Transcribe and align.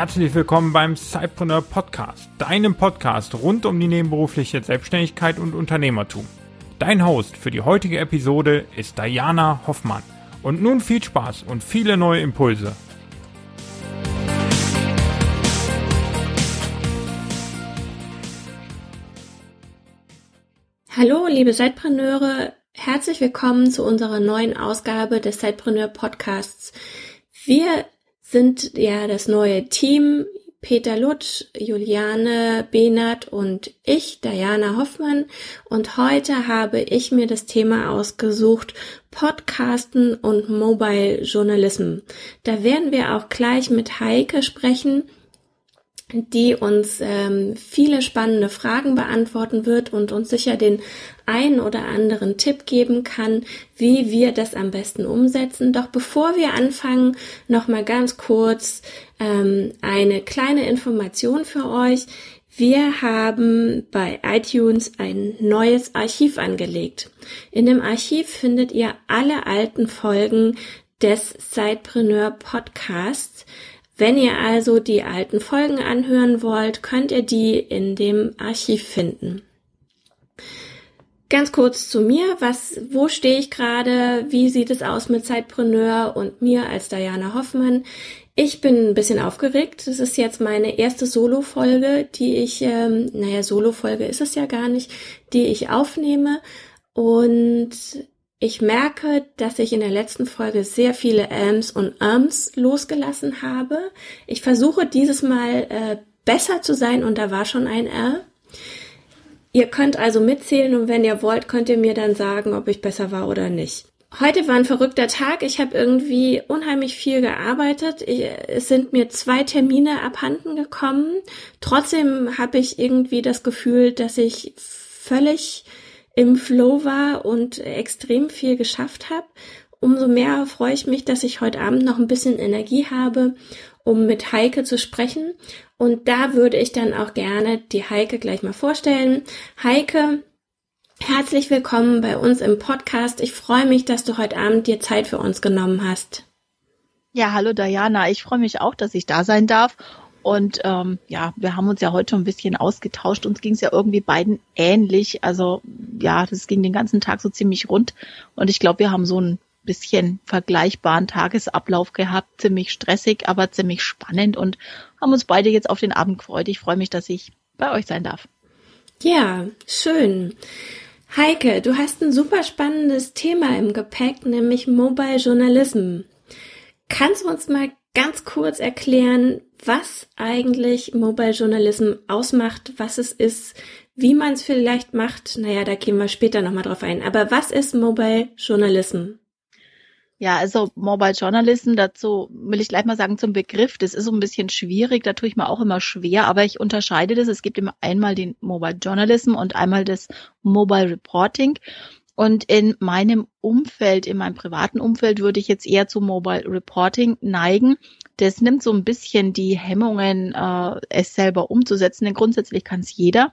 herzlich 0.00 0.32
willkommen 0.32 0.72
beim 0.72 0.96
Cypreneur 0.96 1.60
Podcast, 1.60 2.30
deinem 2.38 2.74
Podcast 2.74 3.34
rund 3.34 3.66
um 3.66 3.78
die 3.78 3.86
nebenberufliche 3.86 4.62
Selbstständigkeit 4.62 5.38
und 5.38 5.52
Unternehmertum. 5.52 6.26
Dein 6.78 7.06
Host 7.06 7.36
für 7.36 7.50
die 7.50 7.60
heutige 7.60 7.98
Episode 7.98 8.64
ist 8.78 8.96
Diana 8.96 9.60
Hoffmann. 9.66 10.02
Und 10.42 10.62
nun 10.62 10.80
viel 10.80 11.02
Spaß 11.02 11.42
und 11.42 11.62
viele 11.62 11.98
neue 11.98 12.22
Impulse. 12.22 12.74
Hallo, 20.96 21.26
liebe 21.26 21.52
Zeitpreneure, 21.52 22.54
herzlich 22.72 23.20
willkommen 23.20 23.70
zu 23.70 23.84
unserer 23.84 24.20
neuen 24.20 24.56
Ausgabe 24.56 25.20
des 25.20 25.40
Zeitpreneur 25.40 25.88
Podcasts. 25.88 26.72
Wir 27.44 27.84
sind 28.30 28.78
ja 28.78 29.06
das 29.06 29.26
neue 29.28 29.68
Team. 29.68 30.24
Peter 30.62 30.98
Lutsch, 30.98 31.46
Juliane 31.56 32.68
Behnert 32.70 33.28
und 33.28 33.70
ich, 33.82 34.20
Diana 34.20 34.76
Hoffmann. 34.76 35.24
Und 35.64 35.96
heute 35.96 36.46
habe 36.46 36.80
ich 36.80 37.12
mir 37.12 37.26
das 37.26 37.46
Thema 37.46 37.90
ausgesucht, 37.90 38.74
Podcasten 39.10 40.14
und 40.14 40.50
Mobile 40.50 41.22
Journalism. 41.22 42.00
Da 42.42 42.62
werden 42.62 42.92
wir 42.92 43.16
auch 43.16 43.30
gleich 43.30 43.70
mit 43.70 44.00
Heike 44.00 44.42
sprechen 44.42 45.04
die 46.12 46.54
uns 46.54 47.00
ähm, 47.00 47.54
viele 47.56 48.02
spannende 48.02 48.48
Fragen 48.48 48.94
beantworten 48.94 49.66
wird 49.66 49.92
und 49.92 50.12
uns 50.12 50.30
sicher 50.30 50.56
den 50.56 50.80
einen 51.26 51.60
oder 51.60 51.84
anderen 51.84 52.36
Tipp 52.36 52.66
geben 52.66 53.04
kann, 53.04 53.44
wie 53.76 54.10
wir 54.10 54.32
das 54.32 54.54
am 54.54 54.70
besten 54.70 55.06
umsetzen. 55.06 55.72
Doch 55.72 55.86
bevor 55.86 56.36
wir 56.36 56.54
anfangen, 56.54 57.16
noch 57.48 57.68
mal 57.68 57.84
ganz 57.84 58.16
kurz 58.16 58.82
ähm, 59.18 59.72
eine 59.80 60.20
kleine 60.20 60.68
Information 60.68 61.44
für 61.44 61.68
euch. 61.68 62.06
Wir 62.56 63.00
haben 63.00 63.86
bei 63.92 64.20
iTunes 64.24 64.92
ein 64.98 65.34
neues 65.40 65.94
Archiv 65.94 66.36
angelegt. 66.36 67.10
In 67.52 67.64
dem 67.64 67.80
Archiv 67.80 68.28
findet 68.28 68.72
ihr 68.72 68.94
alle 69.06 69.46
alten 69.46 69.86
Folgen 69.86 70.56
des 71.00 71.34
Sidepreneur 71.38 72.32
Podcasts. 72.32 73.46
Wenn 74.00 74.16
ihr 74.16 74.38
also 74.38 74.78
die 74.78 75.02
alten 75.02 75.40
Folgen 75.40 75.78
anhören 75.78 76.40
wollt, 76.40 76.82
könnt 76.82 77.12
ihr 77.12 77.20
die 77.20 77.58
in 77.58 77.96
dem 77.96 78.32
Archiv 78.38 78.82
finden. 78.82 79.42
Ganz 81.28 81.52
kurz 81.52 81.90
zu 81.90 82.00
mir, 82.00 82.38
was, 82.38 82.80
wo 82.90 83.08
stehe 83.08 83.38
ich 83.38 83.50
gerade, 83.50 84.24
wie 84.30 84.48
sieht 84.48 84.70
es 84.70 84.82
aus 84.82 85.10
mit 85.10 85.26
Zeitpreneur 85.26 86.16
und 86.16 86.40
mir 86.40 86.70
als 86.70 86.88
Diana 86.88 87.34
Hoffmann. 87.34 87.84
Ich 88.34 88.62
bin 88.62 88.88
ein 88.88 88.94
bisschen 88.94 89.18
aufgeregt. 89.18 89.86
Das 89.86 89.98
ist 89.98 90.16
jetzt 90.16 90.40
meine 90.40 90.78
erste 90.78 91.04
Solo-Folge, 91.04 92.08
die 92.14 92.38
ich, 92.38 92.62
ähm, 92.62 93.10
naja, 93.12 93.42
Solo-Folge 93.42 94.06
ist 94.06 94.22
es 94.22 94.34
ja 94.34 94.46
gar 94.46 94.70
nicht, 94.70 94.90
die 95.34 95.48
ich 95.48 95.68
aufnehme. 95.68 96.40
Und 96.94 97.76
ich 98.42 98.62
merke, 98.62 99.26
dass 99.36 99.58
ich 99.58 99.74
in 99.74 99.80
der 99.80 99.90
letzten 99.90 100.24
Folge 100.24 100.64
sehr 100.64 100.94
viele 100.94 101.28
Ms 101.28 101.70
und 101.72 102.00
Ms 102.00 102.56
losgelassen 102.56 103.42
habe. 103.42 103.78
Ich 104.26 104.40
versuche 104.40 104.86
dieses 104.86 105.22
Mal 105.22 105.66
äh, 105.68 105.96
besser 106.24 106.62
zu 106.62 106.74
sein 106.74 107.04
und 107.04 107.18
da 107.18 107.30
war 107.30 107.44
schon 107.44 107.66
ein 107.66 107.86
R. 107.86 108.22
Ihr 109.52 109.66
könnt 109.66 109.98
also 109.98 110.20
mitzählen 110.20 110.74
und 110.74 110.88
wenn 110.88 111.04
ihr 111.04 111.20
wollt, 111.22 111.48
könnt 111.48 111.68
ihr 111.68 111.76
mir 111.76 111.92
dann 111.92 112.14
sagen, 112.14 112.54
ob 112.54 112.66
ich 112.68 112.80
besser 112.80 113.12
war 113.12 113.28
oder 113.28 113.50
nicht. 113.50 113.84
Heute 114.18 114.48
war 114.48 114.54
ein 114.54 114.64
verrückter 114.64 115.06
Tag. 115.06 115.42
Ich 115.42 115.60
habe 115.60 115.76
irgendwie 115.76 116.40
unheimlich 116.48 116.96
viel 116.96 117.20
gearbeitet. 117.20 118.02
Ich, 118.02 118.24
es 118.48 118.68
sind 118.68 118.94
mir 118.94 119.10
zwei 119.10 119.44
Termine 119.44 120.00
abhanden 120.02 120.56
gekommen. 120.56 121.16
Trotzdem 121.60 122.38
habe 122.38 122.56
ich 122.56 122.78
irgendwie 122.78 123.20
das 123.20 123.42
Gefühl, 123.42 123.92
dass 123.92 124.16
ich 124.16 124.54
völlig 124.56 125.64
im 126.20 126.36
Flow 126.36 126.84
war 126.84 127.24
und 127.24 127.60
extrem 127.60 128.28
viel 128.28 128.58
geschafft 128.58 129.08
habe. 129.08 129.26
Umso 129.80 130.06
mehr 130.06 130.44
freue 130.44 130.74
ich 130.74 130.86
mich, 130.86 131.06
dass 131.06 131.24
ich 131.24 131.40
heute 131.40 131.62
Abend 131.62 131.82
noch 131.82 131.98
ein 131.98 132.08
bisschen 132.08 132.38
Energie 132.38 132.84
habe, 132.90 133.36
um 133.84 134.04
mit 134.04 134.30
Heike 134.30 134.62
zu 134.62 134.76
sprechen. 134.76 135.32
Und 135.78 136.08
da 136.08 136.34
würde 136.34 136.58
ich 136.58 136.72
dann 136.72 136.92
auch 136.92 137.14
gerne 137.14 137.56
die 137.56 137.88
Heike 137.88 138.18
gleich 138.18 138.42
mal 138.42 138.52
vorstellen. 138.52 139.22
Heike, 139.62 140.22
herzlich 141.00 141.48
willkommen 141.48 142.02
bei 142.02 142.18
uns 142.18 142.42
im 142.42 142.58
Podcast. 142.58 143.22
Ich 143.22 143.32
freue 143.32 143.64
mich, 143.64 143.86
dass 143.86 144.04
du 144.04 144.18
heute 144.18 144.36
Abend 144.36 144.66
dir 144.66 144.78
Zeit 144.78 145.06
für 145.06 145.16
uns 145.16 145.40
genommen 145.40 145.88
hast. 145.88 146.26
Ja, 147.14 147.32
hallo 147.32 147.54
Diana. 147.54 148.10
Ich 148.10 148.22
freue 148.22 148.40
mich 148.40 148.60
auch, 148.60 148.74
dass 148.74 148.94
ich 148.94 149.06
da 149.06 149.24
sein 149.24 149.46
darf 149.46 149.74
und 150.22 150.60
ähm, 150.64 150.98
ja, 151.08 151.32
wir 151.36 151.56
haben 151.56 151.68
uns 151.68 151.80
ja 151.80 151.92
heute 151.92 152.10
schon 152.10 152.22
ein 152.22 152.24
bisschen 152.24 152.56
ausgetauscht. 152.56 153.26
Uns 153.26 153.40
ging 153.40 153.54
es 153.54 153.60
ja 153.60 153.70
irgendwie 153.72 154.00
beiden 154.00 154.40
ähnlich. 154.54 155.24
Also 155.24 155.62
ja, 155.98 156.26
das 156.26 156.46
ging 156.46 156.62
den 156.62 156.72
ganzen 156.72 157.00
Tag 157.00 157.20
so 157.20 157.28
ziemlich 157.28 157.68
rund. 157.68 157.94
Und 158.34 158.50
ich 158.50 158.58
glaube, 158.58 158.80
wir 158.80 158.90
haben 158.90 159.06
so 159.06 159.20
ein 159.20 159.38
bisschen 159.62 160.20
vergleichbaren 160.24 161.06
Tagesablauf 161.06 161.92
gehabt. 161.92 162.40
Ziemlich 162.40 162.70
stressig, 162.70 163.28
aber 163.28 163.50
ziemlich 163.50 163.82
spannend 163.82 164.36
und 164.36 164.58
haben 165.00 165.12
uns 165.12 165.24
beide 165.24 165.50
jetzt 165.50 165.70
auf 165.70 165.80
den 165.80 165.92
Abend 165.92 166.18
gefreut. 166.18 166.48
Ich 166.48 166.60
freue 166.60 166.76
mich, 166.76 166.90
dass 166.90 167.08
ich 167.08 167.32
bei 167.56 167.72
euch 167.72 167.86
sein 167.86 168.04
darf. 168.04 168.28
Ja, 169.02 169.46
schön. 169.66 170.34
Heike, 171.16 171.62
du 171.62 171.76
hast 171.76 172.02
ein 172.02 172.12
super 172.12 172.42
spannendes 172.42 173.14
Thema 173.14 173.58
im 173.58 173.72
Gepäck, 173.72 174.26
nämlich 174.26 174.66
Mobile 174.66 175.16
Journalism. 175.16 176.00
Kannst 176.88 177.24
du 177.24 177.28
uns 177.28 177.48
mal 177.48 177.70
ganz 177.94 178.24
kurz 178.24 178.60
erklären, 178.60 179.40
was 179.66 180.08
eigentlich 180.16 180.94
Mobile 180.94 181.30
Journalism 181.30 181.92
ausmacht, 182.08 182.72
was 182.76 182.98
es 182.98 183.12
ist, 183.12 183.54
wie 183.94 184.14
man 184.14 184.34
es 184.34 184.42
vielleicht 184.42 184.94
macht? 184.94 185.36
Naja, 185.38 185.64
da 185.64 185.74
gehen 185.74 185.98
wir 185.98 186.08
später 186.08 186.42
nochmal 186.42 186.62
drauf 186.62 186.82
ein. 186.82 187.02
Aber 187.02 187.30
was 187.30 187.50
ist 187.50 187.74
Mobile 187.74 188.28
Journalism? 188.36 189.14
Ja, 190.22 190.36
also 190.36 190.70
Mobile 190.74 191.12
Journalism, 191.12 191.76
dazu 191.76 192.28
will 192.30 192.60
ich 192.60 192.68
gleich 192.68 192.84
mal 192.84 192.96
sagen 192.96 193.16
zum 193.16 193.32
Begriff. 193.32 193.78
Das 193.78 193.94
ist 193.94 194.04
so 194.04 194.12
ein 194.12 194.20
bisschen 194.20 194.50
schwierig, 194.50 195.02
da 195.02 195.14
tue 195.14 195.28
ich 195.28 195.36
mir 195.36 195.48
auch 195.48 195.60
immer 195.60 195.80
schwer, 195.80 196.26
aber 196.26 196.44
ich 196.44 196.60
unterscheide 196.60 197.14
das. 197.14 197.26
Es 197.26 197.40
gibt 197.40 197.56
immer 197.56 197.74
einmal 197.80 198.14
den 198.14 198.36
Mobile 198.40 198.76
Journalism 198.82 199.34
und 199.34 199.56
einmal 199.56 199.84
das 199.84 200.08
Mobile 200.42 200.90
Reporting. 200.90 201.58
Und 202.16 202.44
in 202.44 202.76
meinem 202.80 203.28
Umfeld, 203.40 204.06
in 204.06 204.18
meinem 204.18 204.34
privaten 204.34 204.78
Umfeld 204.78 205.20
würde 205.20 205.40
ich 205.40 205.48
jetzt 205.48 205.66
eher 205.66 205.88
zu 205.88 206.02
Mobile 206.02 206.44
Reporting 206.44 207.16
neigen. 207.22 207.78
Das 208.20 208.42
nimmt 208.42 208.62
so 208.62 208.70
ein 208.70 208.84
bisschen 208.84 209.32
die 209.32 209.58
Hemmungen, 209.58 210.34
äh, 210.34 210.80
es 210.90 211.14
selber 211.14 211.50
umzusetzen, 211.50 212.04
denn 212.04 212.12
grundsätzlich 212.12 212.64
kann 212.64 212.80
es 212.80 212.94
jeder. 212.94 213.32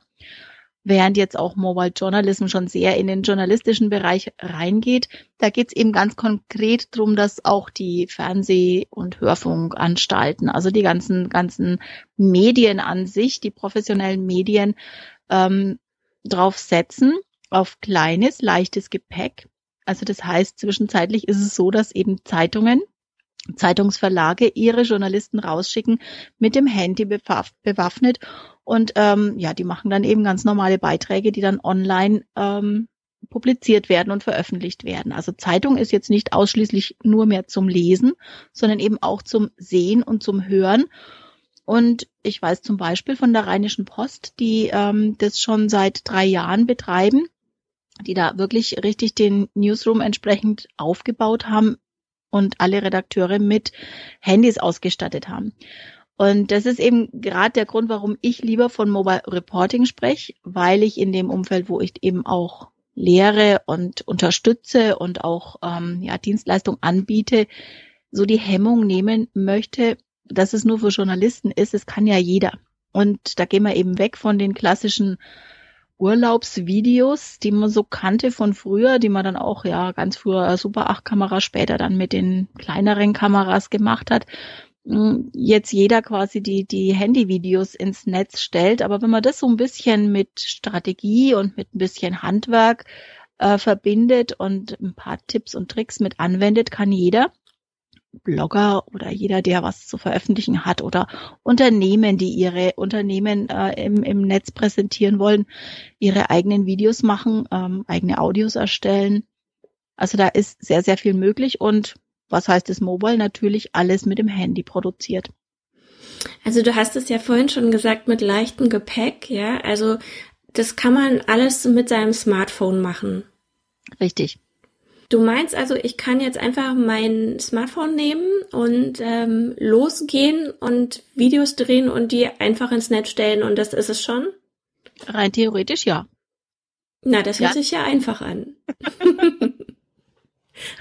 Während 0.86 1.18
jetzt 1.18 1.38
auch 1.38 1.58
Mobile 1.58 1.92
Journalism 1.94 2.48
schon 2.48 2.68
sehr 2.68 2.96
in 2.96 3.08
den 3.08 3.24
journalistischen 3.24 3.90
Bereich 3.90 4.32
reingeht, 4.40 5.10
da 5.40 5.50
geht 5.50 5.68
es 5.68 5.76
eben 5.76 5.92
ganz 5.92 6.16
konkret 6.16 6.96
drum, 6.96 7.18
dass 7.18 7.44
auch 7.44 7.70
die 7.70 8.08
Fernseh- 8.08 8.88
und 8.90 9.20
Hörfunkanstalten, 9.20 10.48
also 10.48 10.72
die 10.72 10.84
ganzen, 10.84 11.28
ganzen 11.28 11.80
Medien 12.16 12.80
an 12.80 13.08
sich, 13.08 13.42
die 13.42 13.52
professionellen 13.52 14.26
Medien, 14.26 14.76
ähm, 15.30 15.80
drauf 16.24 16.58
setzen, 16.58 17.14
auf 17.50 17.82
kleines, 17.82 18.42
leichtes 18.42 18.90
Gepäck. 18.90 19.50
Also 19.84 20.06
das 20.06 20.24
heißt, 20.24 20.58
zwischenzeitlich 20.58 21.28
ist 21.28 21.42
es 21.42 21.56
so, 21.56 21.72
dass 21.72 21.92
eben 21.92 22.24
Zeitungen, 22.24 22.82
Zeitungsverlage 23.56 24.48
ihre 24.54 24.82
Journalisten 24.82 25.40
rausschicken 25.40 26.00
mit 26.40 26.56
dem 26.56 26.68
Handy 26.68 27.06
bewaffnet 27.06 28.20
und 28.64 28.94
ähm, 28.96 29.36
ja, 29.38 29.54
die 29.54 29.64
machen 29.64 29.90
dann 29.90 30.04
eben 30.04 30.24
ganz 30.24 30.44
normale 30.44 30.78
Beiträge, 30.78 31.32
die 31.32 31.42
dann 31.42 31.60
online 31.64 32.26
ähm, 32.36 32.88
publiziert 33.30 33.90
werden 33.90 34.12
und 34.12 34.24
veröffentlicht 34.24 34.84
werden. 34.84 35.12
Also 35.12 35.32
Zeitung 35.32 35.78
ist 35.78 35.92
jetzt 35.92 36.10
nicht 36.10 36.34
ausschließlich 36.34 36.98
nur 37.04 37.26
mehr 37.26 37.48
zum 37.48 37.68
Lesen, 37.68 38.14
sondern 38.52 38.80
eben 38.80 38.98
auch 39.02 39.22
zum 39.22 39.52
Sehen 39.58 40.04
und 40.04 40.24
zum 40.24 40.46
Hören. 40.46 40.86
Und 41.66 42.08
ich 42.24 42.42
weiß 42.42 42.62
zum 42.62 42.78
Beispiel 42.78 43.16
von 43.16 43.34
der 43.34 43.48
Rheinischen 43.48 43.86
Post, 43.86 44.34
die 44.40 44.70
ähm, 44.72 45.18
das 45.18 45.40
schon 45.40 45.70
seit 45.70 46.02
drei 46.04 46.26
Jahren 46.26 46.68
betreiben 46.68 47.28
die 48.06 48.14
da 48.14 48.38
wirklich 48.38 48.84
richtig 48.84 49.16
den 49.16 49.50
Newsroom 49.56 50.02
entsprechend 50.02 50.68
aufgebaut 50.78 51.48
haben 51.48 51.78
und 52.30 52.56
alle 52.60 52.82
Redakteure 52.82 53.40
mit 53.40 53.72
Handys 54.20 54.58
ausgestattet 54.58 55.30
haben. 55.30 55.54
Und 56.18 56.52
das 56.52 56.66
ist 56.66 56.80
eben 56.80 57.10
gerade 57.14 57.52
der 57.52 57.66
Grund, 57.66 57.90
warum 57.90 58.18
ich 58.22 58.42
lieber 58.42 58.70
von 58.70 58.90
Mobile 58.90 59.22
Reporting 59.28 59.86
spreche, 59.86 60.34
weil 60.44 60.82
ich 60.82 61.00
in 61.00 61.12
dem 61.12 61.30
Umfeld, 61.30 61.70
wo 61.70 61.80
ich 61.80 61.94
eben 62.02 62.26
auch 62.26 62.70
lehre 62.96 63.62
und 63.68 64.02
unterstütze 64.02 64.98
und 64.98 65.24
auch 65.24 65.58
ähm, 65.62 66.02
ja, 66.02 66.18
Dienstleistung 66.18 66.78
anbiete, 66.82 67.46
so 68.10 68.26
die 68.26 68.40
Hemmung 68.40 68.88
nehmen 68.88 69.28
möchte, 69.36 69.98
dass 70.26 70.54
es 70.54 70.66
nur 70.66 70.80
für 70.80 70.90
Journalisten 70.90 71.52
ist. 71.52 71.76
Es 71.76 71.86
kann 71.86 72.08
ja 72.08 72.18
jeder. 72.18 72.54
Und 72.92 73.38
da 73.38 73.46
gehen 73.46 73.64
wir 73.64 73.76
eben 73.76 74.00
weg 74.00 74.18
von 74.18 74.40
den 74.40 74.56
klassischen 74.56 75.18
Urlaubsvideos, 76.00 77.40
die 77.40 77.52
man 77.52 77.70
so 77.70 77.84
kannte 77.84 78.32
von 78.32 78.54
früher, 78.54 79.00
die 79.00 79.10
man 79.10 79.24
dann 79.26 79.36
auch 79.36 79.66
ja 79.66 79.92
ganz 79.94 80.18
früher 80.18 80.56
Super 80.58 80.90
8 80.90 81.04
Kamera 81.06 81.42
später 81.42 81.78
dann 81.78 81.98
mit 81.98 82.14
den 82.14 82.48
kleineren 82.58 83.14
Kameras 83.14 83.70
gemacht 83.70 84.12
hat. 84.12 84.26
hm, 84.86 85.32
jetzt 85.34 85.72
jeder 85.74 86.02
quasi 86.02 86.42
die, 86.42 86.66
die 86.66 86.94
Handyvideos 86.94 87.76
ins 87.76 88.06
Netz 88.08 88.42
stellt. 88.42 88.82
Aber 88.82 89.02
wenn 89.02 89.10
man 89.10 89.24
das 89.24 89.40
so 89.40 89.48
ein 89.48 89.58
bisschen 89.58 90.12
mit 90.12 90.40
Strategie 90.40 91.34
und 91.36 91.58
mit 91.58 91.74
ein 91.76 91.80
bisschen 91.80 92.22
Handwerk 92.22 92.86
äh, 93.40 93.58
verbindet 93.58 94.34
und 94.34 94.80
ein 94.82 94.94
paar 94.96 95.20
Tipps 95.28 95.56
und 95.56 95.70
Tricks 95.72 96.00
mit 96.00 96.20
anwendet, 96.20 96.72
kann 96.72 96.92
jeder 96.92 97.32
Blogger 98.24 98.84
oder 98.88 99.12
jeder, 99.12 99.42
der 99.42 99.64
was 99.64 99.88
zu 99.88 99.98
veröffentlichen 99.98 100.66
hat 100.66 100.82
oder 100.82 101.08
Unternehmen, 101.44 102.18
die 102.18 102.30
ihre 102.30 102.74
Unternehmen 102.76 103.50
äh, 103.50 103.84
im, 103.84 104.04
im 104.04 104.22
Netz 104.22 104.52
präsentieren 104.52 105.20
wollen, 105.20 105.46
ihre 106.00 106.30
eigenen 106.30 106.66
Videos 106.66 107.04
machen, 107.04 107.48
ähm, 107.52 107.84
eigene 107.88 108.20
Audios 108.20 108.56
erstellen. 108.56 109.24
Also 109.96 110.18
da 110.18 110.28
ist 110.28 110.64
sehr, 110.64 110.84
sehr 110.84 110.98
viel 110.98 111.14
möglich 111.14 111.60
und 111.60 111.96
was 112.30 112.48
heißt 112.48 112.70
es 112.70 112.82
Mobile? 112.82 113.18
Natürlich 113.18 113.74
alles 113.74 114.06
mit 114.06 114.18
dem 114.20 114.28
Handy 114.28 114.64
produziert. 114.64 115.30
Also 116.44 116.62
du 116.62 116.76
hast 116.76 116.96
es 116.96 117.10
ja 117.10 117.20
vorhin 117.20 117.50
schon 117.50 117.72
gesagt 117.72 118.08
mit 118.08 118.22
leichtem 118.22 118.70
Gepäck, 118.70 119.30
ja. 119.30 119.60
Also 119.62 119.98
das 120.54 120.76
kann 120.76 120.94
man 120.94 121.22
alles 121.22 121.66
mit 121.66 121.90
seinem 121.90 122.14
Smartphone 122.14 122.82
machen. 122.82 123.24
Richtig. 124.00 124.40
Du 125.10 125.22
meinst 125.22 125.56
also, 125.56 125.76
ich 125.76 125.96
kann 125.96 126.20
jetzt 126.20 126.38
einfach 126.38 126.74
mein 126.74 127.40
Smartphone 127.40 127.96
nehmen 127.96 128.28
und 128.52 129.00
ähm, 129.00 129.56
losgehen 129.58 130.52
und 130.60 131.04
Videos 131.16 131.56
drehen 131.56 131.90
und 131.90 132.12
die 132.12 132.28
einfach 132.28 132.74
ins 132.74 132.90
Netz 132.90 133.10
stellen 133.10 133.42
und 133.42 133.56
das 133.56 133.74
ist 133.74 133.90
es 133.90 134.04
schon? 134.04 134.28
Rein 135.08 135.32
theoretisch 135.32 135.86
ja. 135.86 136.08
Na, 137.04 137.22
das 137.22 137.40
hört 137.40 137.52
ja. 137.52 137.62
sich 137.62 137.72
ja 137.72 137.84
einfach 137.84 138.22
an. 138.22 138.56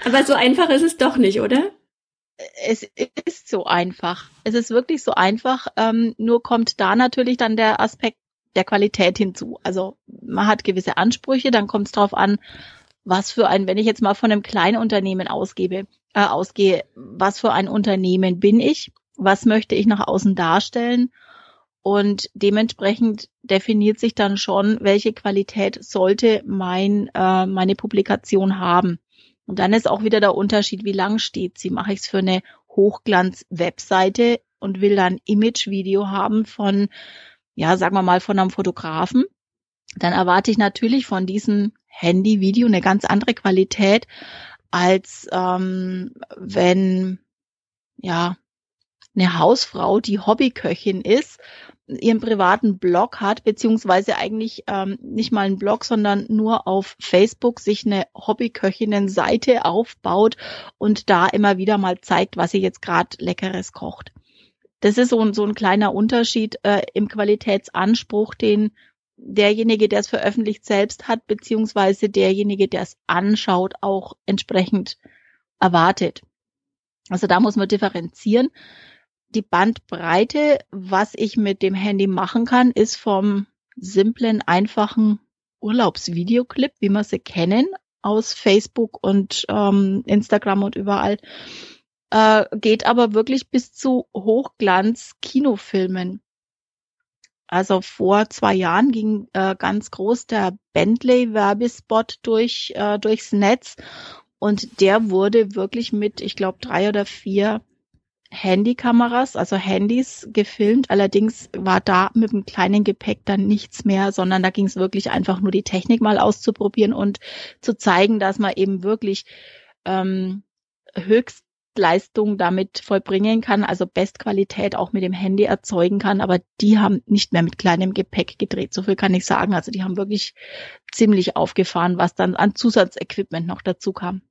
Aber 0.03 0.23
so 0.25 0.33
einfach 0.33 0.69
ist 0.69 0.81
es 0.81 0.97
doch 0.97 1.15
nicht, 1.15 1.39
oder? 1.39 1.71
Es 2.65 2.83
ist 3.25 3.47
so 3.47 3.65
einfach. 3.65 4.29
Es 4.43 4.55
ist 4.55 4.71
wirklich 4.71 5.03
so 5.03 5.13
einfach. 5.13 5.67
Ähm, 5.77 6.15
nur 6.17 6.43
kommt 6.43 6.79
da 6.81 6.95
natürlich 6.95 7.37
dann 7.37 7.55
der 7.55 7.79
Aspekt 7.79 8.17
der 8.55 8.63
Qualität 8.63 9.17
hinzu. 9.17 9.59
Also 9.63 9.97
man 10.07 10.47
hat 10.47 10.63
gewisse 10.63 10.97
Ansprüche, 10.97 11.51
dann 11.51 11.67
kommt 11.67 11.87
es 11.87 11.91
darauf 11.93 12.13
an, 12.13 12.39
was 13.07 13.31
für 13.31 13.47
ein, 13.47 13.67
wenn 13.67 13.77
ich 13.77 13.85
jetzt 13.85 14.01
mal 14.01 14.15
von 14.15 14.31
einem 14.31 14.41
kleinen 14.41 14.77
Unternehmen 14.77 15.29
ausgebe, 15.29 15.87
äh, 16.13 16.25
ausgehe, 16.25 16.83
was 16.93 17.39
für 17.39 17.53
ein 17.53 17.69
Unternehmen 17.69 18.39
bin 18.39 18.59
ich? 18.59 18.91
Was 19.15 19.45
möchte 19.45 19.75
ich 19.75 19.87
nach 19.87 20.05
außen 20.05 20.35
darstellen? 20.35 21.11
Und 21.81 22.29
dementsprechend 22.33 23.29
definiert 23.43 23.97
sich 23.97 24.13
dann 24.13 24.35
schon, 24.35 24.77
welche 24.81 25.13
Qualität 25.13 25.81
sollte 25.81 26.43
mein, 26.45 27.09
äh, 27.13 27.45
meine 27.45 27.75
Publikation 27.75 28.59
haben. 28.59 28.99
Und 29.45 29.59
dann 29.59 29.71
ist 29.71 29.89
auch 29.89 30.03
wieder 30.03 30.19
der 30.19 30.35
Unterschied, 30.35 30.83
wie 30.83 30.91
lang 30.91 31.17
steht 31.17 31.57
sie. 31.57 31.69
Mache 31.69 31.93
ich 31.93 32.01
es 32.01 32.07
für 32.07 32.17
eine 32.17 32.41
Hochglanz-Webseite 32.75 34.41
und 34.59 34.81
will 34.81 34.97
dann 34.97 35.19
Image-Video 35.23 36.09
haben 36.09 36.45
von, 36.45 36.89
ja, 37.55 37.77
sagen 37.77 37.95
wir 37.95 38.01
mal, 38.01 38.19
von 38.19 38.37
einem 38.37 38.49
Fotografen, 38.49 39.23
dann 39.99 40.13
erwarte 40.13 40.51
ich 40.51 40.57
natürlich 40.57 41.05
von 41.05 41.25
diesem 41.25 41.73
Handy-Video 41.87 42.67
eine 42.67 42.81
ganz 42.81 43.05
andere 43.05 43.33
Qualität, 43.33 44.07
als 44.71 45.27
ähm, 45.31 46.13
wenn 46.35 47.19
ja 47.97 48.37
eine 49.15 49.39
Hausfrau, 49.39 49.99
die 49.99 50.19
Hobbyköchin 50.19 51.01
ist, 51.01 51.39
ihren 51.87 52.19
privaten 52.19 52.77
Blog 52.77 53.21
hat, 53.21 53.43
beziehungsweise 53.43 54.17
eigentlich 54.17 54.63
ähm, 54.67 54.97
nicht 55.01 55.31
mal 55.31 55.45
einen 55.45 55.57
Blog, 55.57 55.85
sondern 55.85 56.25
nur 56.29 56.67
auf 56.67 56.95
Facebook 56.99 57.59
sich 57.59 57.85
eine 57.85 58.05
Hobbyköchinnen-Seite 58.13 59.65
aufbaut 59.65 60.35
und 60.77 61.09
da 61.09 61.27
immer 61.27 61.57
wieder 61.57 61.77
mal 61.77 61.99
zeigt, 62.01 62.37
was 62.37 62.51
sie 62.51 62.61
jetzt 62.61 62.81
gerade 62.81 63.17
Leckeres 63.19 63.71
kocht. 63.71 64.11
Das 64.81 64.97
ist 64.97 65.09
so 65.09 65.21
ein, 65.21 65.33
so 65.33 65.43
ein 65.45 65.55
kleiner 65.55 65.95
Unterschied 65.95 66.59
äh, 66.63 66.81
im 66.93 67.07
Qualitätsanspruch, 67.07 68.35
den 68.35 68.71
derjenige, 69.17 69.89
der 69.89 69.99
es 69.99 70.07
veröffentlicht, 70.07 70.65
selbst 70.65 71.07
hat, 71.07 71.27
beziehungsweise 71.27 72.09
derjenige, 72.09 72.67
der 72.67 72.81
es 72.81 72.97
anschaut, 73.07 73.73
auch 73.81 74.13
entsprechend 74.25 74.97
erwartet. 75.59 76.21
Also 77.09 77.27
da 77.27 77.39
muss 77.39 77.55
man 77.55 77.67
differenzieren. 77.67 78.49
Die 79.29 79.41
Bandbreite, 79.41 80.59
was 80.71 81.13
ich 81.15 81.35
mit 81.35 81.61
dem 81.61 81.73
Handy 81.73 82.07
machen 82.07 82.45
kann, 82.45 82.71
ist 82.71 82.95
vom 82.95 83.47
simplen, 83.75 84.41
einfachen 84.41 85.19
Urlaubsvideoclip, 85.59 86.71
wie 86.79 86.89
wir 86.89 87.03
sie 87.03 87.19
kennen, 87.19 87.65
aus 88.01 88.33
Facebook 88.33 88.99
und 89.01 89.45
ähm, 89.49 90.03
Instagram 90.05 90.63
und 90.63 90.75
überall, 90.75 91.17
äh, 92.09 92.45
geht 92.57 92.85
aber 92.85 93.13
wirklich 93.13 93.49
bis 93.49 93.73
zu 93.73 94.07
Hochglanz-Kinofilmen. 94.13 96.21
Also 97.47 97.81
vor 97.81 98.29
zwei 98.29 98.53
Jahren 98.53 98.91
ging 98.91 99.27
äh, 99.33 99.55
ganz 99.55 99.91
groß 99.91 100.27
der 100.27 100.57
Bentley-Werbespot 100.73 102.19
durch, 102.23 102.73
äh, 102.75 102.99
durchs 102.99 103.31
Netz 103.31 103.77
und 104.39 104.81
der 104.81 105.09
wurde 105.09 105.55
wirklich 105.55 105.93
mit, 105.93 106.21
ich 106.21 106.35
glaube, 106.35 106.59
drei 106.61 106.89
oder 106.89 107.05
vier 107.05 107.61
Handykameras, 108.29 109.37
also 109.37 109.55
Handys 109.55 110.27
gefilmt. 110.31 110.89
Allerdings 110.89 111.49
war 111.55 111.79
da 111.79 112.11
mit 112.13 112.33
dem 112.33 112.45
kleinen 112.45 112.83
Gepäck 112.83 113.21
dann 113.23 113.47
nichts 113.47 113.85
mehr, 113.85 114.11
sondern 114.11 114.43
da 114.43 114.49
ging 114.49 114.65
es 114.65 114.75
wirklich 114.75 115.11
einfach 115.11 115.39
nur 115.39 115.51
die 115.51 115.63
Technik 115.63 116.01
mal 116.01 116.19
auszuprobieren 116.19 116.93
und 116.93 117.19
zu 117.61 117.77
zeigen, 117.77 118.19
dass 118.19 118.37
man 118.37 118.53
eben 118.55 118.83
wirklich 118.83 119.25
ähm, 119.85 120.43
höchst 120.93 121.46
Leistung 121.77 122.37
damit 122.37 122.79
vollbringen 122.79 123.41
kann, 123.41 123.63
also 123.63 123.85
Bestqualität 123.85 124.75
auch 124.75 124.93
mit 124.93 125.03
dem 125.03 125.13
Handy 125.13 125.43
erzeugen 125.43 125.99
kann, 125.99 126.21
aber 126.21 126.39
die 126.61 126.77
haben 126.77 127.01
nicht 127.05 127.33
mehr 127.33 127.43
mit 127.43 127.57
kleinem 127.57 127.93
Gepäck 127.93 128.37
gedreht. 128.37 128.73
So 128.73 128.83
viel 128.83 128.95
kann 128.95 129.13
ich 129.13 129.25
sagen. 129.25 129.53
Also 129.53 129.71
die 129.71 129.83
haben 129.83 129.97
wirklich 129.97 130.33
ziemlich 130.91 131.35
aufgefahren, 131.35 131.97
was 131.97 132.15
dann 132.15 132.35
an 132.35 132.55
Zusatzequipment 132.55 133.47
noch 133.47 133.61
dazu 133.61 133.93
kam. 133.93 134.21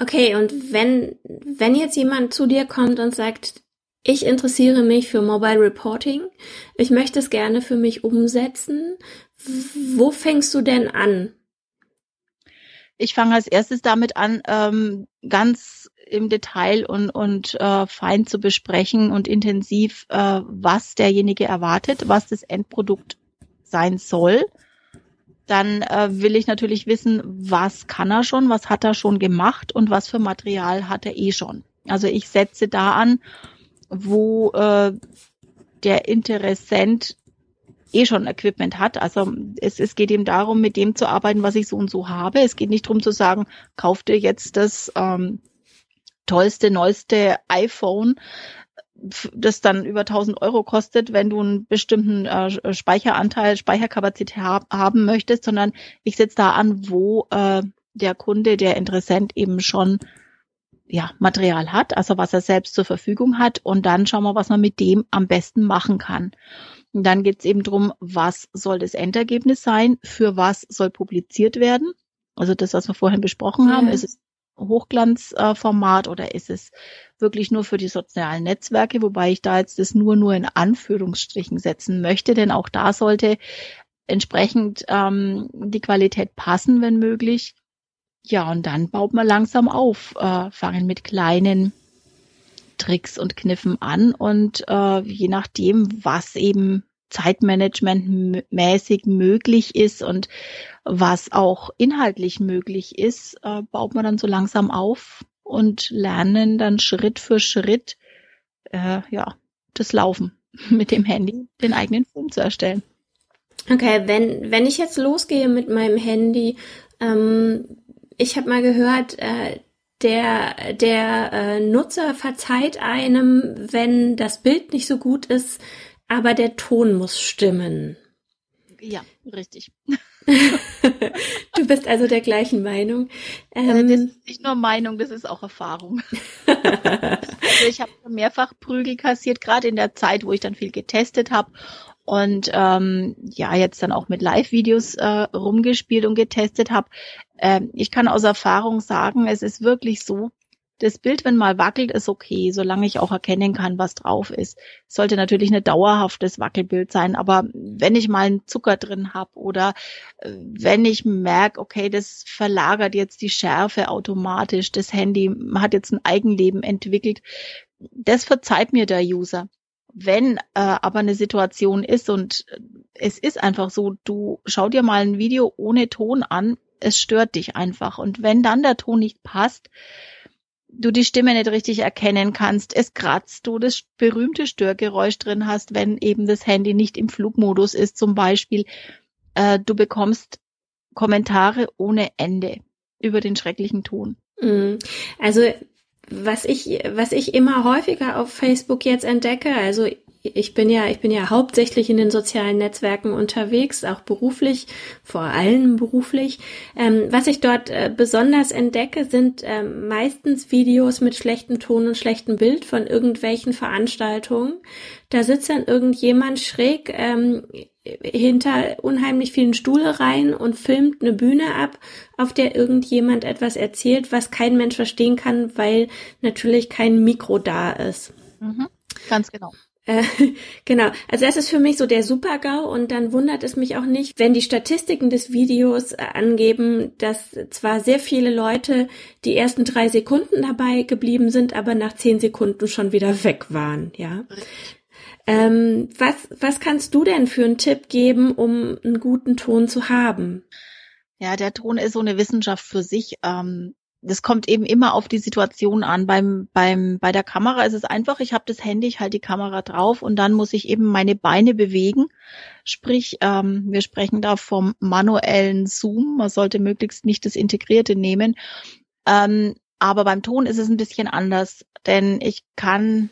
Okay, 0.00 0.36
und 0.36 0.72
wenn, 0.72 1.16
wenn 1.24 1.74
jetzt 1.74 1.96
jemand 1.96 2.32
zu 2.32 2.46
dir 2.46 2.66
kommt 2.66 3.00
und 3.00 3.14
sagt, 3.14 3.62
ich 4.04 4.24
interessiere 4.24 4.82
mich 4.82 5.08
für 5.08 5.22
Mobile 5.22 5.60
Reporting, 5.60 6.22
ich 6.76 6.90
möchte 6.90 7.18
es 7.18 7.30
gerne 7.30 7.60
für 7.60 7.76
mich 7.76 8.04
umsetzen, 8.04 8.96
wo 9.96 10.10
fängst 10.10 10.54
du 10.54 10.62
denn 10.62 10.88
an? 10.88 11.34
Ich 12.96 13.14
fange 13.14 13.34
als 13.34 13.46
erstes 13.46 13.80
damit 13.80 14.16
an, 14.16 14.42
ähm, 14.48 15.06
ganz 15.28 15.90
im 16.10 16.28
Detail 16.28 16.86
und, 16.86 17.10
und 17.10 17.54
äh, 17.60 17.86
fein 17.86 18.26
zu 18.26 18.38
besprechen 18.38 19.10
und 19.10 19.28
intensiv, 19.28 20.06
äh, 20.08 20.40
was 20.44 20.94
derjenige 20.94 21.44
erwartet, 21.44 22.08
was 22.08 22.26
das 22.26 22.42
Endprodukt 22.42 23.16
sein 23.62 23.98
soll. 23.98 24.44
Dann 25.46 25.82
äh, 25.82 26.08
will 26.10 26.36
ich 26.36 26.46
natürlich 26.46 26.86
wissen, 26.86 27.22
was 27.24 27.86
kann 27.86 28.10
er 28.10 28.22
schon, 28.22 28.48
was 28.50 28.68
hat 28.68 28.84
er 28.84 28.94
schon 28.94 29.18
gemacht 29.18 29.74
und 29.74 29.90
was 29.90 30.08
für 30.08 30.18
Material 30.18 30.88
hat 30.88 31.06
er 31.06 31.16
eh 31.16 31.32
schon. 31.32 31.64
Also 31.86 32.06
ich 32.06 32.28
setze 32.28 32.68
da 32.68 32.92
an, 32.92 33.20
wo 33.88 34.50
äh, 34.52 34.92
der 35.82 36.08
Interessent 36.08 37.16
eh 37.92 38.04
schon 38.04 38.26
Equipment 38.26 38.78
hat. 38.78 39.00
Also 39.00 39.32
es, 39.60 39.80
es 39.80 39.94
geht 39.94 40.10
ihm 40.10 40.24
darum, 40.24 40.60
mit 40.60 40.76
dem 40.76 40.94
zu 40.94 41.08
arbeiten, 41.08 41.42
was 41.42 41.54
ich 41.54 41.68
so 41.68 41.76
und 41.76 41.90
so 41.90 42.08
habe. 42.08 42.40
Es 42.40 42.56
geht 42.56 42.70
nicht 42.70 42.86
darum 42.86 43.02
zu 43.02 43.12
sagen, 43.12 43.46
kauf 43.76 44.02
dir 44.02 44.18
jetzt 44.18 44.56
das 44.56 44.92
ähm, 44.94 45.40
tollste, 46.28 46.70
neueste 46.70 47.36
iPhone, 47.48 48.14
das 49.32 49.60
dann 49.60 49.84
über 49.84 50.00
1000 50.00 50.40
Euro 50.42 50.62
kostet, 50.62 51.12
wenn 51.12 51.30
du 51.30 51.40
einen 51.40 51.66
bestimmten 51.66 52.26
äh, 52.26 52.74
Speicheranteil, 52.74 53.56
Speicherkapazität 53.56 54.36
hab, 54.36 54.72
haben 54.72 55.04
möchtest, 55.04 55.44
sondern 55.44 55.72
ich 56.02 56.16
setze 56.16 56.36
da 56.36 56.50
an, 56.50 56.88
wo 56.88 57.26
äh, 57.30 57.62
der 57.94 58.14
Kunde, 58.14 58.56
der 58.56 58.76
Interessent 58.76 59.32
eben 59.36 59.60
schon 59.60 59.98
ja, 60.86 61.10
Material 61.18 61.72
hat, 61.72 61.96
also 61.96 62.16
was 62.16 62.32
er 62.32 62.40
selbst 62.40 62.74
zur 62.74 62.84
Verfügung 62.84 63.38
hat 63.38 63.60
und 63.62 63.84
dann 63.84 64.06
schauen 64.06 64.24
wir, 64.24 64.34
was 64.34 64.48
man 64.48 64.60
mit 64.60 64.80
dem 64.80 65.04
am 65.10 65.26
besten 65.26 65.64
machen 65.64 65.98
kann. 65.98 66.32
Und 66.92 67.04
dann 67.04 67.22
geht 67.22 67.40
es 67.40 67.44
eben 67.44 67.62
drum, 67.62 67.92
was 68.00 68.48
soll 68.52 68.78
das 68.78 68.94
Endergebnis 68.94 69.62
sein, 69.62 69.98
für 70.02 70.36
was 70.36 70.66
soll 70.68 70.90
publiziert 70.90 71.56
werden. 71.56 71.92
Also 72.34 72.54
das, 72.54 72.72
was 72.72 72.88
wir 72.88 72.94
vorhin 72.94 73.20
besprochen 73.20 73.70
haben, 73.70 73.88
ist 73.88 74.04
es 74.04 74.18
Hochglanzformat 74.58 76.08
oder 76.08 76.34
ist 76.34 76.50
es 76.50 76.70
wirklich 77.18 77.50
nur 77.50 77.64
für 77.64 77.76
die 77.76 77.88
sozialen 77.88 78.44
Netzwerke, 78.44 79.02
wobei 79.02 79.30
ich 79.32 79.42
da 79.42 79.58
jetzt 79.58 79.78
das 79.78 79.94
nur 79.94 80.16
nur 80.16 80.34
in 80.34 80.46
Anführungsstrichen 80.46 81.58
setzen 81.58 82.00
möchte, 82.00 82.34
denn 82.34 82.50
auch 82.50 82.68
da 82.68 82.92
sollte 82.92 83.38
entsprechend 84.06 84.84
ähm, 84.88 85.48
die 85.52 85.80
Qualität 85.80 86.34
passen, 86.34 86.80
wenn 86.80 86.98
möglich. 86.98 87.54
Ja, 88.24 88.50
und 88.50 88.66
dann 88.66 88.90
baut 88.90 89.12
man 89.14 89.26
langsam 89.26 89.68
auf, 89.68 90.14
äh, 90.18 90.50
fangen 90.50 90.86
mit 90.86 91.04
kleinen 91.04 91.72
Tricks 92.78 93.18
und 93.18 93.36
Kniffen 93.36 93.80
an 93.80 94.14
und 94.14 94.64
äh, 94.68 95.00
je 95.00 95.28
nachdem, 95.28 95.88
was 96.04 96.36
eben 96.36 96.84
zeitmanagementmäßig 97.10 99.06
möglich 99.06 99.74
ist 99.74 100.02
und 100.02 100.28
was 100.84 101.32
auch 101.32 101.70
inhaltlich 101.76 102.40
möglich 102.40 102.98
ist, 102.98 103.36
äh, 103.42 103.62
baut 103.70 103.94
man 103.94 104.04
dann 104.04 104.18
so 104.18 104.26
langsam 104.26 104.70
auf 104.70 105.24
und 105.42 105.90
lernen 105.90 106.58
dann 106.58 106.78
Schritt 106.78 107.18
für 107.18 107.40
Schritt 107.40 107.96
äh, 108.70 109.00
ja, 109.10 109.34
das 109.74 109.92
Laufen 109.92 110.32
mit 110.70 110.90
dem 110.90 111.04
Handy, 111.04 111.48
den 111.62 111.72
eigenen 111.72 112.04
Film 112.04 112.30
zu 112.30 112.40
erstellen. 112.40 112.82
Okay, 113.70 114.02
wenn, 114.06 114.50
wenn 114.50 114.66
ich 114.66 114.78
jetzt 114.78 114.96
losgehe 114.96 115.48
mit 115.48 115.68
meinem 115.68 115.98
Handy, 115.98 116.56
ähm, 117.00 117.64
ich 118.16 118.36
habe 118.36 118.48
mal 118.48 118.62
gehört, 118.62 119.18
äh, 119.18 119.60
der, 120.02 120.74
der 120.74 121.32
äh, 121.32 121.60
Nutzer 121.60 122.14
verzeiht 122.14 122.80
einem, 122.80 123.54
wenn 123.56 124.16
das 124.16 124.42
Bild 124.42 124.72
nicht 124.72 124.86
so 124.86 124.96
gut 124.96 125.26
ist, 125.26 125.60
aber 126.08 126.34
der 126.34 126.56
Ton 126.56 126.94
muss 126.94 127.20
stimmen. 127.20 127.96
Ja, 128.80 129.02
richtig. 129.32 129.72
du 130.26 131.66
bist 131.66 131.86
also 131.88 132.06
der 132.06 132.20
gleichen 132.20 132.62
Meinung. 132.62 133.08
Ähm, 133.54 133.88
das 133.88 134.00
ist 134.00 134.26
nicht 134.26 134.42
nur 134.42 134.54
Meinung, 134.54 134.98
das 134.98 135.10
ist 135.10 135.28
auch 135.28 135.42
Erfahrung. 135.42 136.00
also 136.46 137.66
ich 137.68 137.80
habe 137.80 137.90
mehrfach 138.08 138.52
Prügel 138.60 138.96
kassiert, 138.96 139.40
gerade 139.40 139.68
in 139.68 139.76
der 139.76 139.94
Zeit, 139.94 140.24
wo 140.24 140.32
ich 140.32 140.40
dann 140.40 140.54
viel 140.54 140.70
getestet 140.70 141.30
habe 141.30 141.50
und 142.04 142.50
ähm, 142.54 143.16
ja 143.18 143.54
jetzt 143.54 143.82
dann 143.82 143.92
auch 143.92 144.08
mit 144.08 144.22
Live-Videos 144.22 144.94
äh, 144.94 145.06
rumgespielt 145.06 146.06
und 146.06 146.14
getestet 146.14 146.70
habe. 146.70 146.88
Ähm, 147.38 147.70
ich 147.74 147.90
kann 147.90 148.08
aus 148.08 148.24
Erfahrung 148.24 148.80
sagen, 148.80 149.26
es 149.26 149.42
ist 149.42 149.62
wirklich 149.62 150.04
so, 150.04 150.30
das 150.78 150.98
Bild, 150.98 151.24
wenn 151.24 151.36
mal 151.36 151.58
wackelt, 151.58 151.90
ist 151.90 152.08
okay, 152.08 152.52
solange 152.52 152.86
ich 152.86 152.98
auch 152.98 153.10
erkennen 153.10 153.52
kann, 153.52 153.78
was 153.78 153.94
drauf 153.94 154.30
ist. 154.30 154.58
Sollte 154.86 155.16
natürlich 155.16 155.52
ein 155.52 155.64
dauerhaftes 155.64 156.38
Wackelbild 156.38 156.92
sein, 156.92 157.16
aber 157.16 157.44
wenn 157.52 157.96
ich 157.96 158.08
mal 158.08 158.26
einen 158.26 158.46
Zucker 158.46 158.76
drin 158.76 159.12
habe 159.14 159.30
oder 159.34 159.74
äh, 160.18 160.30
wenn 160.30 160.84
ich 160.84 161.04
merke, 161.04 161.60
okay, 161.60 161.90
das 161.90 162.24
verlagert 162.26 162.94
jetzt 162.94 163.22
die 163.22 163.30
Schärfe 163.30 163.88
automatisch, 163.88 164.72
das 164.72 164.92
Handy 164.92 165.30
hat 165.56 165.74
jetzt 165.74 165.92
ein 165.92 166.00
Eigenleben 166.04 166.62
entwickelt, 166.62 167.22
das 167.78 168.24
verzeiht 168.24 168.72
mir 168.72 168.86
der 168.86 169.02
User. 169.02 169.48
Wenn 169.92 170.36
äh, 170.36 170.40
aber 170.54 171.00
eine 171.00 171.14
Situation 171.14 171.82
ist 171.82 172.08
und 172.10 172.44
es 172.94 173.18
ist 173.18 173.42
einfach 173.42 173.70
so, 173.70 173.94
du 174.04 174.40
schau 174.44 174.68
dir 174.68 174.82
mal 174.82 175.02
ein 175.02 175.18
Video 175.18 175.52
ohne 175.56 175.88
Ton 175.88 176.22
an, 176.22 176.56
es 176.80 177.00
stört 177.00 177.34
dich 177.34 177.56
einfach. 177.56 177.98
Und 177.98 178.22
wenn 178.22 178.42
dann 178.42 178.62
der 178.62 178.76
Ton 178.76 179.00
nicht 179.00 179.22
passt, 179.22 179.70
du 180.68 180.90
die 180.90 181.04
Stimme 181.04 181.34
nicht 181.34 181.48
richtig 181.48 181.80
erkennen 181.80 182.32
kannst, 182.32 182.76
es 182.76 182.94
kratzt, 182.94 183.46
du 183.46 183.58
das 183.58 183.82
berühmte 183.96 184.46
Störgeräusch 184.46 185.18
drin 185.18 185.46
hast, 185.46 185.74
wenn 185.74 185.98
eben 185.98 186.26
das 186.26 186.46
Handy 186.46 186.74
nicht 186.74 186.96
im 186.96 187.08
Flugmodus 187.08 187.74
ist 187.74 187.96
zum 187.96 188.14
Beispiel, 188.14 188.64
äh, 189.34 189.58
du 189.58 189.74
bekommst 189.74 190.40
Kommentare 190.94 191.68
ohne 191.76 192.10
Ende 192.16 192.58
über 193.00 193.20
den 193.20 193.36
schrecklichen 193.36 193.84
Ton. 193.84 194.16
Mhm. 194.40 194.78
Also 195.18 195.42
was 196.10 196.44
ich, 196.44 196.66
was 196.92 197.12
ich 197.12 197.34
immer 197.34 197.64
häufiger 197.64 198.18
auf 198.20 198.32
Facebook 198.32 198.84
jetzt 198.84 199.04
entdecke, 199.04 199.54
also 199.54 199.86
ich 200.34 200.54
bin 200.54 200.70
ja, 200.70 200.86
ich 200.86 201.00
bin 201.00 201.10
ja 201.10 201.30
hauptsächlich 201.30 201.90
in 201.90 201.96
den 201.96 202.10
sozialen 202.10 202.58
Netzwerken 202.58 203.12
unterwegs, 203.12 203.84
auch 203.84 204.00
beruflich, 204.00 204.66
vor 205.02 205.22
allem 205.22 205.76
beruflich. 205.76 206.38
Ähm, 206.76 207.08
was 207.10 207.26
ich 207.26 207.40
dort 207.40 207.70
äh, 207.70 207.92
besonders 207.94 208.50
entdecke, 208.50 209.04
sind 209.04 209.42
äh, 209.42 209.62
meistens 209.62 210.50
Videos 210.50 211.00
mit 211.00 211.14
schlechtem 211.14 211.58
Ton 211.58 211.86
und 211.86 211.96
schlechtem 211.96 212.36
Bild 212.36 212.64
von 212.64 212.86
irgendwelchen 212.86 213.52
Veranstaltungen. 213.52 214.54
Da 215.10 215.22
sitzt 215.22 215.48
dann 215.48 215.64
irgendjemand 215.64 216.38
schräg 216.38 216.92
ähm, 216.94 217.46
hinter 218.02 218.82
unheimlich 218.82 219.32
vielen 219.32 219.54
Stuhlereien 219.54 220.34
und 220.34 220.56
filmt 220.56 221.02
eine 221.02 221.12
Bühne 221.12 221.54
ab, 221.54 221.78
auf 222.16 222.32
der 222.32 222.54
irgendjemand 222.54 223.24
etwas 223.24 223.56
erzählt, 223.56 224.12
was 224.12 224.30
kein 224.30 224.56
Mensch 224.56 224.76
verstehen 224.76 225.16
kann, 225.16 225.56
weil 225.56 225.88
natürlich 226.20 226.68
kein 226.68 227.02
Mikro 227.02 227.38
da 227.38 227.72
ist. 227.72 228.12
Mhm, 228.40 228.68
ganz 229.08 229.30
genau. 229.30 229.52
Äh, 229.88 230.02
genau, 230.66 230.90
also 231.08 231.24
das 231.24 231.38
ist 231.38 231.48
für 231.48 231.58
mich 231.58 231.78
so 231.78 231.86
der 231.86 232.02
Super-GAU 232.02 232.70
und 232.70 232.90
dann 232.90 233.12
wundert 233.12 233.42
es 233.42 233.56
mich 233.56 233.76
auch 233.76 233.86
nicht, 233.86 234.18
wenn 234.18 234.34
die 234.34 234.42
Statistiken 234.42 235.08
des 235.08 235.32
Videos 235.32 235.92
äh, 235.92 236.04
angeben, 236.12 236.92
dass 236.98 237.30
zwar 237.50 237.80
sehr 237.80 237.98
viele 237.98 238.32
Leute 238.32 238.88
die 239.24 239.34
ersten 239.34 239.64
drei 239.64 239.88
Sekunden 239.88 240.42
dabei 240.42 240.82
geblieben 240.82 241.30
sind, 241.30 241.54
aber 241.54 241.74
nach 241.74 241.94
zehn 241.94 242.20
Sekunden 242.20 242.68
schon 242.68 242.92
wieder 242.92 243.24
weg 243.24 243.46
waren, 243.48 243.90
ja. 243.96 244.24
Ähm, 245.26 245.88
was, 245.96 246.16
was 246.38 246.60
kannst 246.60 246.94
du 246.94 247.04
denn 247.04 247.26
für 247.26 247.44
einen 247.44 247.58
Tipp 247.58 247.88
geben, 247.88 248.32
um 248.32 248.78
einen 248.84 249.00
guten 249.00 249.36
Ton 249.36 249.68
zu 249.68 249.88
haben? 249.88 250.44
Ja, 251.18 251.36
der 251.36 251.52
Ton 251.52 251.78
ist 251.78 251.94
so 251.94 252.00
eine 252.00 252.18
Wissenschaft 252.18 252.64
für 252.64 252.82
sich. 252.82 253.14
Ähm, 253.22 253.74
das 254.00 254.22
kommt 254.22 254.48
eben 254.48 254.64
immer 254.64 254.94
auf 254.94 255.08
die 255.08 255.18
Situation 255.18 255.82
an. 255.82 256.06
Beim, 256.06 256.48
beim, 256.52 256.98
bei 257.00 257.10
der 257.10 257.24
Kamera 257.24 257.64
ist 257.64 257.72
es 257.72 257.84
einfach, 257.84 258.20
ich 258.20 258.32
habe 258.32 258.44
das 258.46 258.64
Handy, 258.64 258.86
ich 258.86 259.00
halte 259.00 259.16
die 259.18 259.20
Kamera 259.20 259.62
drauf 259.62 260.02
und 260.02 260.16
dann 260.16 260.32
muss 260.32 260.52
ich 260.52 260.68
eben 260.68 260.84
meine 260.84 261.16
Beine 261.16 261.54
bewegen. 261.54 262.06
Sprich, 262.64 263.18
ähm, 263.20 263.66
wir 263.68 263.82
sprechen 263.82 264.22
da 264.22 264.36
vom 264.36 264.74
manuellen 264.78 265.66
Zoom. 265.66 266.16
Man 266.16 266.28
sollte 266.28 266.60
möglichst 266.60 267.04
nicht 267.04 267.26
das 267.26 267.34
Integrierte 267.34 267.96
nehmen. 267.96 268.36
Ähm, 269.06 269.56
aber 269.80 270.04
beim 270.04 270.22
Ton 270.22 270.46
ist 270.46 270.58
es 270.58 270.68
ein 270.68 270.76
bisschen 270.76 271.08
anders, 271.08 271.64
denn 271.86 272.20
ich 272.20 272.44
kann 272.56 273.10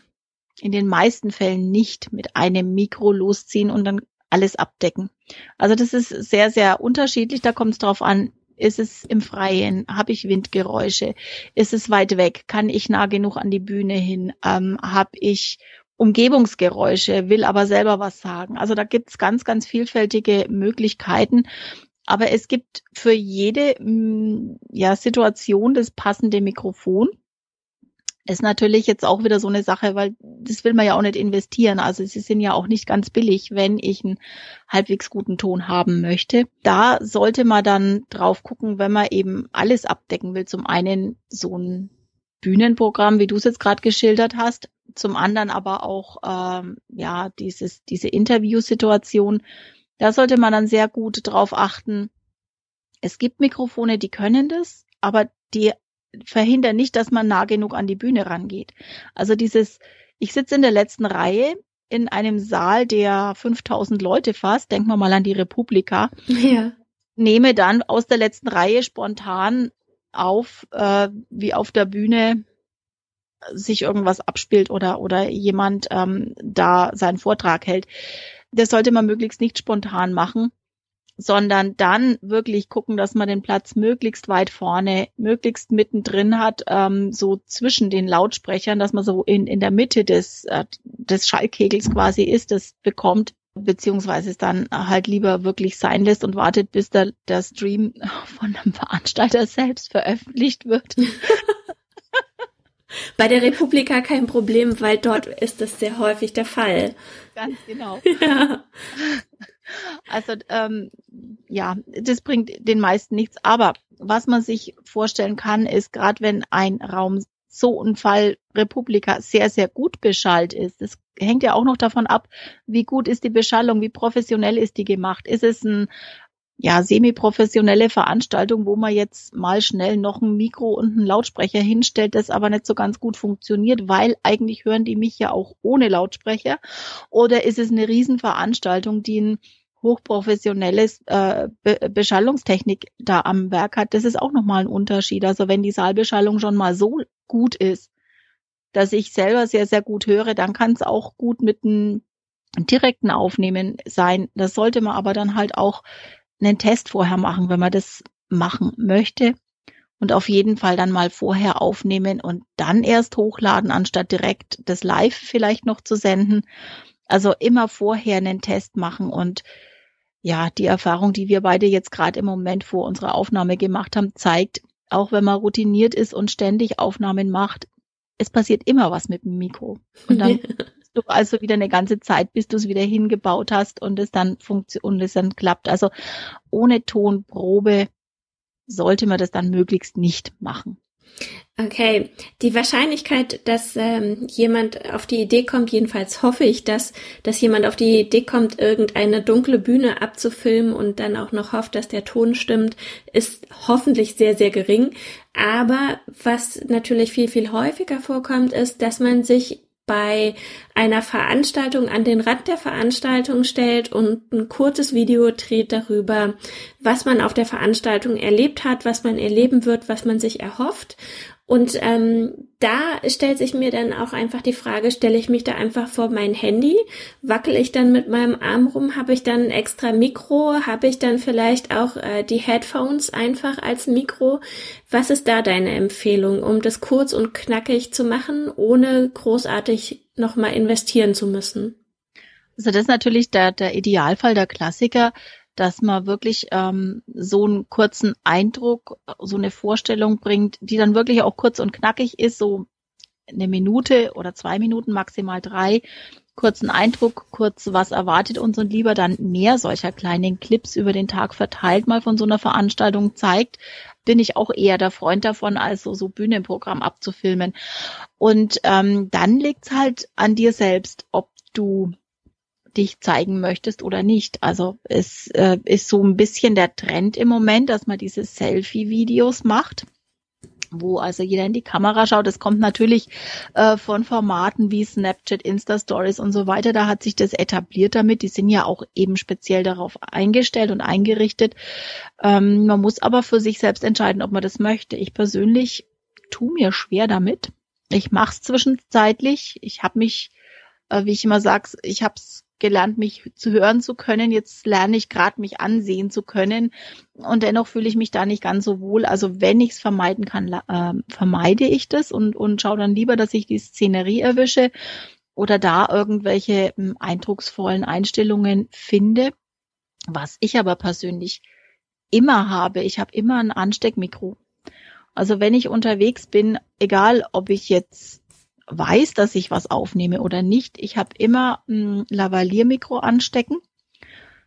in 0.61 0.73
den 0.73 0.87
meisten 0.87 1.33
Fällen 1.33 1.71
nicht 1.71 2.13
mit 2.13 2.37
einem 2.37 2.75
Mikro 2.75 3.13
losziehen 3.13 3.71
und 3.71 3.85
dann 3.85 4.01
alles 4.31 4.57
abdecken. 4.57 5.11
Also 5.59 5.75
das 5.75 5.93
ist 5.93 6.09
sehr, 6.09 6.51
sehr 6.51 6.81
unterschiedlich. 6.81 7.41
Da 7.41 7.53
kommt 7.53 7.73
es 7.73 7.79
darauf 7.79 8.03
an, 8.03 8.33
ist 8.57 8.79
es 8.79 9.05
im 9.05 9.21
Freien? 9.21 9.85
Habe 9.89 10.13
ich 10.13 10.29
Windgeräusche? 10.29 11.15
Ist 11.55 11.73
es 11.73 11.91
weit 11.91 12.17
weg? 12.17 12.45
Kann 12.47 12.69
ich 12.69 12.89
nah 12.89 13.07
genug 13.07 13.37
an 13.37 13.51
die 13.51 13.61
Bühne 13.61 13.95
hin? 13.95 14.33
Ähm, 14.45 14.79
Habe 14.83 15.11
ich 15.15 15.59
Umgebungsgeräusche, 15.97 17.29
will 17.29 17.45
aber 17.45 17.67
selber 17.67 17.99
was 17.99 18.21
sagen? 18.21 18.59
Also 18.59 18.75
da 18.75 18.85
gibt's 18.85 19.19
ganz, 19.19 19.45
ganz 19.45 19.67
vielfältige 19.67 20.47
Möglichkeiten. 20.49 21.45
Aber 22.07 22.31
es 22.31 22.49
gibt 22.49 22.83
für 22.95 23.13
jede 23.13 23.75
mm, 23.81 24.59
ja, 24.71 24.95
Situation 24.97 25.75
das 25.75 25.91
passende 25.91 26.41
Mikrofon 26.41 27.09
ist 28.29 28.43
natürlich 28.43 28.87
jetzt 28.87 29.05
auch 29.05 29.25
wieder 29.25 29.41
so 29.41 29.49
eine 29.49 29.63
Sache, 29.63 29.95
weil 29.95 30.17
das 30.41 30.65
will 30.65 30.75
man 30.75 30.87
ja 30.87 30.95
auch 30.95 31.03
nicht 31.03 31.17
investieren. 31.17 31.79
Also 31.79 32.05
sie 32.05 32.21
sind 32.21 32.41
ja 32.41 32.53
auch 32.53 32.67
nicht 32.67 32.87
ganz 32.87 33.11
billig, 33.11 33.51
wenn 33.51 33.79
ich 33.79 34.05
einen 34.05 34.19
halbwegs 34.69 35.11
guten 35.11 35.39
Ton 35.39 35.69
haben 35.69 36.01
möchte. 36.01 36.45
Da 36.63 36.99
sollte 37.01 37.45
man 37.45 37.65
dann 37.65 38.03
drauf 38.11 38.43
gucken, 38.43 38.79
wenn 38.79 38.93
man 38.93 39.09
eben 39.11 39.49
alles 39.53 39.85
abdecken 39.85 40.35
will. 40.35 40.45
Zum 40.45 40.67
einen 40.67 41.17
so 41.29 41.57
ein 41.57 41.91
Bühnenprogramm, 42.41 43.19
wie 43.19 43.27
du 43.27 43.37
es 43.37 43.45
jetzt 43.45 43.61
gerade 43.61 43.83
geschildert 43.83 44.37
hast, 44.37 44.69
zum 44.95 45.17
anderen 45.17 45.51
aber 45.51 45.85
auch 45.85 46.19
ähm, 46.25 46.77
ja 46.89 47.31
dieses 47.39 47.85
diese 47.85 48.09
Interviewsituation. 48.09 49.43
Da 49.99 50.13
sollte 50.13 50.39
man 50.39 50.53
dann 50.53 50.67
sehr 50.67 50.89
gut 50.89 51.21
drauf 51.23 51.53
achten. 51.53 52.11
Es 53.01 53.19
gibt 53.19 53.41
Mikrofone, 53.41 53.99
die 53.99 54.11
können 54.11 54.49
das, 54.49 54.85
aber 55.01 55.31
die 55.55 55.73
verhindern 56.25 56.77
nicht, 56.77 56.97
dass 56.97 57.11
man 57.11 57.29
nah 57.29 57.45
genug 57.45 57.75
an 57.75 57.87
die 57.87 57.97
Bühne 57.97 58.27
rangeht. 58.27 58.73
Also 59.15 59.35
dieses, 59.35 59.79
ich 60.19 60.33
sitze 60.33 60.55
in 60.55 60.63
der 60.63 60.71
letzten 60.71 61.07
Reihe 61.07 61.55
in 61.89 62.09
einem 62.09 62.39
Saal, 62.39 62.87
der 62.87 63.35
5000 63.37 64.03
Leute 64.03 64.35
fasst, 64.35 64.73
denken 64.73 64.89
wir 64.89 64.97
mal 64.97 65.13
an 65.13 65.23
die 65.23 65.33
Republika, 65.33 66.11
ja. 66.27 66.73
nehme 67.15 67.55
dann 67.55 67.83
aus 67.83 68.07
der 68.07 68.19
letzten 68.19 68.49
Reihe 68.49 68.83
spontan 68.83 69.71
auf, 70.13 70.67
äh, 70.73 71.09
wie 71.31 71.55
auf 71.55 71.71
der 71.71 71.85
Bühne 71.85 72.45
sich 73.53 73.83
irgendwas 73.83 74.21
abspielt 74.21 74.71
oder, 74.71 75.01
oder 75.01 75.29
jemand 75.29 75.87
ähm, 75.91 76.35
da 76.43 76.91
seinen 76.95 77.19
Vortrag 77.19 77.67
hält. 77.67 77.87
Das 78.51 78.71
sollte 78.71 78.91
man 78.91 79.07
möglichst 79.07 79.41
nicht 79.41 79.59
spontan 79.59 80.13
machen, 80.13 80.51
sondern 81.17 81.77
dann 81.77 82.19
wirklich 82.21 82.69
gucken, 82.69 82.97
dass 82.97 83.15
man 83.15 83.29
den 83.29 83.43
Platz 83.43 83.75
möglichst 83.75 84.29
weit 84.29 84.51
vorne, 84.51 85.09
möglichst 85.17 85.73
mittendrin 85.73 86.39
hat, 86.39 86.63
ähm, 86.67 87.13
so 87.13 87.41
zwischen 87.47 87.91
den 87.91 88.07
Lautsprechern, 88.07 88.79
dass 88.79 88.93
man 88.93 89.05
so 89.05 89.25
in, 89.25 89.47
in 89.47 89.61
der 89.61 89.71
Mitte 89.71 90.05
des, 90.05 90.45
äh, 90.45 90.65
des 90.85 91.27
Schallkegels 91.27 91.91
quasi 91.91 92.23
ist, 92.25 92.51
das 92.51 92.75
bekommt, 92.83 93.35
beziehungsweise 93.55 94.31
es 94.31 94.39
dann 94.39 94.69
halt 94.71 95.07
lieber 95.07 95.43
wirklich 95.43 95.79
sein 95.79 96.05
lässt 96.05 96.23
und 96.25 96.35
wartet, 96.35 96.71
bis 96.71 96.91
der, 96.91 97.13
der 97.29 97.43
Stream 97.43 97.95
von 98.39 98.55
einem 98.55 98.75
Veranstalter 98.75 99.47
selbst 99.47 99.91
veröffentlicht 99.91 100.67
wird. 100.67 100.97
Bei 103.17 103.29
der 103.29 103.43
Republika 103.43 104.01
kein 104.01 104.27
Problem, 104.27 104.81
weil 104.81 104.99
dort 104.99 105.27
ist 105.27 105.61
das 105.61 105.81
sehr 105.81 105.99
häufig 105.99 106.33
der 106.33 106.45
Fall. 106.45 106.95
Ganz 107.35 107.57
genau. 107.67 108.01
Ja. 108.21 108.65
Also 110.09 110.35
ähm, 110.49 110.91
ja, 111.49 111.77
das 111.87 112.21
bringt 112.21 112.51
den 112.59 112.81
meisten 112.81 113.15
nichts. 113.15 113.37
Aber 113.43 113.75
was 113.99 114.27
man 114.27 114.43
sich 114.43 114.75
vorstellen 114.85 115.37
kann, 115.37 115.67
ist 115.67 115.93
gerade 115.93 116.21
wenn 116.21 116.45
ein 116.51 116.81
Raum 116.83 117.21
so 117.49 117.83
ein 117.83 117.97
Fall 117.97 118.37
Republika 118.55 119.21
sehr, 119.21 119.49
sehr 119.49 119.69
gut 119.69 120.01
beschallt 120.01 120.53
ist. 120.53 120.81
Das 120.81 120.99
hängt 121.19 121.43
ja 121.43 121.55
auch 121.55 121.65
noch 121.65 121.77
davon 121.77 122.07
ab, 122.07 122.29
wie 122.67 122.85
gut 122.85 123.09
ist 123.09 123.25
die 123.25 123.31
Beschallung, 123.31 123.81
wie 123.81 123.89
professionell 123.89 124.59
ist 124.59 124.77
die 124.77 124.85
gemacht. 124.85 125.27
Ist 125.27 125.43
es 125.43 125.65
ein 125.65 125.89
ja, 126.59 126.83
semi-professionelle 126.83 127.91
Veranstaltung, 127.91 128.65
wo 128.65 128.77
man 128.77 128.93
jetzt 128.93 129.35
mal 129.35 129.61
schnell 129.61 129.99
noch 129.99 130.23
ein 130.23 130.37
Mikro 130.37 130.73
und 130.73 130.93
einen 130.93 131.07
Lautsprecher 131.07 131.61
hinstellt, 131.61 132.15
das 132.15 132.31
aber 132.31 132.49
nicht 132.49 132.67
so 132.67 132.75
ganz 132.75 132.99
gut 132.99 133.17
funktioniert, 133.17 133.89
weil 133.89 134.17
eigentlich 134.23 134.65
hören 134.65 134.85
die 134.85 134.97
mich 134.97 135.19
ja 135.19 135.33
auch 135.33 135.55
ohne 135.61 135.89
Lautsprecher. 135.89 136.59
Oder 137.11 137.45
ist 137.45 137.59
es 137.59 137.71
eine 137.71 137.89
Riesenveranstaltung, 137.89 139.03
die 139.03 139.21
ein 139.21 139.39
hochprofessionelles 139.87 141.01
äh, 141.07 141.49
Be 141.63 141.79
Beschallungstechnik 141.91 142.93
da 142.99 143.23
am 143.23 143.51
Werk 143.51 143.77
hat, 143.77 143.95
das 143.95 144.05
ist 144.05 144.21
auch 144.21 144.33
nochmal 144.33 144.63
ein 144.63 144.67
Unterschied. 144.67 145.25
Also 145.25 145.49
wenn 145.49 145.63
die 145.63 145.73
Saalbeschallung 145.73 146.39
schon 146.39 146.57
mal 146.57 146.75
so 146.75 147.01
gut 147.27 147.55
ist, 147.55 147.91
dass 148.73 148.93
ich 148.93 149.13
selber 149.13 149.47
sehr, 149.47 149.67
sehr 149.67 149.83
gut 149.83 150.07
höre, 150.07 150.35
dann 150.35 150.53
kann 150.53 150.73
es 150.73 150.83
auch 150.83 151.17
gut 151.17 151.41
mit 151.41 151.65
einem 151.65 152.03
direkten 152.59 153.11
Aufnehmen 153.11 153.77
sein. 153.87 154.29
Das 154.35 154.55
sollte 154.55 154.81
man 154.81 154.95
aber 154.95 155.13
dann 155.13 155.35
halt 155.35 155.57
auch 155.57 155.83
einen 156.41 156.59
Test 156.59 156.91
vorher 156.91 157.17
machen, 157.17 157.49
wenn 157.49 157.61
man 157.61 157.71
das 157.71 158.03
machen 158.29 158.73
möchte. 158.77 159.35
Und 159.99 160.13
auf 160.13 160.29
jeden 160.29 160.59
Fall 160.59 160.77
dann 160.77 160.91
mal 160.91 161.09
vorher 161.09 161.63
aufnehmen 161.63 162.21
und 162.21 162.45
dann 162.57 162.83
erst 162.83 163.17
hochladen, 163.17 163.71
anstatt 163.71 164.13
direkt 164.13 164.59
das 164.67 164.85
Live 164.85 165.15
vielleicht 165.15 165.65
noch 165.65 165.81
zu 165.81 165.97
senden. 165.97 166.43
Also 167.07 167.33
immer 167.39 167.69
vorher 167.69 168.19
einen 168.19 168.43
Test 168.43 168.77
machen 168.77 169.09
und 169.09 169.43
ja, 170.27 170.51
die 170.51 170.67
Erfahrung, 170.67 171.13
die 171.13 171.29
wir 171.29 171.41
beide 171.41 171.67
jetzt 171.67 171.93
gerade 171.93 172.19
im 172.19 172.25
Moment 172.25 172.65
vor 172.65 172.85
unserer 172.85 173.15
Aufnahme 173.15 173.57
gemacht 173.57 173.95
haben, 173.95 174.11
zeigt, 174.17 174.61
auch 174.91 175.13
wenn 175.13 175.23
man 175.23 175.39
routiniert 175.39 175.95
ist 175.95 176.13
und 176.13 176.33
ständig 176.33 176.81
Aufnahmen 176.81 177.31
macht, 177.31 177.69
es 178.19 178.29
passiert 178.29 178.63
immer 178.65 178.91
was 178.91 179.09
mit 179.09 179.25
dem 179.25 179.39
Mikro. 179.39 179.79
Und 180.09 180.19
dann 180.19 180.41
du 180.95 181.03
also 181.07 181.41
wieder 181.43 181.55
eine 181.55 181.69
ganze 181.69 182.01
Zeit, 182.01 182.33
bis 182.33 182.49
du 182.49 182.57
es 182.57 182.67
wieder 182.67 182.83
hingebaut 182.83 183.53
hast 183.53 183.81
und 183.81 184.01
es 184.01 184.11
dann 184.11 184.37
funktioniert 184.41 184.83
und 184.83 185.01
es 185.01 185.13
dann 185.13 185.37
klappt. 185.37 185.69
Also 185.69 185.91
ohne 186.51 186.85
Tonprobe 186.85 187.87
sollte 188.67 189.07
man 189.07 189.19
das 189.19 189.31
dann 189.31 189.51
möglichst 189.51 189.97
nicht 189.97 190.35
machen. 190.41 190.77
Okay, 191.59 192.11
die 192.43 192.55
Wahrscheinlichkeit, 192.55 193.49
dass 193.49 193.77
ähm, 193.77 194.27
jemand 194.31 194.93
auf 194.93 195.07
die 195.07 195.23
Idee 195.23 195.45
kommt, 195.45 195.71
jedenfalls 195.71 196.23
hoffe 196.23 196.45
ich, 196.45 196.65
dass, 196.65 196.93
dass 197.23 197.41
jemand 197.41 197.65
auf 197.65 197.77
die 197.77 198.01
Idee 198.01 198.23
kommt, 198.23 198.61
irgendeine 198.61 199.23
dunkle 199.23 199.59
Bühne 199.59 200.03
abzufilmen 200.03 200.75
und 200.75 201.01
dann 201.01 201.17
auch 201.17 201.33
noch 201.33 201.55
hofft, 201.55 201.75
dass 201.75 201.89
der 201.89 202.05
Ton 202.05 202.35
stimmt, 202.35 202.77
ist 203.11 203.47
hoffentlich 203.67 204.17
sehr, 204.17 204.37
sehr 204.37 204.51
gering. 204.51 204.91
Aber 205.33 205.99
was 206.23 206.63
natürlich 206.69 207.13
viel, 207.13 207.29
viel 207.29 207.51
häufiger 207.53 208.01
vorkommt, 208.01 208.53
ist, 208.53 208.83
dass 208.83 209.01
man 209.01 209.25
sich 209.25 209.66
bei 209.87 210.35
einer 210.75 211.01
Veranstaltung 211.01 211.89
an 211.89 212.03
den 212.03 212.21
Rand 212.21 212.49
der 212.49 212.59
Veranstaltung 212.59 213.45
stellt 213.45 213.93
und 213.93 214.33
ein 214.33 214.49
kurzes 214.49 214.93
Video 214.93 215.31
dreht 215.31 215.73
darüber, 215.73 216.35
was 216.81 217.05
man 217.05 217.21
auf 217.21 217.35
der 217.35 217.47
Veranstaltung 217.47 218.17
erlebt 218.17 218.65
hat, 218.65 218.85
was 218.85 219.05
man 219.05 219.17
erleben 219.17 219.65
wird, 219.65 219.89
was 219.89 220.05
man 220.05 220.19
sich 220.19 220.41
erhofft 220.41 220.97
und 221.47 221.79
ähm, 221.81 222.49
da 222.59 223.01
stellt 223.09 223.39
sich 223.39 223.55
mir 223.55 223.71
dann 223.71 223.93
auch 223.93 224.13
einfach 224.13 224.43
die 224.43 224.53
Frage, 224.53 224.91
stelle 224.91 225.17
ich 225.17 225.29
mich 225.29 225.45
da 225.45 225.53
einfach 225.53 225.87
vor 225.87 226.11
mein 226.11 226.35
Handy, 226.35 226.77
wackel 227.23 227.55
ich 227.55 227.71
dann 227.71 227.93
mit 227.93 228.09
meinem 228.09 228.35
Arm 228.35 228.67
rum, 228.67 228.97
habe 228.97 229.13
ich 229.13 229.23
dann 229.23 229.43
ein 229.43 229.51
extra 229.51 229.93
Mikro, 229.93 230.55
habe 230.67 230.89
ich 230.89 230.99
dann 230.99 231.21
vielleicht 231.21 231.77
auch 231.77 231.97
äh, 231.97 232.25
die 232.25 232.39
Headphones 232.39 233.11
einfach 233.11 233.59
als 233.59 233.87
Mikro. 233.87 234.41
Was 234.91 235.11
ist 235.11 235.29
da 235.29 235.41
deine 235.41 235.71
Empfehlung, 235.71 236.43
um 236.43 236.63
das 236.63 236.81
kurz 236.81 237.13
und 237.13 237.33
knackig 237.33 237.95
zu 237.95 238.03
machen, 238.03 238.51
ohne 238.51 239.09
großartig 239.09 240.09
nochmal 240.17 240.55
investieren 240.55 241.15
zu 241.15 241.29
müssen? 241.29 241.77
Also 242.59 242.73
das 242.73 242.83
ist 242.83 242.89
natürlich 242.89 243.31
der, 243.31 243.53
der 243.53 243.77
Idealfall, 243.77 244.35
der 244.35 244.49
Klassiker 244.49 245.13
dass 245.57 245.83
man 245.83 246.07
wirklich 246.07 246.47
ähm, 246.53 247.03
so 247.13 247.45
einen 247.45 247.69
kurzen 247.69 248.15
Eindruck, 248.25 248.99
so 249.19 249.37
eine 249.37 249.51
Vorstellung 249.51 250.19
bringt, 250.19 250.59
die 250.61 250.77
dann 250.77 250.95
wirklich 250.95 251.23
auch 251.23 251.37
kurz 251.37 251.59
und 251.59 251.73
knackig 251.73 252.19
ist, 252.19 252.39
so 252.39 252.67
eine 253.29 253.49
Minute 253.49 254.13
oder 254.15 254.35
zwei 254.35 254.59
Minuten, 254.59 254.93
maximal 254.93 255.41
drei, 255.41 255.83
kurzen 256.37 256.71
Eindruck, 256.71 257.27
kurz 257.31 257.71
was 257.73 257.91
erwartet 257.91 258.39
uns 258.39 258.59
und 258.59 258.73
lieber 258.73 258.95
dann 258.95 259.17
mehr 259.19 259.59
solcher 259.59 259.91
kleinen 259.91 260.39
Clips 260.39 260.77
über 260.77 260.93
den 260.93 261.09
Tag 261.09 261.35
verteilt 261.35 261.89
mal 261.89 262.03
von 262.03 262.19
so 262.19 262.25
einer 262.25 262.39
Veranstaltung 262.39 263.17
zeigt, 263.17 263.59
bin 264.05 264.19
ich 264.19 264.37
auch 264.37 264.51
eher 264.55 264.79
der 264.79 264.91
Freund 264.91 265.25
davon, 265.25 265.57
als 265.57 265.83
so, 265.83 265.95
so 265.95 266.09
Bühnenprogramm 266.09 266.83
abzufilmen. 266.83 267.55
Und 268.19 268.61
ähm, 268.63 269.11
dann 269.11 269.41
liegt's 269.41 269.73
halt 269.73 270.09
an 270.15 270.35
dir 270.35 270.53
selbst, 270.53 271.07
ob 271.11 271.31
du 271.55 271.93
dich 272.77 273.01
zeigen 273.01 273.41
möchtest 273.41 273.83
oder 273.83 274.03
nicht. 274.03 274.43
Also 274.43 274.79
es 274.85 275.29
äh, 275.29 275.59
ist 275.65 275.89
so 275.89 276.03
ein 276.03 276.17
bisschen 276.17 276.55
der 276.55 276.75
Trend 276.77 277.17
im 277.17 277.29
Moment, 277.29 277.71
dass 277.71 277.87
man 277.87 277.99
diese 277.99 278.25
Selfie-Videos 278.25 279.45
macht 279.45 279.87
wo 280.71 280.99
also 280.99 281.23
jeder 281.23 281.45
in 281.45 281.53
die 281.53 281.63
Kamera 281.63 282.07
schaut. 282.07 282.27
Das 282.27 282.39
kommt 282.39 282.59
natürlich 282.59 283.09
äh, 283.55 283.77
von 283.77 284.05
Formaten 284.05 284.71
wie 284.71 284.85
Snapchat, 284.85 285.43
Insta 285.43 285.79
Stories 285.79 286.21
und 286.21 286.33
so 286.33 286.47
weiter. 286.47 286.73
Da 286.73 286.87
hat 286.87 287.03
sich 287.03 287.17
das 287.17 287.33
etabliert 287.33 287.95
damit. 287.95 288.23
Die 288.23 288.29
sind 288.29 288.49
ja 288.49 288.65
auch 288.65 288.83
eben 288.95 289.17
speziell 289.17 289.63
darauf 289.63 289.97
eingestellt 290.03 290.71
und 290.71 290.81
eingerichtet. 290.81 291.55
Ähm, 292.23 292.67
man 292.67 292.81
muss 292.81 293.01
aber 293.01 293.23
für 293.23 293.41
sich 293.41 293.59
selbst 293.59 293.85
entscheiden, 293.85 294.23
ob 294.23 294.33
man 294.33 294.43
das 294.43 294.59
möchte. 294.59 294.97
Ich 294.97 295.15
persönlich 295.15 295.87
tu 296.31 296.53
mir 296.53 296.73
schwer 296.73 297.07
damit. 297.07 297.53
Ich 297.91 298.11
mache 298.11 298.33
es 298.33 298.43
zwischenzeitlich. 298.43 299.59
Ich 299.63 299.83
habe 299.83 299.99
mich, 299.99 300.31
äh, 300.89 301.05
wie 301.05 301.13
ich 301.13 301.25
immer 301.25 301.41
sage, 301.41 301.71
ich 301.83 302.03
habe 302.03 302.15
es 302.17 302.46
gelernt, 302.59 302.99
mich 302.99 303.31
zu 303.35 303.51
hören 303.51 303.81
zu 303.81 303.95
können. 303.95 304.31
Jetzt 304.31 304.67
lerne 304.67 304.97
ich 304.97 305.09
gerade, 305.09 305.41
mich 305.41 305.61
ansehen 305.61 306.11
zu 306.11 306.23
können. 306.23 306.71
Und 307.15 307.43
dennoch 307.43 307.67
fühle 307.67 307.89
ich 307.89 307.97
mich 307.97 308.11
da 308.11 308.27
nicht 308.27 308.43
ganz 308.43 308.65
so 308.65 308.81
wohl. 308.81 309.05
Also 309.05 309.41
wenn 309.41 309.61
ich 309.61 309.73
es 309.73 309.81
vermeiden 309.81 310.25
kann, 310.25 310.53
äh, 310.53 310.95
vermeide 311.09 311.65
ich 311.65 311.89
das 311.89 312.13
und, 312.13 312.37
und 312.37 312.61
schaue 312.61 312.79
dann 312.79 312.95
lieber, 312.95 313.17
dass 313.17 313.35
ich 313.35 313.47
die 313.47 313.59
Szenerie 313.59 314.21
erwische 314.21 314.71
oder 315.35 315.59
da 315.59 315.89
irgendwelche 315.91 316.77
äh, 316.77 316.93
eindrucksvollen 316.99 317.85
Einstellungen 317.85 318.69
finde. 318.71 319.33
Was 320.09 320.37
ich 320.41 320.59
aber 320.59 320.77
persönlich 320.77 321.43
immer 322.11 322.49
habe, 322.49 322.83
ich 322.83 322.99
habe 322.99 323.13
immer 323.13 323.39
ein 323.39 323.53
Ansteckmikro. 323.53 324.37
Also 325.15 325.41
wenn 325.41 325.55
ich 325.55 325.69
unterwegs 325.69 326.27
bin, 326.27 326.59
egal 326.79 327.25
ob 327.33 327.51
ich 327.51 327.69
jetzt 327.69 328.23
weiß, 328.69 329.15
dass 329.15 329.35
ich 329.35 329.51
was 329.51 329.71
aufnehme 329.71 330.21
oder 330.21 330.43
nicht. 330.43 330.77
Ich 330.79 330.97
habe 330.97 331.11
immer 331.19 331.63
ein 331.69 332.05
Lavalliermikro 332.11 332.99
anstecken. 332.99 333.59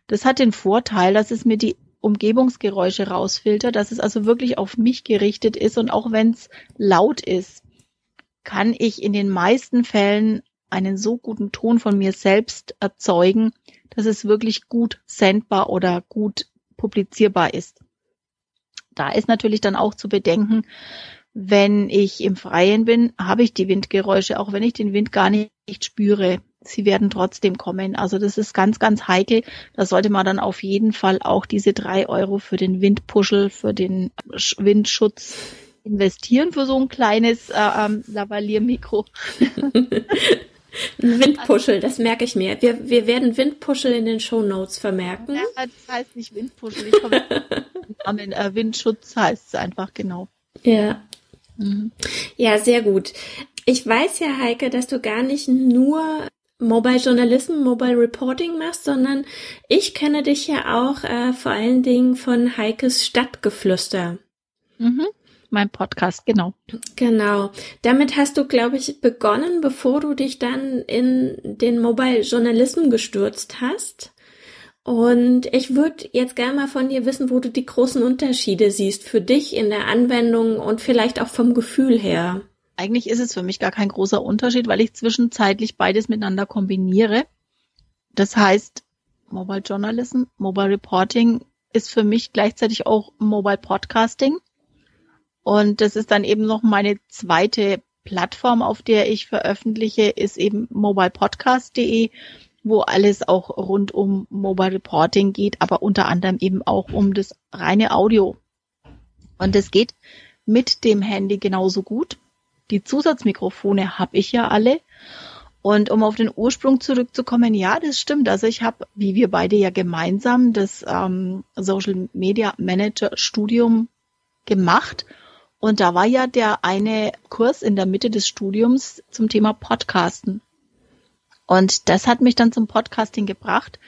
Das 0.06 0.24
hat 0.24 0.38
den 0.38 0.52
Vorteil, 0.52 1.14
dass 1.14 1.30
es 1.30 1.44
mir 1.44 1.56
die 1.56 1.76
Umgebungsgeräusche 2.00 3.08
rausfiltert, 3.08 3.76
dass 3.76 3.92
es 3.92 4.00
also 4.00 4.24
wirklich 4.24 4.58
auf 4.58 4.76
mich 4.76 5.04
gerichtet 5.04 5.56
ist 5.56 5.78
und 5.78 5.90
auch 5.90 6.10
wenn 6.10 6.30
es 6.30 6.48
laut 6.76 7.20
ist, 7.20 7.62
kann 8.42 8.74
ich 8.76 9.02
in 9.02 9.12
den 9.12 9.28
meisten 9.28 9.84
Fällen 9.84 10.42
einen 10.70 10.96
so 10.96 11.18
guten 11.18 11.52
Ton 11.52 11.78
von 11.78 11.98
mir 11.98 12.12
selbst 12.12 12.74
erzeugen, 12.80 13.52
dass 13.90 14.06
es 14.06 14.24
wirklich 14.24 14.68
gut 14.68 15.00
sendbar 15.04 15.68
oder 15.68 16.02
gut 16.08 16.46
publizierbar 16.76 17.52
ist. 17.54 17.80
Da 18.92 19.10
ist 19.10 19.28
natürlich 19.28 19.60
dann 19.60 19.76
auch 19.76 19.94
zu 19.94 20.08
bedenken, 20.08 20.62
wenn 21.32 21.88
ich 21.88 22.22
im 22.22 22.36
Freien 22.36 22.84
bin, 22.84 23.12
habe 23.18 23.42
ich 23.42 23.54
die 23.54 23.68
Windgeräusche, 23.68 24.40
auch 24.40 24.52
wenn 24.52 24.62
ich 24.62 24.72
den 24.72 24.92
Wind 24.92 25.12
gar 25.12 25.30
nicht, 25.30 25.50
spüre. 25.82 26.40
Sie 26.62 26.84
werden 26.84 27.08
trotzdem 27.08 27.56
kommen. 27.56 27.96
Also 27.96 28.18
das 28.18 28.36
ist 28.36 28.52
ganz, 28.52 28.78
ganz 28.78 29.08
heikel. 29.08 29.42
Da 29.74 29.86
sollte 29.86 30.10
man 30.10 30.26
dann 30.26 30.38
auf 30.38 30.62
jeden 30.62 30.92
Fall 30.92 31.18
auch 31.20 31.46
diese 31.46 31.72
drei 31.72 32.08
Euro 32.08 32.38
für 32.38 32.56
den 32.56 32.80
Windpuschel, 32.80 33.48
für 33.48 33.72
den 33.72 34.10
Windschutz 34.58 35.38
investieren 35.84 36.52
für 36.52 36.66
so 36.66 36.78
ein 36.78 36.88
kleines 36.88 37.50
äh, 37.50 37.54
ähm, 37.56 38.04
Lavalliermikro. 38.06 39.06
Windpuschel, 40.98 41.80
das 41.80 41.98
merke 41.98 42.24
ich 42.24 42.36
mir. 42.36 42.60
Wir, 42.60 42.88
wir 42.88 43.06
werden 43.06 43.36
Windpuschel 43.36 43.92
in 43.92 44.04
den 44.04 44.20
Show 44.20 44.42
Notes 44.42 44.78
vermerken. 44.78 45.34
Ja, 45.34 45.42
das 45.56 45.94
heißt 45.94 46.16
nicht 46.16 46.34
Windpuschel, 46.34 46.88
ich 46.88 47.00
komme 47.00 47.24
Namen, 48.04 48.32
äh, 48.32 48.54
Windschutz 48.54 49.16
heißt 49.16 49.48
es 49.48 49.54
einfach 49.54 49.92
genau. 49.94 50.28
Ja. 50.62 51.02
Ja, 52.36 52.58
sehr 52.58 52.82
gut. 52.82 53.12
Ich 53.66 53.86
weiß 53.86 54.18
ja, 54.20 54.38
Heike, 54.38 54.70
dass 54.70 54.86
du 54.86 55.00
gar 55.00 55.22
nicht 55.22 55.48
nur 55.48 56.28
Mobile 56.58 56.98
Journalism, 56.98 57.62
Mobile 57.62 57.98
Reporting 57.98 58.58
machst, 58.58 58.84
sondern 58.84 59.24
ich 59.68 59.94
kenne 59.94 60.22
dich 60.22 60.46
ja 60.46 60.82
auch 60.82 61.04
äh, 61.04 61.32
vor 61.32 61.52
allen 61.52 61.82
Dingen 61.82 62.16
von 62.16 62.56
Heikes 62.56 63.06
Stadtgeflüster. 63.06 64.18
Mhm. 64.78 65.06
Mein 65.50 65.68
Podcast, 65.68 66.26
genau. 66.26 66.54
Genau. 66.94 67.50
Damit 67.82 68.16
hast 68.16 68.36
du, 68.36 68.46
glaube 68.46 68.76
ich, 68.76 69.00
begonnen, 69.00 69.60
bevor 69.60 70.00
du 70.00 70.14
dich 70.14 70.38
dann 70.38 70.82
in 70.82 71.38
den 71.42 71.80
Mobile 71.80 72.20
Journalism 72.20 72.88
gestürzt 72.88 73.60
hast. 73.60 74.12
Und 74.82 75.46
ich 75.46 75.74
würde 75.74 76.08
jetzt 76.12 76.36
gerne 76.36 76.54
mal 76.54 76.68
von 76.68 76.88
dir 76.88 77.04
wissen, 77.04 77.30
wo 77.30 77.38
du 77.38 77.50
die 77.50 77.66
großen 77.66 78.02
Unterschiede 78.02 78.70
siehst 78.70 79.02
für 79.04 79.20
dich 79.20 79.54
in 79.54 79.68
der 79.68 79.86
Anwendung 79.86 80.58
und 80.58 80.80
vielleicht 80.80 81.20
auch 81.20 81.28
vom 81.28 81.54
Gefühl 81.54 81.98
her. 81.98 82.42
Eigentlich 82.76 83.10
ist 83.10 83.20
es 83.20 83.34
für 83.34 83.42
mich 83.42 83.58
gar 83.58 83.72
kein 83.72 83.88
großer 83.88 84.22
Unterschied, 84.22 84.66
weil 84.66 84.80
ich 84.80 84.94
zwischenzeitlich 84.94 85.76
beides 85.76 86.08
miteinander 86.08 86.46
kombiniere. 86.46 87.24
Das 88.14 88.36
heißt, 88.36 88.84
Mobile 89.28 89.60
Journalism, 89.60 90.24
Mobile 90.38 90.70
Reporting 90.70 91.44
ist 91.72 91.90
für 91.90 92.02
mich 92.04 92.32
gleichzeitig 92.32 92.86
auch 92.86 93.12
Mobile 93.18 93.58
Podcasting. 93.58 94.38
Und 95.42 95.80
das 95.80 95.94
ist 95.94 96.10
dann 96.10 96.24
eben 96.24 96.46
noch 96.46 96.62
meine 96.62 96.98
zweite 97.08 97.82
Plattform, 98.04 98.62
auf 98.62 98.82
der 98.82 99.10
ich 99.10 99.26
veröffentliche, 99.26 100.08
ist 100.10 100.38
eben 100.38 100.66
mobilepodcast.de, 100.70 102.10
wo 102.62 102.80
alles 102.80 103.26
auch 103.26 103.50
rund 103.50 103.92
um 103.92 104.26
Mobile 104.30 104.72
Reporting 104.72 105.32
geht, 105.32 105.60
aber 105.60 105.82
unter 105.82 106.06
anderem 106.06 106.36
eben 106.40 106.62
auch 106.62 106.92
um 106.92 107.14
das 107.14 107.34
reine 107.52 107.92
Audio. 107.92 108.36
Und 109.38 109.56
es 109.56 109.70
geht 109.70 109.94
mit 110.44 110.84
dem 110.84 111.00
Handy 111.00 111.38
genauso 111.38 111.82
gut. 111.82 112.18
Die 112.70 112.84
Zusatzmikrofone 112.84 113.98
habe 113.98 114.16
ich 114.16 114.32
ja 114.32 114.48
alle. 114.48 114.80
Und 115.62 115.90
um 115.90 116.02
auf 116.02 116.16
den 116.16 116.30
Ursprung 116.34 116.80
zurückzukommen, 116.80 117.54
ja, 117.54 117.80
das 117.80 118.00
stimmt. 118.00 118.28
Also 118.28 118.46
ich 118.46 118.62
habe, 118.62 118.86
wie 118.94 119.14
wir 119.14 119.30
beide 119.30 119.56
ja 119.56 119.70
gemeinsam, 119.70 120.52
das 120.52 120.84
ähm, 120.86 121.44
Social 121.54 122.08
Media 122.12 122.54
Manager 122.56 123.10
Studium 123.14 123.88
gemacht. 124.46 125.04
Und 125.58 125.80
da 125.80 125.94
war 125.94 126.06
ja 126.06 126.26
der 126.26 126.64
eine 126.64 127.12
Kurs 127.28 127.62
in 127.62 127.76
der 127.76 127.84
Mitte 127.84 128.08
des 128.08 128.26
Studiums 128.26 129.02
zum 129.10 129.28
Thema 129.28 129.52
Podcasten. 129.52 130.40
Und 131.50 131.88
das 131.88 132.06
hat 132.06 132.20
mich 132.20 132.36
dann 132.36 132.52
zum 132.52 132.68
Podcasting 132.68 133.26
gebracht. 133.26 133.80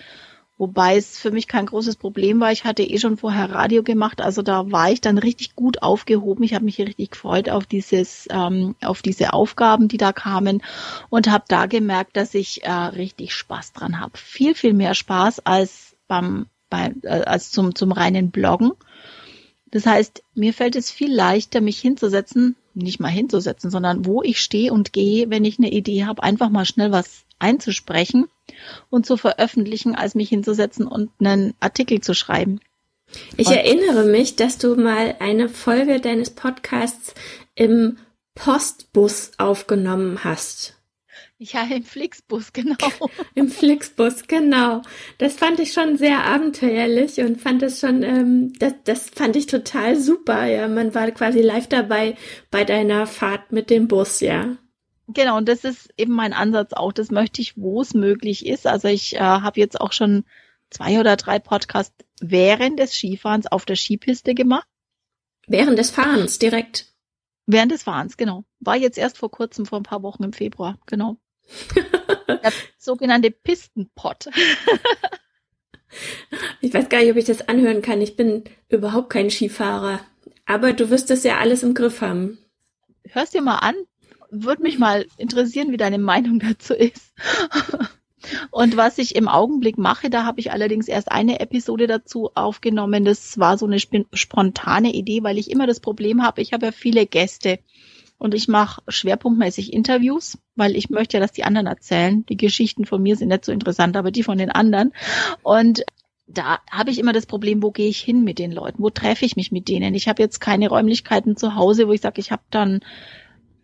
Wobei 0.58 0.96
es 0.96 1.16
für 1.16 1.30
mich 1.30 1.46
kein 1.46 1.66
großes 1.66 1.94
Problem 1.94 2.40
war. 2.40 2.50
Ich 2.50 2.64
hatte 2.64 2.82
eh 2.82 2.98
schon 2.98 3.16
vorher 3.16 3.52
Radio 3.52 3.84
gemacht, 3.84 4.20
also 4.20 4.42
da 4.42 4.72
war 4.72 4.90
ich 4.90 5.00
dann 5.00 5.16
richtig 5.16 5.54
gut 5.54 5.80
aufgehoben. 5.80 6.42
Ich 6.42 6.54
habe 6.54 6.64
mich 6.64 6.78
richtig 6.80 7.12
gefreut 7.12 7.48
auf 7.48 7.64
dieses, 7.66 8.26
ähm, 8.30 8.74
auf 8.82 9.00
diese 9.00 9.32
Aufgaben, 9.32 9.86
die 9.86 9.96
da 9.96 10.12
kamen 10.12 10.60
und 11.08 11.30
habe 11.30 11.44
da 11.46 11.66
gemerkt, 11.66 12.16
dass 12.16 12.34
ich 12.34 12.64
äh, 12.64 12.70
richtig 12.72 13.32
Spaß 13.32 13.74
dran 13.74 14.00
habe. 14.00 14.18
Viel 14.18 14.56
viel 14.56 14.72
mehr 14.72 14.94
Spaß 14.94 15.46
als 15.46 15.94
beim, 16.08 16.46
bei, 16.68 16.92
äh, 17.02 17.22
als 17.22 17.52
zum 17.52 17.76
zum 17.76 17.92
reinen 17.92 18.32
Bloggen. 18.32 18.72
Das 19.70 19.86
heißt, 19.86 20.24
mir 20.34 20.52
fällt 20.52 20.74
es 20.74 20.90
viel 20.90 21.14
leichter, 21.14 21.60
mich 21.60 21.78
hinzusetzen, 21.78 22.56
nicht 22.74 22.98
mal 22.98 23.08
hinzusetzen, 23.08 23.70
sondern 23.70 24.04
wo 24.04 24.20
ich 24.20 24.40
stehe 24.40 24.72
und 24.72 24.92
gehe, 24.92 25.30
wenn 25.30 25.44
ich 25.44 25.58
eine 25.58 25.70
Idee 25.70 26.06
habe, 26.06 26.24
einfach 26.24 26.50
mal 26.50 26.64
schnell 26.64 26.90
was 26.90 27.24
einzusprechen 27.42 28.28
und 28.90 29.04
zu 29.04 29.16
veröffentlichen, 29.16 29.94
als 29.94 30.14
mich 30.14 30.28
hinzusetzen 30.28 30.86
und 30.86 31.10
einen 31.20 31.54
Artikel 31.60 32.00
zu 32.00 32.14
schreiben. 32.14 32.60
Ich 33.36 33.48
und 33.48 33.54
erinnere 33.54 34.04
mich, 34.04 34.36
dass 34.36 34.58
du 34.58 34.76
mal 34.76 35.16
eine 35.18 35.48
Folge 35.48 36.00
deines 36.00 36.30
Podcasts 36.30 37.14
im 37.54 37.98
Postbus 38.34 39.32
aufgenommen 39.38 40.24
hast. 40.24 40.76
Ja, 41.38 41.64
im 41.64 41.82
Flixbus, 41.82 42.52
genau. 42.52 42.76
Im 43.34 43.48
Flixbus, 43.48 44.28
genau. 44.28 44.82
Das 45.18 45.34
fand 45.34 45.58
ich 45.58 45.72
schon 45.72 45.96
sehr 45.96 46.24
abenteuerlich 46.24 47.18
und 47.18 47.40
fand 47.40 47.62
das 47.62 47.80
schon, 47.80 48.04
ähm, 48.04 48.52
das, 48.60 48.74
das 48.84 49.10
fand 49.10 49.34
ich 49.34 49.46
total 49.46 49.96
super. 49.96 50.46
Ja, 50.46 50.68
man 50.68 50.94
war 50.94 51.10
quasi 51.10 51.40
live 51.40 51.66
dabei 51.66 52.16
bei 52.52 52.62
deiner 52.64 53.08
Fahrt 53.08 53.50
mit 53.50 53.70
dem 53.70 53.88
Bus, 53.88 54.20
ja. 54.20 54.56
Genau, 55.08 55.36
und 55.36 55.48
das 55.48 55.64
ist 55.64 55.90
eben 55.96 56.12
mein 56.12 56.32
Ansatz 56.32 56.72
auch. 56.72 56.92
Das 56.92 57.10
möchte 57.10 57.42
ich, 57.42 57.56
wo 57.56 57.80
es 57.82 57.94
möglich 57.94 58.46
ist. 58.46 58.66
Also 58.66 58.88
ich 58.88 59.16
äh, 59.16 59.18
habe 59.18 59.60
jetzt 59.60 59.80
auch 59.80 59.92
schon 59.92 60.24
zwei 60.70 61.00
oder 61.00 61.16
drei 61.16 61.38
Podcasts 61.38 61.94
während 62.20 62.78
des 62.78 62.94
Skifahrens 62.94 63.46
auf 63.46 63.64
der 63.64 63.76
Skipiste 63.76 64.34
gemacht. 64.34 64.66
Während 65.46 65.78
des 65.78 65.90
Fahrens 65.90 66.38
direkt. 66.38 66.86
Während 67.46 67.72
des 67.72 67.82
Fahrens, 67.82 68.16
genau. 68.16 68.44
War 68.60 68.76
jetzt 68.76 68.96
erst 68.96 69.18
vor 69.18 69.30
kurzem, 69.30 69.66
vor 69.66 69.80
ein 69.80 69.84
paar 69.84 70.02
Wochen 70.02 70.22
im 70.22 70.32
Februar, 70.32 70.78
genau. 70.86 71.16
Der 72.28 72.52
sogenannte 72.78 73.30
Pistenpot. 73.30 74.28
ich 76.60 76.72
weiß 76.72 76.88
gar 76.88 77.00
nicht, 77.00 77.10
ob 77.10 77.16
ich 77.16 77.24
das 77.24 77.48
anhören 77.48 77.82
kann. 77.82 78.00
Ich 78.00 78.16
bin 78.16 78.44
überhaupt 78.68 79.10
kein 79.10 79.30
Skifahrer. 79.30 80.00
Aber 80.46 80.72
du 80.72 80.90
wirst 80.90 81.10
das 81.10 81.24
ja 81.24 81.38
alles 81.38 81.62
im 81.62 81.74
Griff 81.74 82.00
haben. 82.00 82.38
Hörst 83.08 83.34
dir 83.34 83.42
mal 83.42 83.58
an, 83.58 83.74
würde 84.32 84.62
mich 84.62 84.78
mal 84.78 85.06
interessieren, 85.18 85.70
wie 85.70 85.76
deine 85.76 85.98
Meinung 85.98 86.40
dazu 86.40 86.74
ist. 86.74 87.12
Und 88.50 88.76
was 88.76 88.98
ich 88.98 89.16
im 89.16 89.28
Augenblick 89.28 89.78
mache, 89.78 90.08
da 90.08 90.24
habe 90.24 90.40
ich 90.40 90.52
allerdings 90.52 90.88
erst 90.88 91.10
eine 91.10 91.40
Episode 91.40 91.86
dazu 91.86 92.30
aufgenommen. 92.34 93.04
Das 93.04 93.38
war 93.38 93.58
so 93.58 93.66
eine 93.66 93.78
spontane 93.80 94.92
Idee, 94.92 95.22
weil 95.22 95.38
ich 95.38 95.50
immer 95.50 95.66
das 95.66 95.80
Problem 95.80 96.22
habe, 96.22 96.40
ich 96.40 96.52
habe 96.52 96.66
ja 96.66 96.72
viele 96.72 97.04
Gäste 97.04 97.58
und 98.18 98.34
ich 98.34 98.46
mache 98.46 98.82
schwerpunktmäßig 98.86 99.72
Interviews, 99.72 100.38
weil 100.54 100.76
ich 100.76 100.88
möchte 100.88 101.16
ja, 101.16 101.20
dass 101.20 101.32
die 101.32 101.42
anderen 101.42 101.66
erzählen. 101.66 102.24
Die 102.26 102.36
Geschichten 102.36 102.84
von 102.84 103.02
mir 103.02 103.16
sind 103.16 103.28
nicht 103.28 103.44
so 103.44 103.50
interessant, 103.50 103.96
aber 103.96 104.12
die 104.12 104.22
von 104.22 104.38
den 104.38 104.50
anderen. 104.50 104.92
Und 105.42 105.82
da 106.28 106.60
habe 106.70 106.90
ich 106.90 107.00
immer 107.00 107.12
das 107.12 107.26
Problem, 107.26 107.62
wo 107.62 107.72
gehe 107.72 107.88
ich 107.88 107.98
hin 107.98 108.22
mit 108.22 108.38
den 108.38 108.52
Leuten? 108.52 108.82
Wo 108.82 108.90
treffe 108.90 109.24
ich 109.24 109.34
mich 109.34 109.50
mit 109.50 109.68
denen? 109.68 109.94
Ich 109.94 110.06
habe 110.06 110.22
jetzt 110.22 110.40
keine 110.40 110.68
Räumlichkeiten 110.68 111.36
zu 111.36 111.56
Hause, 111.56 111.88
wo 111.88 111.92
ich 111.92 112.00
sage, 112.00 112.20
ich 112.20 112.30
habe 112.30 112.42
dann 112.50 112.80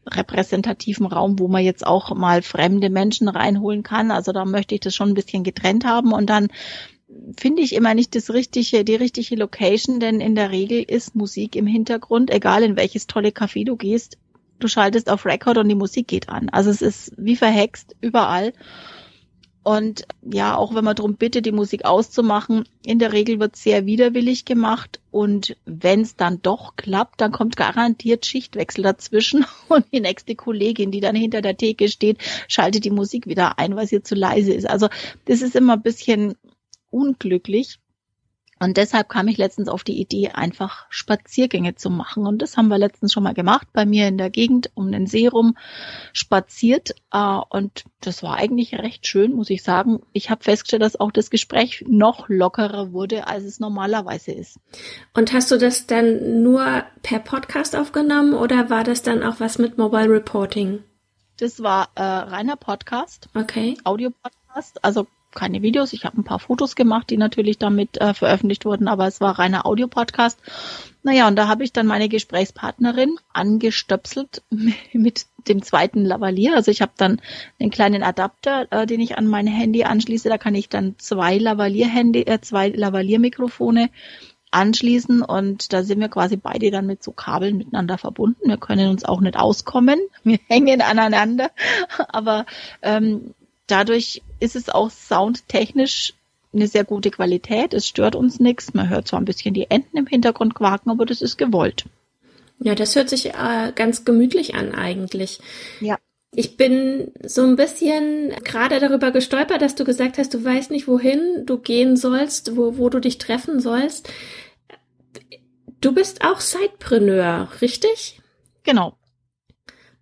repräsentativen 0.08 1.06
Raum, 1.06 1.38
wo 1.38 1.48
man 1.48 1.64
jetzt 1.64 1.86
auch 1.86 2.14
mal 2.14 2.42
fremde 2.42 2.90
Menschen 2.90 3.28
reinholen 3.28 3.82
kann. 3.82 4.10
Also 4.10 4.32
da 4.32 4.44
möchte 4.44 4.74
ich 4.74 4.80
das 4.80 4.94
schon 4.94 5.10
ein 5.10 5.14
bisschen 5.14 5.44
getrennt 5.44 5.84
haben 5.84 6.12
und 6.12 6.28
dann 6.28 6.48
finde 7.38 7.62
ich 7.62 7.74
immer 7.74 7.94
nicht 7.94 8.14
das 8.14 8.30
richtige, 8.30 8.84
die 8.84 8.94
richtige 8.94 9.36
Location, 9.36 10.00
denn 10.00 10.20
in 10.20 10.34
der 10.34 10.50
Regel 10.50 10.82
ist 10.82 11.14
Musik 11.14 11.56
im 11.56 11.66
Hintergrund, 11.66 12.30
egal 12.30 12.62
in 12.62 12.76
welches 12.76 13.06
tolle 13.06 13.30
Café 13.30 13.64
du 13.64 13.76
gehst. 13.76 14.18
Du 14.58 14.68
schaltest 14.68 15.08
auf 15.08 15.24
Record 15.24 15.58
und 15.58 15.68
die 15.68 15.74
Musik 15.74 16.08
geht 16.08 16.28
an. 16.28 16.48
Also 16.50 16.70
es 16.70 16.82
ist 16.82 17.12
wie 17.16 17.36
verhext 17.36 17.94
überall. 18.00 18.52
Und 19.62 20.06
ja, 20.22 20.56
auch 20.56 20.74
wenn 20.74 20.84
man 20.84 20.96
darum 20.96 21.16
bittet, 21.16 21.44
die 21.44 21.52
Musik 21.52 21.84
auszumachen, 21.84 22.64
in 22.86 22.98
der 22.98 23.12
Regel 23.12 23.38
wird 23.38 23.56
sehr 23.56 23.86
widerwillig 23.86 24.44
gemacht. 24.44 25.00
Und 25.10 25.56
wenn 25.66 26.02
es 26.02 26.16
dann 26.16 26.40
doch 26.40 26.76
klappt, 26.76 27.20
dann 27.20 27.32
kommt 27.32 27.56
garantiert 27.56 28.24
Schichtwechsel 28.24 28.84
dazwischen 28.84 29.44
und 29.68 29.84
die 29.92 30.00
nächste 30.00 30.34
Kollegin, 30.36 30.90
die 30.90 31.00
dann 31.00 31.16
hinter 31.16 31.42
der 31.42 31.56
Theke 31.56 31.88
steht, 31.88 32.18
schaltet 32.48 32.84
die 32.84 32.90
Musik 32.90 33.26
wieder 33.26 33.58
ein, 33.58 33.76
weil 33.76 33.86
sie 33.86 34.02
zu 34.02 34.14
leise 34.14 34.52
ist. 34.54 34.68
Also 34.68 34.88
das 35.26 35.42
ist 35.42 35.56
immer 35.56 35.74
ein 35.74 35.82
bisschen 35.82 36.34
unglücklich. 36.90 37.78
Und 38.60 38.76
deshalb 38.76 39.08
kam 39.08 39.28
ich 39.28 39.38
letztens 39.38 39.68
auf 39.68 39.84
die 39.84 40.00
Idee, 40.00 40.30
einfach 40.30 40.86
Spaziergänge 40.90 41.74
zu 41.74 41.90
machen. 41.90 42.26
Und 42.26 42.42
das 42.42 42.56
haben 42.56 42.68
wir 42.68 42.78
letztens 42.78 43.12
schon 43.12 43.22
mal 43.22 43.34
gemacht, 43.34 43.68
bei 43.72 43.86
mir 43.86 44.08
in 44.08 44.18
der 44.18 44.30
Gegend 44.30 44.70
um 44.74 44.90
den 44.90 45.06
See 45.06 45.28
rum 45.28 45.56
spaziert. 46.12 46.94
Äh, 47.12 47.38
und 47.50 47.84
das 48.00 48.22
war 48.22 48.36
eigentlich 48.36 48.74
recht 48.74 49.06
schön, 49.06 49.34
muss 49.34 49.50
ich 49.50 49.62
sagen. 49.62 50.00
Ich 50.12 50.30
habe 50.30 50.44
festgestellt, 50.44 50.82
dass 50.82 50.98
auch 50.98 51.12
das 51.12 51.30
Gespräch 51.30 51.84
noch 51.86 52.28
lockerer 52.28 52.92
wurde, 52.92 53.26
als 53.26 53.44
es 53.44 53.60
normalerweise 53.60 54.32
ist. 54.32 54.58
Und 55.14 55.32
hast 55.32 55.50
du 55.50 55.58
das 55.58 55.86
dann 55.86 56.42
nur 56.42 56.84
per 57.02 57.20
Podcast 57.20 57.76
aufgenommen 57.76 58.34
oder 58.34 58.70
war 58.70 58.84
das 58.84 59.02
dann 59.02 59.22
auch 59.22 59.40
was 59.40 59.58
mit 59.58 59.78
Mobile 59.78 60.10
Reporting? 60.10 60.82
Das 61.38 61.62
war 61.62 61.90
äh, 61.94 62.02
reiner 62.02 62.56
Podcast. 62.56 63.28
Okay. 63.34 63.76
Audio-Podcast. 63.84 64.84
Also 64.84 65.06
keine 65.34 65.62
Videos. 65.62 65.92
Ich 65.92 66.04
habe 66.04 66.18
ein 66.18 66.24
paar 66.24 66.38
Fotos 66.38 66.76
gemacht, 66.76 67.10
die 67.10 67.16
natürlich 67.16 67.58
damit 67.58 68.00
äh, 68.00 68.14
veröffentlicht 68.14 68.64
wurden, 68.64 68.88
aber 68.88 69.06
es 69.06 69.20
war 69.20 69.38
reiner 69.38 69.66
Audiopodcast. 69.66 70.38
Naja, 71.02 71.28
und 71.28 71.36
da 71.36 71.48
habe 71.48 71.64
ich 71.64 71.72
dann 71.72 71.86
meine 71.86 72.08
Gesprächspartnerin 72.08 73.16
angestöpselt 73.32 74.42
mit 74.92 75.26
dem 75.48 75.62
zweiten 75.62 76.04
Lavalier. 76.04 76.54
Also 76.54 76.70
ich 76.70 76.82
habe 76.82 76.92
dann 76.96 77.20
einen 77.60 77.70
kleinen 77.70 78.02
Adapter, 78.02 78.66
äh, 78.70 78.86
den 78.86 79.00
ich 79.00 79.16
an 79.16 79.26
mein 79.26 79.46
Handy 79.46 79.84
anschließe. 79.84 80.28
Da 80.28 80.38
kann 80.38 80.54
ich 80.54 80.68
dann 80.68 80.96
zwei 80.98 81.38
Lavalier-Handy, 81.38 82.22
äh, 82.22 82.40
zwei 82.40 82.68
Lavalier-Mikrofone 82.68 83.90
anschließen 84.50 85.22
und 85.22 85.72
da 85.72 85.82
sind 85.82 86.00
wir 86.00 86.08
quasi 86.08 86.36
beide 86.36 86.70
dann 86.70 86.86
mit 86.86 87.02
so 87.02 87.12
Kabeln 87.12 87.58
miteinander 87.58 87.98
verbunden. 87.98 88.48
Wir 88.48 88.56
können 88.56 88.88
uns 88.88 89.04
auch 89.04 89.20
nicht 89.20 89.36
auskommen. 89.36 90.00
Wir 90.24 90.38
hängen 90.48 90.80
aneinander. 90.80 91.50
Aber 92.08 92.46
ähm, 92.82 93.34
dadurch 93.68 94.22
ist 94.40 94.56
es 94.56 94.68
auch 94.68 94.90
soundtechnisch 94.90 96.14
eine 96.52 96.66
sehr 96.66 96.84
gute 96.84 97.10
Qualität. 97.10 97.74
Es 97.74 97.86
stört 97.86 98.16
uns 98.16 98.40
nichts. 98.40 98.74
Man 98.74 98.88
hört 98.88 99.08
zwar 99.08 99.20
ein 99.20 99.26
bisschen 99.26 99.54
die 99.54 99.70
Enten 99.70 99.96
im 99.96 100.06
Hintergrund 100.06 100.54
quaken, 100.54 100.90
aber 100.90 101.06
das 101.06 101.22
ist 101.22 101.36
gewollt. 101.36 101.84
Ja, 102.60 102.74
das 102.74 102.96
hört 102.96 103.08
sich 103.08 103.34
äh, 103.34 103.72
ganz 103.74 104.04
gemütlich 104.04 104.54
an 104.54 104.74
eigentlich. 104.74 105.40
Ja. 105.80 105.98
Ich 106.34 106.56
bin 106.56 107.12
so 107.24 107.42
ein 107.42 107.56
bisschen 107.56 108.30
gerade 108.44 108.80
darüber 108.80 109.12
gestolpert, 109.12 109.62
dass 109.62 109.74
du 109.74 109.84
gesagt 109.84 110.18
hast, 110.18 110.34
du 110.34 110.44
weißt 110.44 110.70
nicht, 110.70 110.88
wohin 110.88 111.46
du 111.46 111.58
gehen 111.58 111.96
sollst, 111.96 112.56
wo, 112.56 112.76
wo 112.76 112.90
du 112.90 113.00
dich 113.00 113.18
treffen 113.18 113.60
sollst. 113.60 114.10
Du 115.80 115.92
bist 115.92 116.24
auch 116.24 116.40
Sidepreneur, 116.40 117.48
richtig? 117.62 118.20
Genau. 118.64 118.98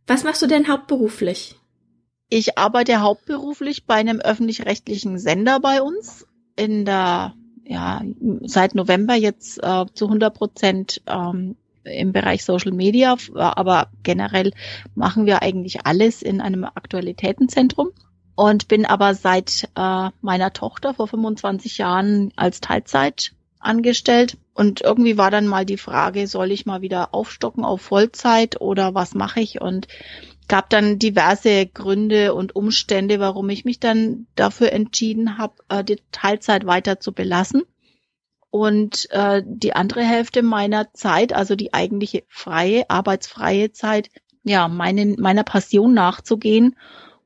Was 0.06 0.24
machst 0.24 0.42
du 0.42 0.46
denn 0.46 0.68
hauptberuflich? 0.68 1.56
Ich 2.28 2.58
arbeite 2.58 3.00
hauptberuflich 3.00 3.86
bei 3.86 3.94
einem 3.94 4.20
öffentlich-rechtlichen 4.20 5.18
Sender 5.18 5.60
bei 5.60 5.80
uns. 5.80 6.26
In 6.56 6.84
der, 6.84 7.34
ja, 7.64 8.02
seit 8.42 8.74
November 8.74 9.14
jetzt 9.14 9.62
äh, 9.62 9.84
zu 9.92 10.06
100 10.06 10.34
Prozent 10.34 11.02
ähm, 11.06 11.56
im 11.84 12.12
Bereich 12.12 12.44
Social 12.44 12.72
Media, 12.72 13.16
aber 13.34 13.90
generell 14.02 14.52
machen 14.94 15.26
wir 15.26 15.42
eigentlich 15.42 15.86
alles 15.86 16.22
in 16.22 16.40
einem 16.40 16.64
Aktualitätenzentrum. 16.64 17.90
Und 18.34 18.68
bin 18.68 18.84
aber 18.84 19.14
seit 19.14 19.68
äh, 19.76 20.10
meiner 20.20 20.52
Tochter 20.52 20.94
vor 20.94 21.08
25 21.08 21.78
Jahren 21.78 22.32
als 22.36 22.60
Teilzeit 22.60 23.32
angestellt. 23.60 24.38
Und 24.54 24.80
irgendwie 24.80 25.18
war 25.18 25.30
dann 25.30 25.46
mal 25.46 25.66
die 25.66 25.76
Frage, 25.76 26.26
soll 26.26 26.50
ich 26.50 26.66
mal 26.66 26.80
wieder 26.80 27.14
aufstocken 27.14 27.64
auf 27.64 27.82
Vollzeit 27.82 28.60
oder 28.60 28.94
was 28.94 29.14
mache 29.14 29.40
ich? 29.40 29.60
Und 29.60 29.88
gab 30.48 30.70
dann 30.70 30.98
diverse 30.98 31.66
Gründe 31.66 32.34
und 32.34 32.54
Umstände, 32.54 33.20
warum 33.20 33.50
ich 33.50 33.64
mich 33.64 33.80
dann 33.80 34.26
dafür 34.34 34.72
entschieden 34.72 35.38
habe, 35.38 35.54
äh, 35.68 35.84
die 35.84 36.00
Teilzeit 36.12 36.66
weiter 36.66 37.00
zu 37.00 37.12
belassen 37.12 37.62
und 38.50 39.10
äh, 39.10 39.42
die 39.44 39.74
andere 39.74 40.02
Hälfte 40.02 40.42
meiner 40.42 40.92
Zeit, 40.94 41.32
also 41.32 41.56
die 41.56 41.74
eigentliche 41.74 42.24
freie, 42.28 42.88
arbeitsfreie 42.88 43.72
Zeit, 43.72 44.10
ja, 44.44 44.68
meinen, 44.68 45.20
meiner 45.20 45.44
Passion 45.44 45.92
nachzugehen 45.92 46.76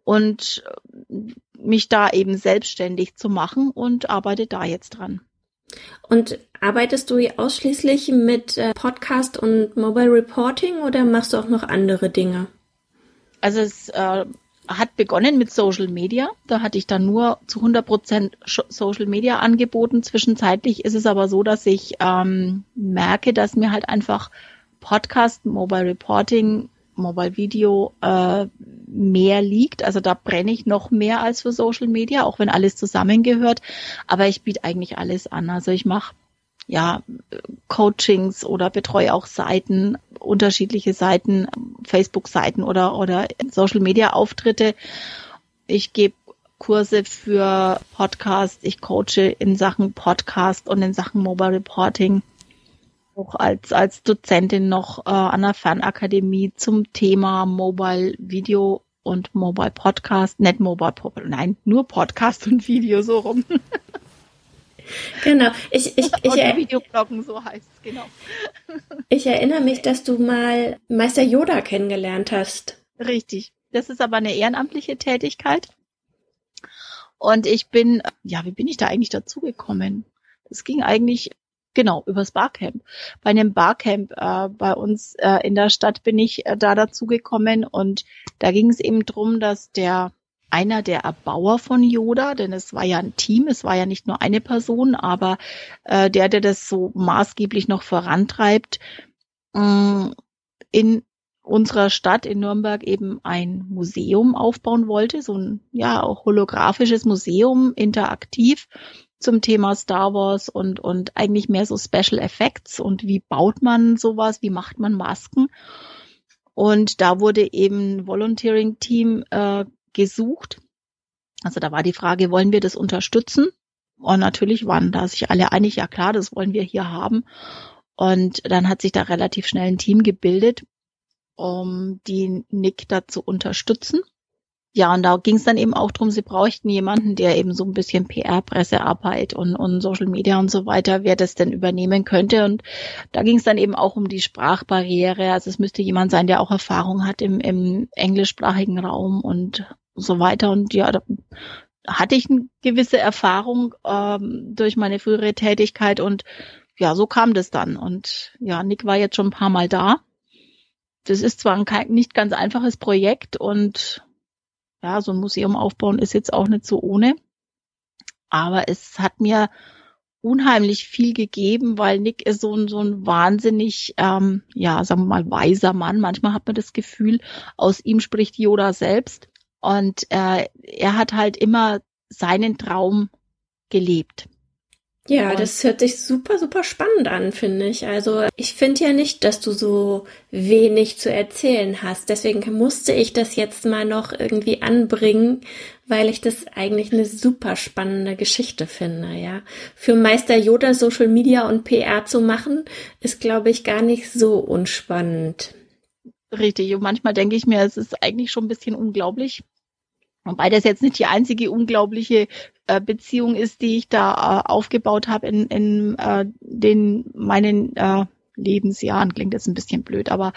und 0.04 0.64
äh, 1.08 1.14
mich 1.58 1.88
da 1.88 2.08
eben 2.10 2.38
selbstständig 2.38 3.16
zu 3.16 3.28
machen 3.28 3.70
und 3.70 4.08
arbeite 4.08 4.46
da 4.46 4.64
jetzt 4.64 4.90
dran. 4.90 5.20
Und 6.08 6.38
arbeitest 6.60 7.10
du 7.10 7.18
ausschließlich 7.36 8.08
mit 8.08 8.58
äh, 8.58 8.72
Podcast 8.74 9.38
und 9.38 9.76
Mobile 9.76 10.12
Reporting 10.12 10.78
oder 10.78 11.04
machst 11.04 11.32
du 11.32 11.38
auch 11.38 11.48
noch 11.48 11.62
andere 11.62 12.10
Dinge? 12.10 12.46
Also 13.40 13.60
es 13.60 13.88
äh, 13.90 14.24
hat 14.68 14.96
begonnen 14.96 15.38
mit 15.38 15.50
Social 15.50 15.88
Media. 15.88 16.28
Da 16.46 16.60
hatte 16.60 16.78
ich 16.78 16.86
dann 16.86 17.06
nur 17.06 17.38
zu 17.46 17.58
100 17.60 17.84
Prozent 17.84 18.38
Social 18.68 19.06
Media 19.06 19.38
angeboten. 19.38 20.02
Zwischenzeitlich 20.02 20.84
ist 20.84 20.94
es 20.94 21.06
aber 21.06 21.28
so, 21.28 21.42
dass 21.42 21.66
ich 21.66 21.94
ähm, 22.00 22.64
merke, 22.74 23.32
dass 23.32 23.56
mir 23.56 23.72
halt 23.72 23.88
einfach 23.88 24.30
Podcast, 24.80 25.44
Mobile 25.44 25.86
Reporting, 25.86 26.68
Mobile 27.00 27.36
Video 27.36 27.92
äh, 28.00 28.46
mehr 28.86 29.42
liegt. 29.42 29.82
Also 29.82 30.00
da 30.00 30.14
brenne 30.14 30.52
ich 30.52 30.66
noch 30.66 30.90
mehr 30.90 31.22
als 31.22 31.42
für 31.42 31.52
Social 31.52 31.88
Media, 31.88 32.24
auch 32.24 32.38
wenn 32.38 32.48
alles 32.48 32.76
zusammengehört. 32.76 33.62
Aber 34.06 34.26
ich 34.26 34.42
biete 34.42 34.64
eigentlich 34.64 34.98
alles 34.98 35.26
an. 35.26 35.50
Also 35.50 35.70
ich 35.70 35.84
mache 35.84 36.14
ja, 36.70 37.02
Coachings 37.66 38.44
oder 38.44 38.70
betreue 38.70 39.12
auch 39.12 39.26
Seiten, 39.26 39.98
unterschiedliche 40.20 40.94
Seiten, 40.94 41.48
Facebook-Seiten 41.84 42.62
oder, 42.62 42.96
oder 42.96 43.26
Social-Media-Auftritte. 43.50 44.76
Ich 45.66 45.92
gebe 45.92 46.14
Kurse 46.58 47.04
für 47.04 47.80
Podcast, 47.96 48.60
ich 48.62 48.80
coache 48.80 49.34
in 49.38 49.56
Sachen 49.56 49.94
Podcast 49.94 50.68
und 50.68 50.80
in 50.82 50.94
Sachen 50.94 51.22
Mobile 51.22 51.52
Reporting. 51.52 52.22
Auch 53.14 53.34
als, 53.34 53.72
als 53.72 54.02
Dozentin 54.02 54.68
noch 54.68 55.06
äh, 55.06 55.10
an 55.10 55.42
der 55.42 55.54
Fernakademie 55.54 56.52
zum 56.54 56.92
Thema 56.92 57.44
Mobile 57.46 58.14
Video 58.18 58.84
und 59.02 59.34
Mobile 59.34 59.70
Podcast, 59.70 60.40
nicht 60.40 60.60
Mobile, 60.60 60.94
nein, 61.26 61.56
nur 61.64 61.86
Podcast 61.86 62.46
und 62.48 62.66
Video 62.68 63.02
so 63.02 63.18
rum. 63.18 63.44
Genau. 65.22 65.52
Ich, 65.70 65.96
ich, 65.98 66.06
ich, 66.22 66.34
ich 66.34 66.56
Videobloggen, 66.56 67.22
so 67.22 67.44
heißt 67.44 67.68
genau. 67.82 68.04
Ich 69.08 69.26
erinnere 69.26 69.60
mich, 69.60 69.82
dass 69.82 70.02
du 70.02 70.18
mal 70.18 70.78
Meister 70.88 71.22
Yoda 71.22 71.60
kennengelernt 71.60 72.32
hast. 72.32 72.82
Richtig. 72.98 73.52
Das 73.72 73.88
ist 73.88 74.00
aber 74.00 74.16
eine 74.16 74.34
ehrenamtliche 74.34 74.96
Tätigkeit. 74.96 75.68
Und 77.18 77.46
ich 77.46 77.68
bin, 77.68 78.02
ja, 78.24 78.44
wie 78.44 78.50
bin 78.50 78.66
ich 78.66 78.78
da 78.78 78.86
eigentlich 78.86 79.10
dazugekommen? 79.10 80.06
Es 80.48 80.64
ging 80.64 80.82
eigentlich, 80.82 81.30
genau, 81.74 82.02
übers 82.06 82.30
Barcamp. 82.30 82.82
Bei 83.22 83.30
einem 83.30 83.52
Barcamp 83.52 84.12
äh, 84.16 84.48
bei 84.48 84.72
uns 84.72 85.14
äh, 85.18 85.46
in 85.46 85.54
der 85.54 85.70
Stadt 85.70 86.02
bin 86.02 86.18
ich 86.18 86.46
äh, 86.46 86.56
da 86.56 86.74
dazugekommen 86.74 87.64
und 87.64 88.04
da 88.38 88.52
ging 88.52 88.70
es 88.70 88.80
eben 88.80 89.04
drum, 89.04 89.40
dass 89.40 89.72
der 89.72 90.12
einer 90.50 90.82
der 90.82 91.00
Erbauer 91.00 91.58
von 91.58 91.82
Yoda, 91.82 92.34
denn 92.34 92.52
es 92.52 92.74
war 92.74 92.84
ja 92.84 92.98
ein 92.98 93.14
Team, 93.16 93.46
es 93.46 93.62
war 93.64 93.76
ja 93.76 93.86
nicht 93.86 94.06
nur 94.06 94.20
eine 94.20 94.40
Person, 94.40 94.94
aber 94.94 95.38
äh, 95.84 96.10
der, 96.10 96.28
der 96.28 96.40
das 96.40 96.68
so 96.68 96.90
maßgeblich 96.94 97.68
noch 97.68 97.82
vorantreibt, 97.82 98.80
äh, 99.54 100.06
in 100.72 101.02
unserer 101.42 101.90
Stadt 101.90 102.26
in 102.26 102.40
Nürnberg 102.40 102.84
eben 102.84 103.20
ein 103.22 103.64
Museum 103.68 104.34
aufbauen 104.34 104.86
wollte, 104.86 105.22
so 105.22 105.36
ein 105.36 105.60
ja 105.72 106.02
auch 106.02 106.24
holographisches 106.24 107.04
Museum, 107.04 107.72
interaktiv 107.74 108.68
zum 109.20 109.40
Thema 109.40 109.76
Star 109.76 110.12
Wars 110.12 110.48
und 110.48 110.80
und 110.80 111.16
eigentlich 111.16 111.48
mehr 111.48 111.66
so 111.66 111.76
Special 111.76 112.18
Effects 112.18 112.80
und 112.80 113.04
wie 113.04 113.20
baut 113.20 113.62
man 113.62 113.96
sowas, 113.96 114.42
wie 114.42 114.50
macht 114.50 114.78
man 114.78 114.94
Masken 114.94 115.48
und 116.54 117.00
da 117.00 117.20
wurde 117.20 117.52
eben 117.52 118.06
Volunteering 118.06 118.78
Team 118.80 119.24
äh, 119.30 119.64
gesucht. 119.94 120.60
Also 121.42 121.58
da 121.60 121.72
war 121.72 121.82
die 121.82 121.94
Frage, 121.94 122.30
wollen 122.30 122.52
wir 122.52 122.60
das 122.60 122.76
unterstützen? 122.76 123.48
Und 123.98 124.20
natürlich 124.20 124.66
waren 124.66 124.92
da 124.92 125.08
sich 125.08 125.30
alle 125.30 125.52
einig, 125.52 125.76
ja 125.76 125.86
klar, 125.86 126.12
das 126.12 126.34
wollen 126.34 126.52
wir 126.52 126.62
hier 126.62 126.90
haben. 126.90 127.24
Und 127.96 128.42
dann 128.50 128.68
hat 128.68 128.82
sich 128.82 128.92
da 128.92 129.02
relativ 129.02 129.46
schnell 129.46 129.68
ein 129.68 129.78
Team 129.78 130.02
gebildet, 130.02 130.66
um 131.34 132.00
die 132.06 132.44
Nick 132.50 132.88
da 132.88 133.06
zu 133.06 133.22
unterstützen. 133.22 134.00
Ja, 134.72 134.94
und 134.94 135.02
da 135.02 135.16
ging 135.16 135.34
es 135.34 135.42
dann 135.42 135.56
eben 135.56 135.74
auch 135.74 135.90
drum, 135.90 136.12
sie 136.12 136.22
brauchten 136.22 136.68
jemanden, 136.68 137.16
der 137.16 137.36
eben 137.36 137.52
so 137.54 137.64
ein 137.64 137.72
bisschen 137.72 138.06
PR, 138.06 138.40
Pressearbeit 138.40 139.34
und, 139.34 139.56
und 139.56 139.80
Social 139.80 140.06
Media 140.06 140.38
und 140.38 140.48
so 140.48 140.64
weiter, 140.64 141.02
wer 141.02 141.16
das 141.16 141.34
denn 141.34 141.52
übernehmen 141.52 142.04
könnte. 142.04 142.44
Und 142.44 142.62
da 143.10 143.24
ging 143.24 143.38
es 143.38 143.42
dann 143.42 143.58
eben 143.58 143.74
auch 143.74 143.96
um 143.96 144.08
die 144.08 144.20
Sprachbarriere. 144.20 145.32
Also 145.32 145.50
es 145.50 145.58
müsste 145.58 145.82
jemand 145.82 146.12
sein, 146.12 146.28
der 146.28 146.40
auch 146.40 146.52
Erfahrung 146.52 147.04
hat 147.04 147.20
im, 147.20 147.40
im 147.40 147.88
englischsprachigen 147.96 148.78
Raum 148.78 149.22
und 149.22 149.66
so 149.96 150.20
weiter. 150.20 150.50
Und 150.52 150.72
ja, 150.72 150.92
da 150.92 151.02
hatte 151.88 152.14
ich 152.14 152.30
eine 152.30 152.48
gewisse 152.62 152.98
Erfahrung 152.98 153.74
ähm, 153.84 154.52
durch 154.54 154.76
meine 154.76 155.00
frühere 155.00 155.34
Tätigkeit 155.34 155.98
und 155.98 156.22
ja, 156.78 156.94
so 156.94 157.08
kam 157.08 157.34
das 157.34 157.50
dann. 157.50 157.76
Und 157.76 158.36
ja, 158.38 158.62
Nick 158.62 158.84
war 158.84 158.96
jetzt 158.96 159.16
schon 159.16 159.28
ein 159.28 159.32
paar 159.32 159.50
Mal 159.50 159.68
da. 159.68 159.96
Das 161.04 161.22
ist 161.22 161.40
zwar 161.40 161.56
ein 161.56 161.88
nicht 161.88 162.14
ganz 162.14 162.32
einfaches 162.32 162.76
Projekt 162.76 163.36
und 163.36 164.04
ja, 164.82 165.00
so 165.00 165.12
ein 165.12 165.18
Museum 165.18 165.56
aufbauen 165.56 165.98
ist 165.98 166.14
jetzt 166.14 166.32
auch 166.32 166.48
nicht 166.48 166.64
so 166.66 166.80
ohne. 166.80 167.14
Aber 168.28 168.68
es 168.68 168.98
hat 168.98 169.20
mir 169.20 169.50
unheimlich 170.22 170.86
viel 170.86 171.14
gegeben, 171.14 171.78
weil 171.78 171.98
Nick 171.98 172.26
ist 172.26 172.40
so 172.40 172.54
ein, 172.54 172.68
so 172.68 172.80
ein 172.80 173.06
wahnsinnig, 173.06 173.94
ähm, 173.96 174.42
ja, 174.54 174.84
sagen 174.84 175.02
wir 175.02 175.06
mal, 175.06 175.30
weiser 175.30 175.72
Mann. 175.72 176.00
Manchmal 176.00 176.34
hat 176.34 176.46
man 176.46 176.54
das 176.54 176.72
Gefühl, 176.72 177.20
aus 177.56 177.80
ihm 177.84 178.00
spricht 178.00 178.38
Yoda 178.38 178.72
selbst. 178.72 179.28
Und 179.60 180.04
äh, 180.10 180.46
er 180.62 180.96
hat 180.96 181.12
halt 181.12 181.36
immer 181.36 181.80
seinen 182.08 182.58
Traum 182.58 183.10
gelebt. 183.68 184.28
Ja, 185.10 185.34
das 185.34 185.64
hört 185.64 185.80
sich 185.80 186.00
super, 186.00 186.38
super 186.38 186.62
spannend 186.62 187.08
an, 187.08 187.32
finde 187.32 187.66
ich. 187.66 187.84
Also 187.84 188.28
ich 188.36 188.54
finde 188.54 188.84
ja 188.84 188.92
nicht, 188.92 189.24
dass 189.24 189.40
du 189.40 189.50
so 189.50 190.06
wenig 190.30 190.98
zu 190.98 191.12
erzählen 191.12 191.82
hast. 191.82 192.08
Deswegen 192.08 192.40
musste 192.52 192.92
ich 192.92 193.12
das 193.12 193.34
jetzt 193.34 193.64
mal 193.64 193.84
noch 193.84 194.12
irgendwie 194.12 194.62
anbringen, 194.62 195.40
weil 195.88 196.08
ich 196.08 196.20
das 196.20 196.46
eigentlich 196.54 196.92
eine 196.92 197.06
super 197.06 197.56
spannende 197.56 198.14
Geschichte 198.14 198.68
finde, 198.68 199.14
ja. 199.14 199.42
Für 199.74 199.96
Meister 199.96 200.36
Yoda 200.36 200.74
Social 200.74 201.08
Media 201.08 201.48
und 201.48 201.64
PR 201.64 202.04
zu 202.04 202.20
machen, 202.20 202.64
ist, 203.00 203.20
glaube 203.20 203.50
ich, 203.50 203.64
gar 203.64 203.82
nicht 203.82 204.12
so 204.12 204.34
unspannend. 204.38 205.54
Richtig. 206.38 206.72
Und 206.72 206.82
manchmal 206.82 207.14
denke 207.14 207.34
ich 207.34 207.46
mir, 207.46 207.64
es 207.64 207.76
ist 207.76 208.00
eigentlich 208.00 208.30
schon 208.30 208.44
ein 208.44 208.48
bisschen 208.48 208.76
unglaublich. 208.76 209.42
Wobei 210.24 210.50
das 210.50 210.64
jetzt 210.64 210.82
nicht 210.82 210.98
die 210.98 211.06
einzige 211.06 211.50
unglaubliche 211.50 212.28
äh, 212.66 212.80
Beziehung 212.80 213.34
ist, 213.34 213.62
die 213.62 213.78
ich 213.78 213.88
da 213.88 214.12
äh, 214.12 214.50
aufgebaut 214.50 215.08
habe 215.08 215.28
in, 215.28 215.46
in 215.46 215.98
äh, 215.98 216.26
den 216.40 217.10
meinen 217.14 217.74
äh, 217.76 218.04
Lebensjahren. 218.36 219.14
Klingt 219.14 219.32
jetzt 219.32 219.48
ein 219.48 219.54
bisschen 219.54 219.82
blöd, 219.82 220.10
aber 220.10 220.32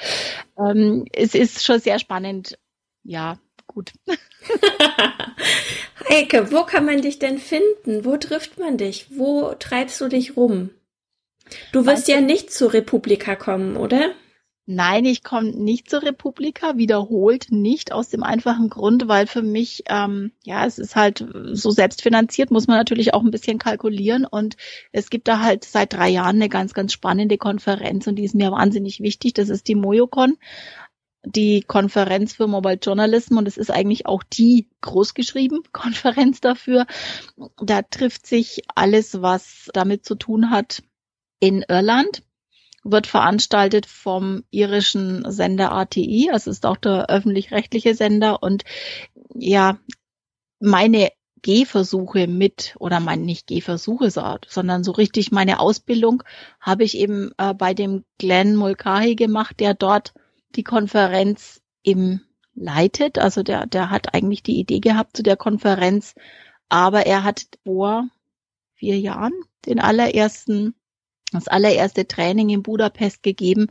ähm, 0.57 1.05
es 1.11 1.35
ist 1.35 1.63
schon 1.63 1.79
sehr 1.79 1.99
spannend. 1.99 2.57
Ja, 3.03 3.37
gut. 3.67 3.91
Heike, 6.09 6.51
wo 6.51 6.63
kann 6.63 6.85
man 6.85 7.01
dich 7.01 7.19
denn 7.19 7.37
finden? 7.37 8.05
Wo 8.05 8.17
trifft 8.17 8.59
man 8.59 8.77
dich? 8.77 9.07
Wo 9.17 9.53
treibst 9.59 9.99
du 9.99 10.07
dich 10.07 10.37
rum? 10.37 10.69
Du 11.71 11.85
wirst 11.85 11.87
weißt 11.87 12.07
ja 12.07 12.21
nicht 12.21 12.53
zur 12.53 12.73
Republika 12.73 13.35
kommen, 13.35 13.75
oder? 13.75 14.13
Nein, 14.65 15.03
ich 15.03 15.23
komme 15.23 15.49
nicht 15.51 15.89
zur 15.89 16.03
Republika, 16.03 16.77
wiederholt 16.77 17.47
nicht 17.51 17.91
aus 17.91 18.07
dem 18.07 18.23
einfachen 18.23 18.69
Grund, 18.69 19.09
weil 19.09 19.27
für 19.27 19.41
mich, 19.41 19.83
ähm, 19.89 20.31
ja, 20.45 20.65
es 20.65 20.79
ist 20.79 20.95
halt 20.95 21.25
so 21.51 21.69
selbstfinanziert, 21.71 22.49
muss 22.49 22.67
man 22.67 22.77
natürlich 22.77 23.13
auch 23.13 23.23
ein 23.23 23.31
bisschen 23.31 23.57
kalkulieren 23.57 24.25
und 24.25 24.55
es 24.93 25.09
gibt 25.09 25.27
da 25.27 25.39
halt 25.41 25.65
seit 25.65 25.91
drei 25.91 26.07
Jahren 26.07 26.37
eine 26.37 26.47
ganz, 26.47 26.73
ganz 26.73 26.93
spannende 26.93 27.37
Konferenz 27.37 28.07
und 28.07 28.15
die 28.15 28.23
ist 28.23 28.35
mir 28.35 28.51
wahnsinnig 28.53 29.01
wichtig. 29.01 29.33
Das 29.33 29.49
ist 29.49 29.67
die 29.67 29.75
Mojocon, 29.75 30.37
die 31.25 31.61
Konferenz 31.61 32.33
für 32.33 32.47
Mobile 32.47 32.79
Journalism 32.81 33.37
und 33.37 33.49
es 33.49 33.57
ist 33.57 33.69
eigentlich 33.69 34.05
auch 34.05 34.23
die 34.23 34.69
großgeschrieben 34.79 35.63
Konferenz 35.73 36.39
dafür. 36.39 36.85
Da 37.61 37.81
trifft 37.81 38.27
sich 38.27 38.61
alles, 38.75 39.21
was 39.21 39.69
damit 39.73 40.05
zu 40.05 40.15
tun 40.15 40.51
hat 40.51 40.83
in 41.41 41.65
Irland 41.67 42.22
wird 42.83 43.07
veranstaltet 43.07 43.85
vom 43.85 44.43
irischen 44.51 45.29
Sender 45.31 45.71
RTI, 45.71 46.29
also 46.31 46.51
ist 46.51 46.65
auch 46.65 46.77
der 46.77 47.09
öffentlich-rechtliche 47.09 47.95
Sender 47.95 48.43
und 48.43 48.63
ja, 49.33 49.77
meine 50.59 51.09
Gehversuche 51.41 52.27
mit 52.27 52.75
oder 52.79 52.99
mein 52.99 53.21
nicht 53.23 53.47
Gehversuche, 53.47 54.09
sondern 54.09 54.83
so 54.83 54.91
richtig 54.91 55.31
meine 55.31 55.59
Ausbildung 55.59 56.23
habe 56.59 56.83
ich 56.85 56.97
eben 56.97 57.31
äh, 57.37 57.53
bei 57.53 57.73
dem 57.73 58.05
Glenn 58.17 58.55
Mulcahy 58.55 59.15
gemacht, 59.15 59.59
der 59.59 59.73
dort 59.73 60.13
die 60.55 60.63
Konferenz 60.63 61.61
im 61.83 62.21
leitet. 62.55 63.19
Also 63.19 63.43
der, 63.43 63.65
der 63.65 63.89
hat 63.89 64.13
eigentlich 64.13 64.43
die 64.43 64.59
Idee 64.59 64.79
gehabt 64.79 65.17
zu 65.17 65.23
der 65.23 65.37
Konferenz, 65.37 66.15
aber 66.69 67.05
er 67.05 67.23
hat 67.23 67.45
vor 67.63 68.07
vier 68.75 68.99
Jahren 68.99 69.33
den 69.65 69.79
allerersten, 69.79 70.75
das 71.33 71.47
allererste 71.47 72.07
Training 72.07 72.49
in 72.49 72.63
Budapest 72.63 73.23
gegeben 73.23 73.67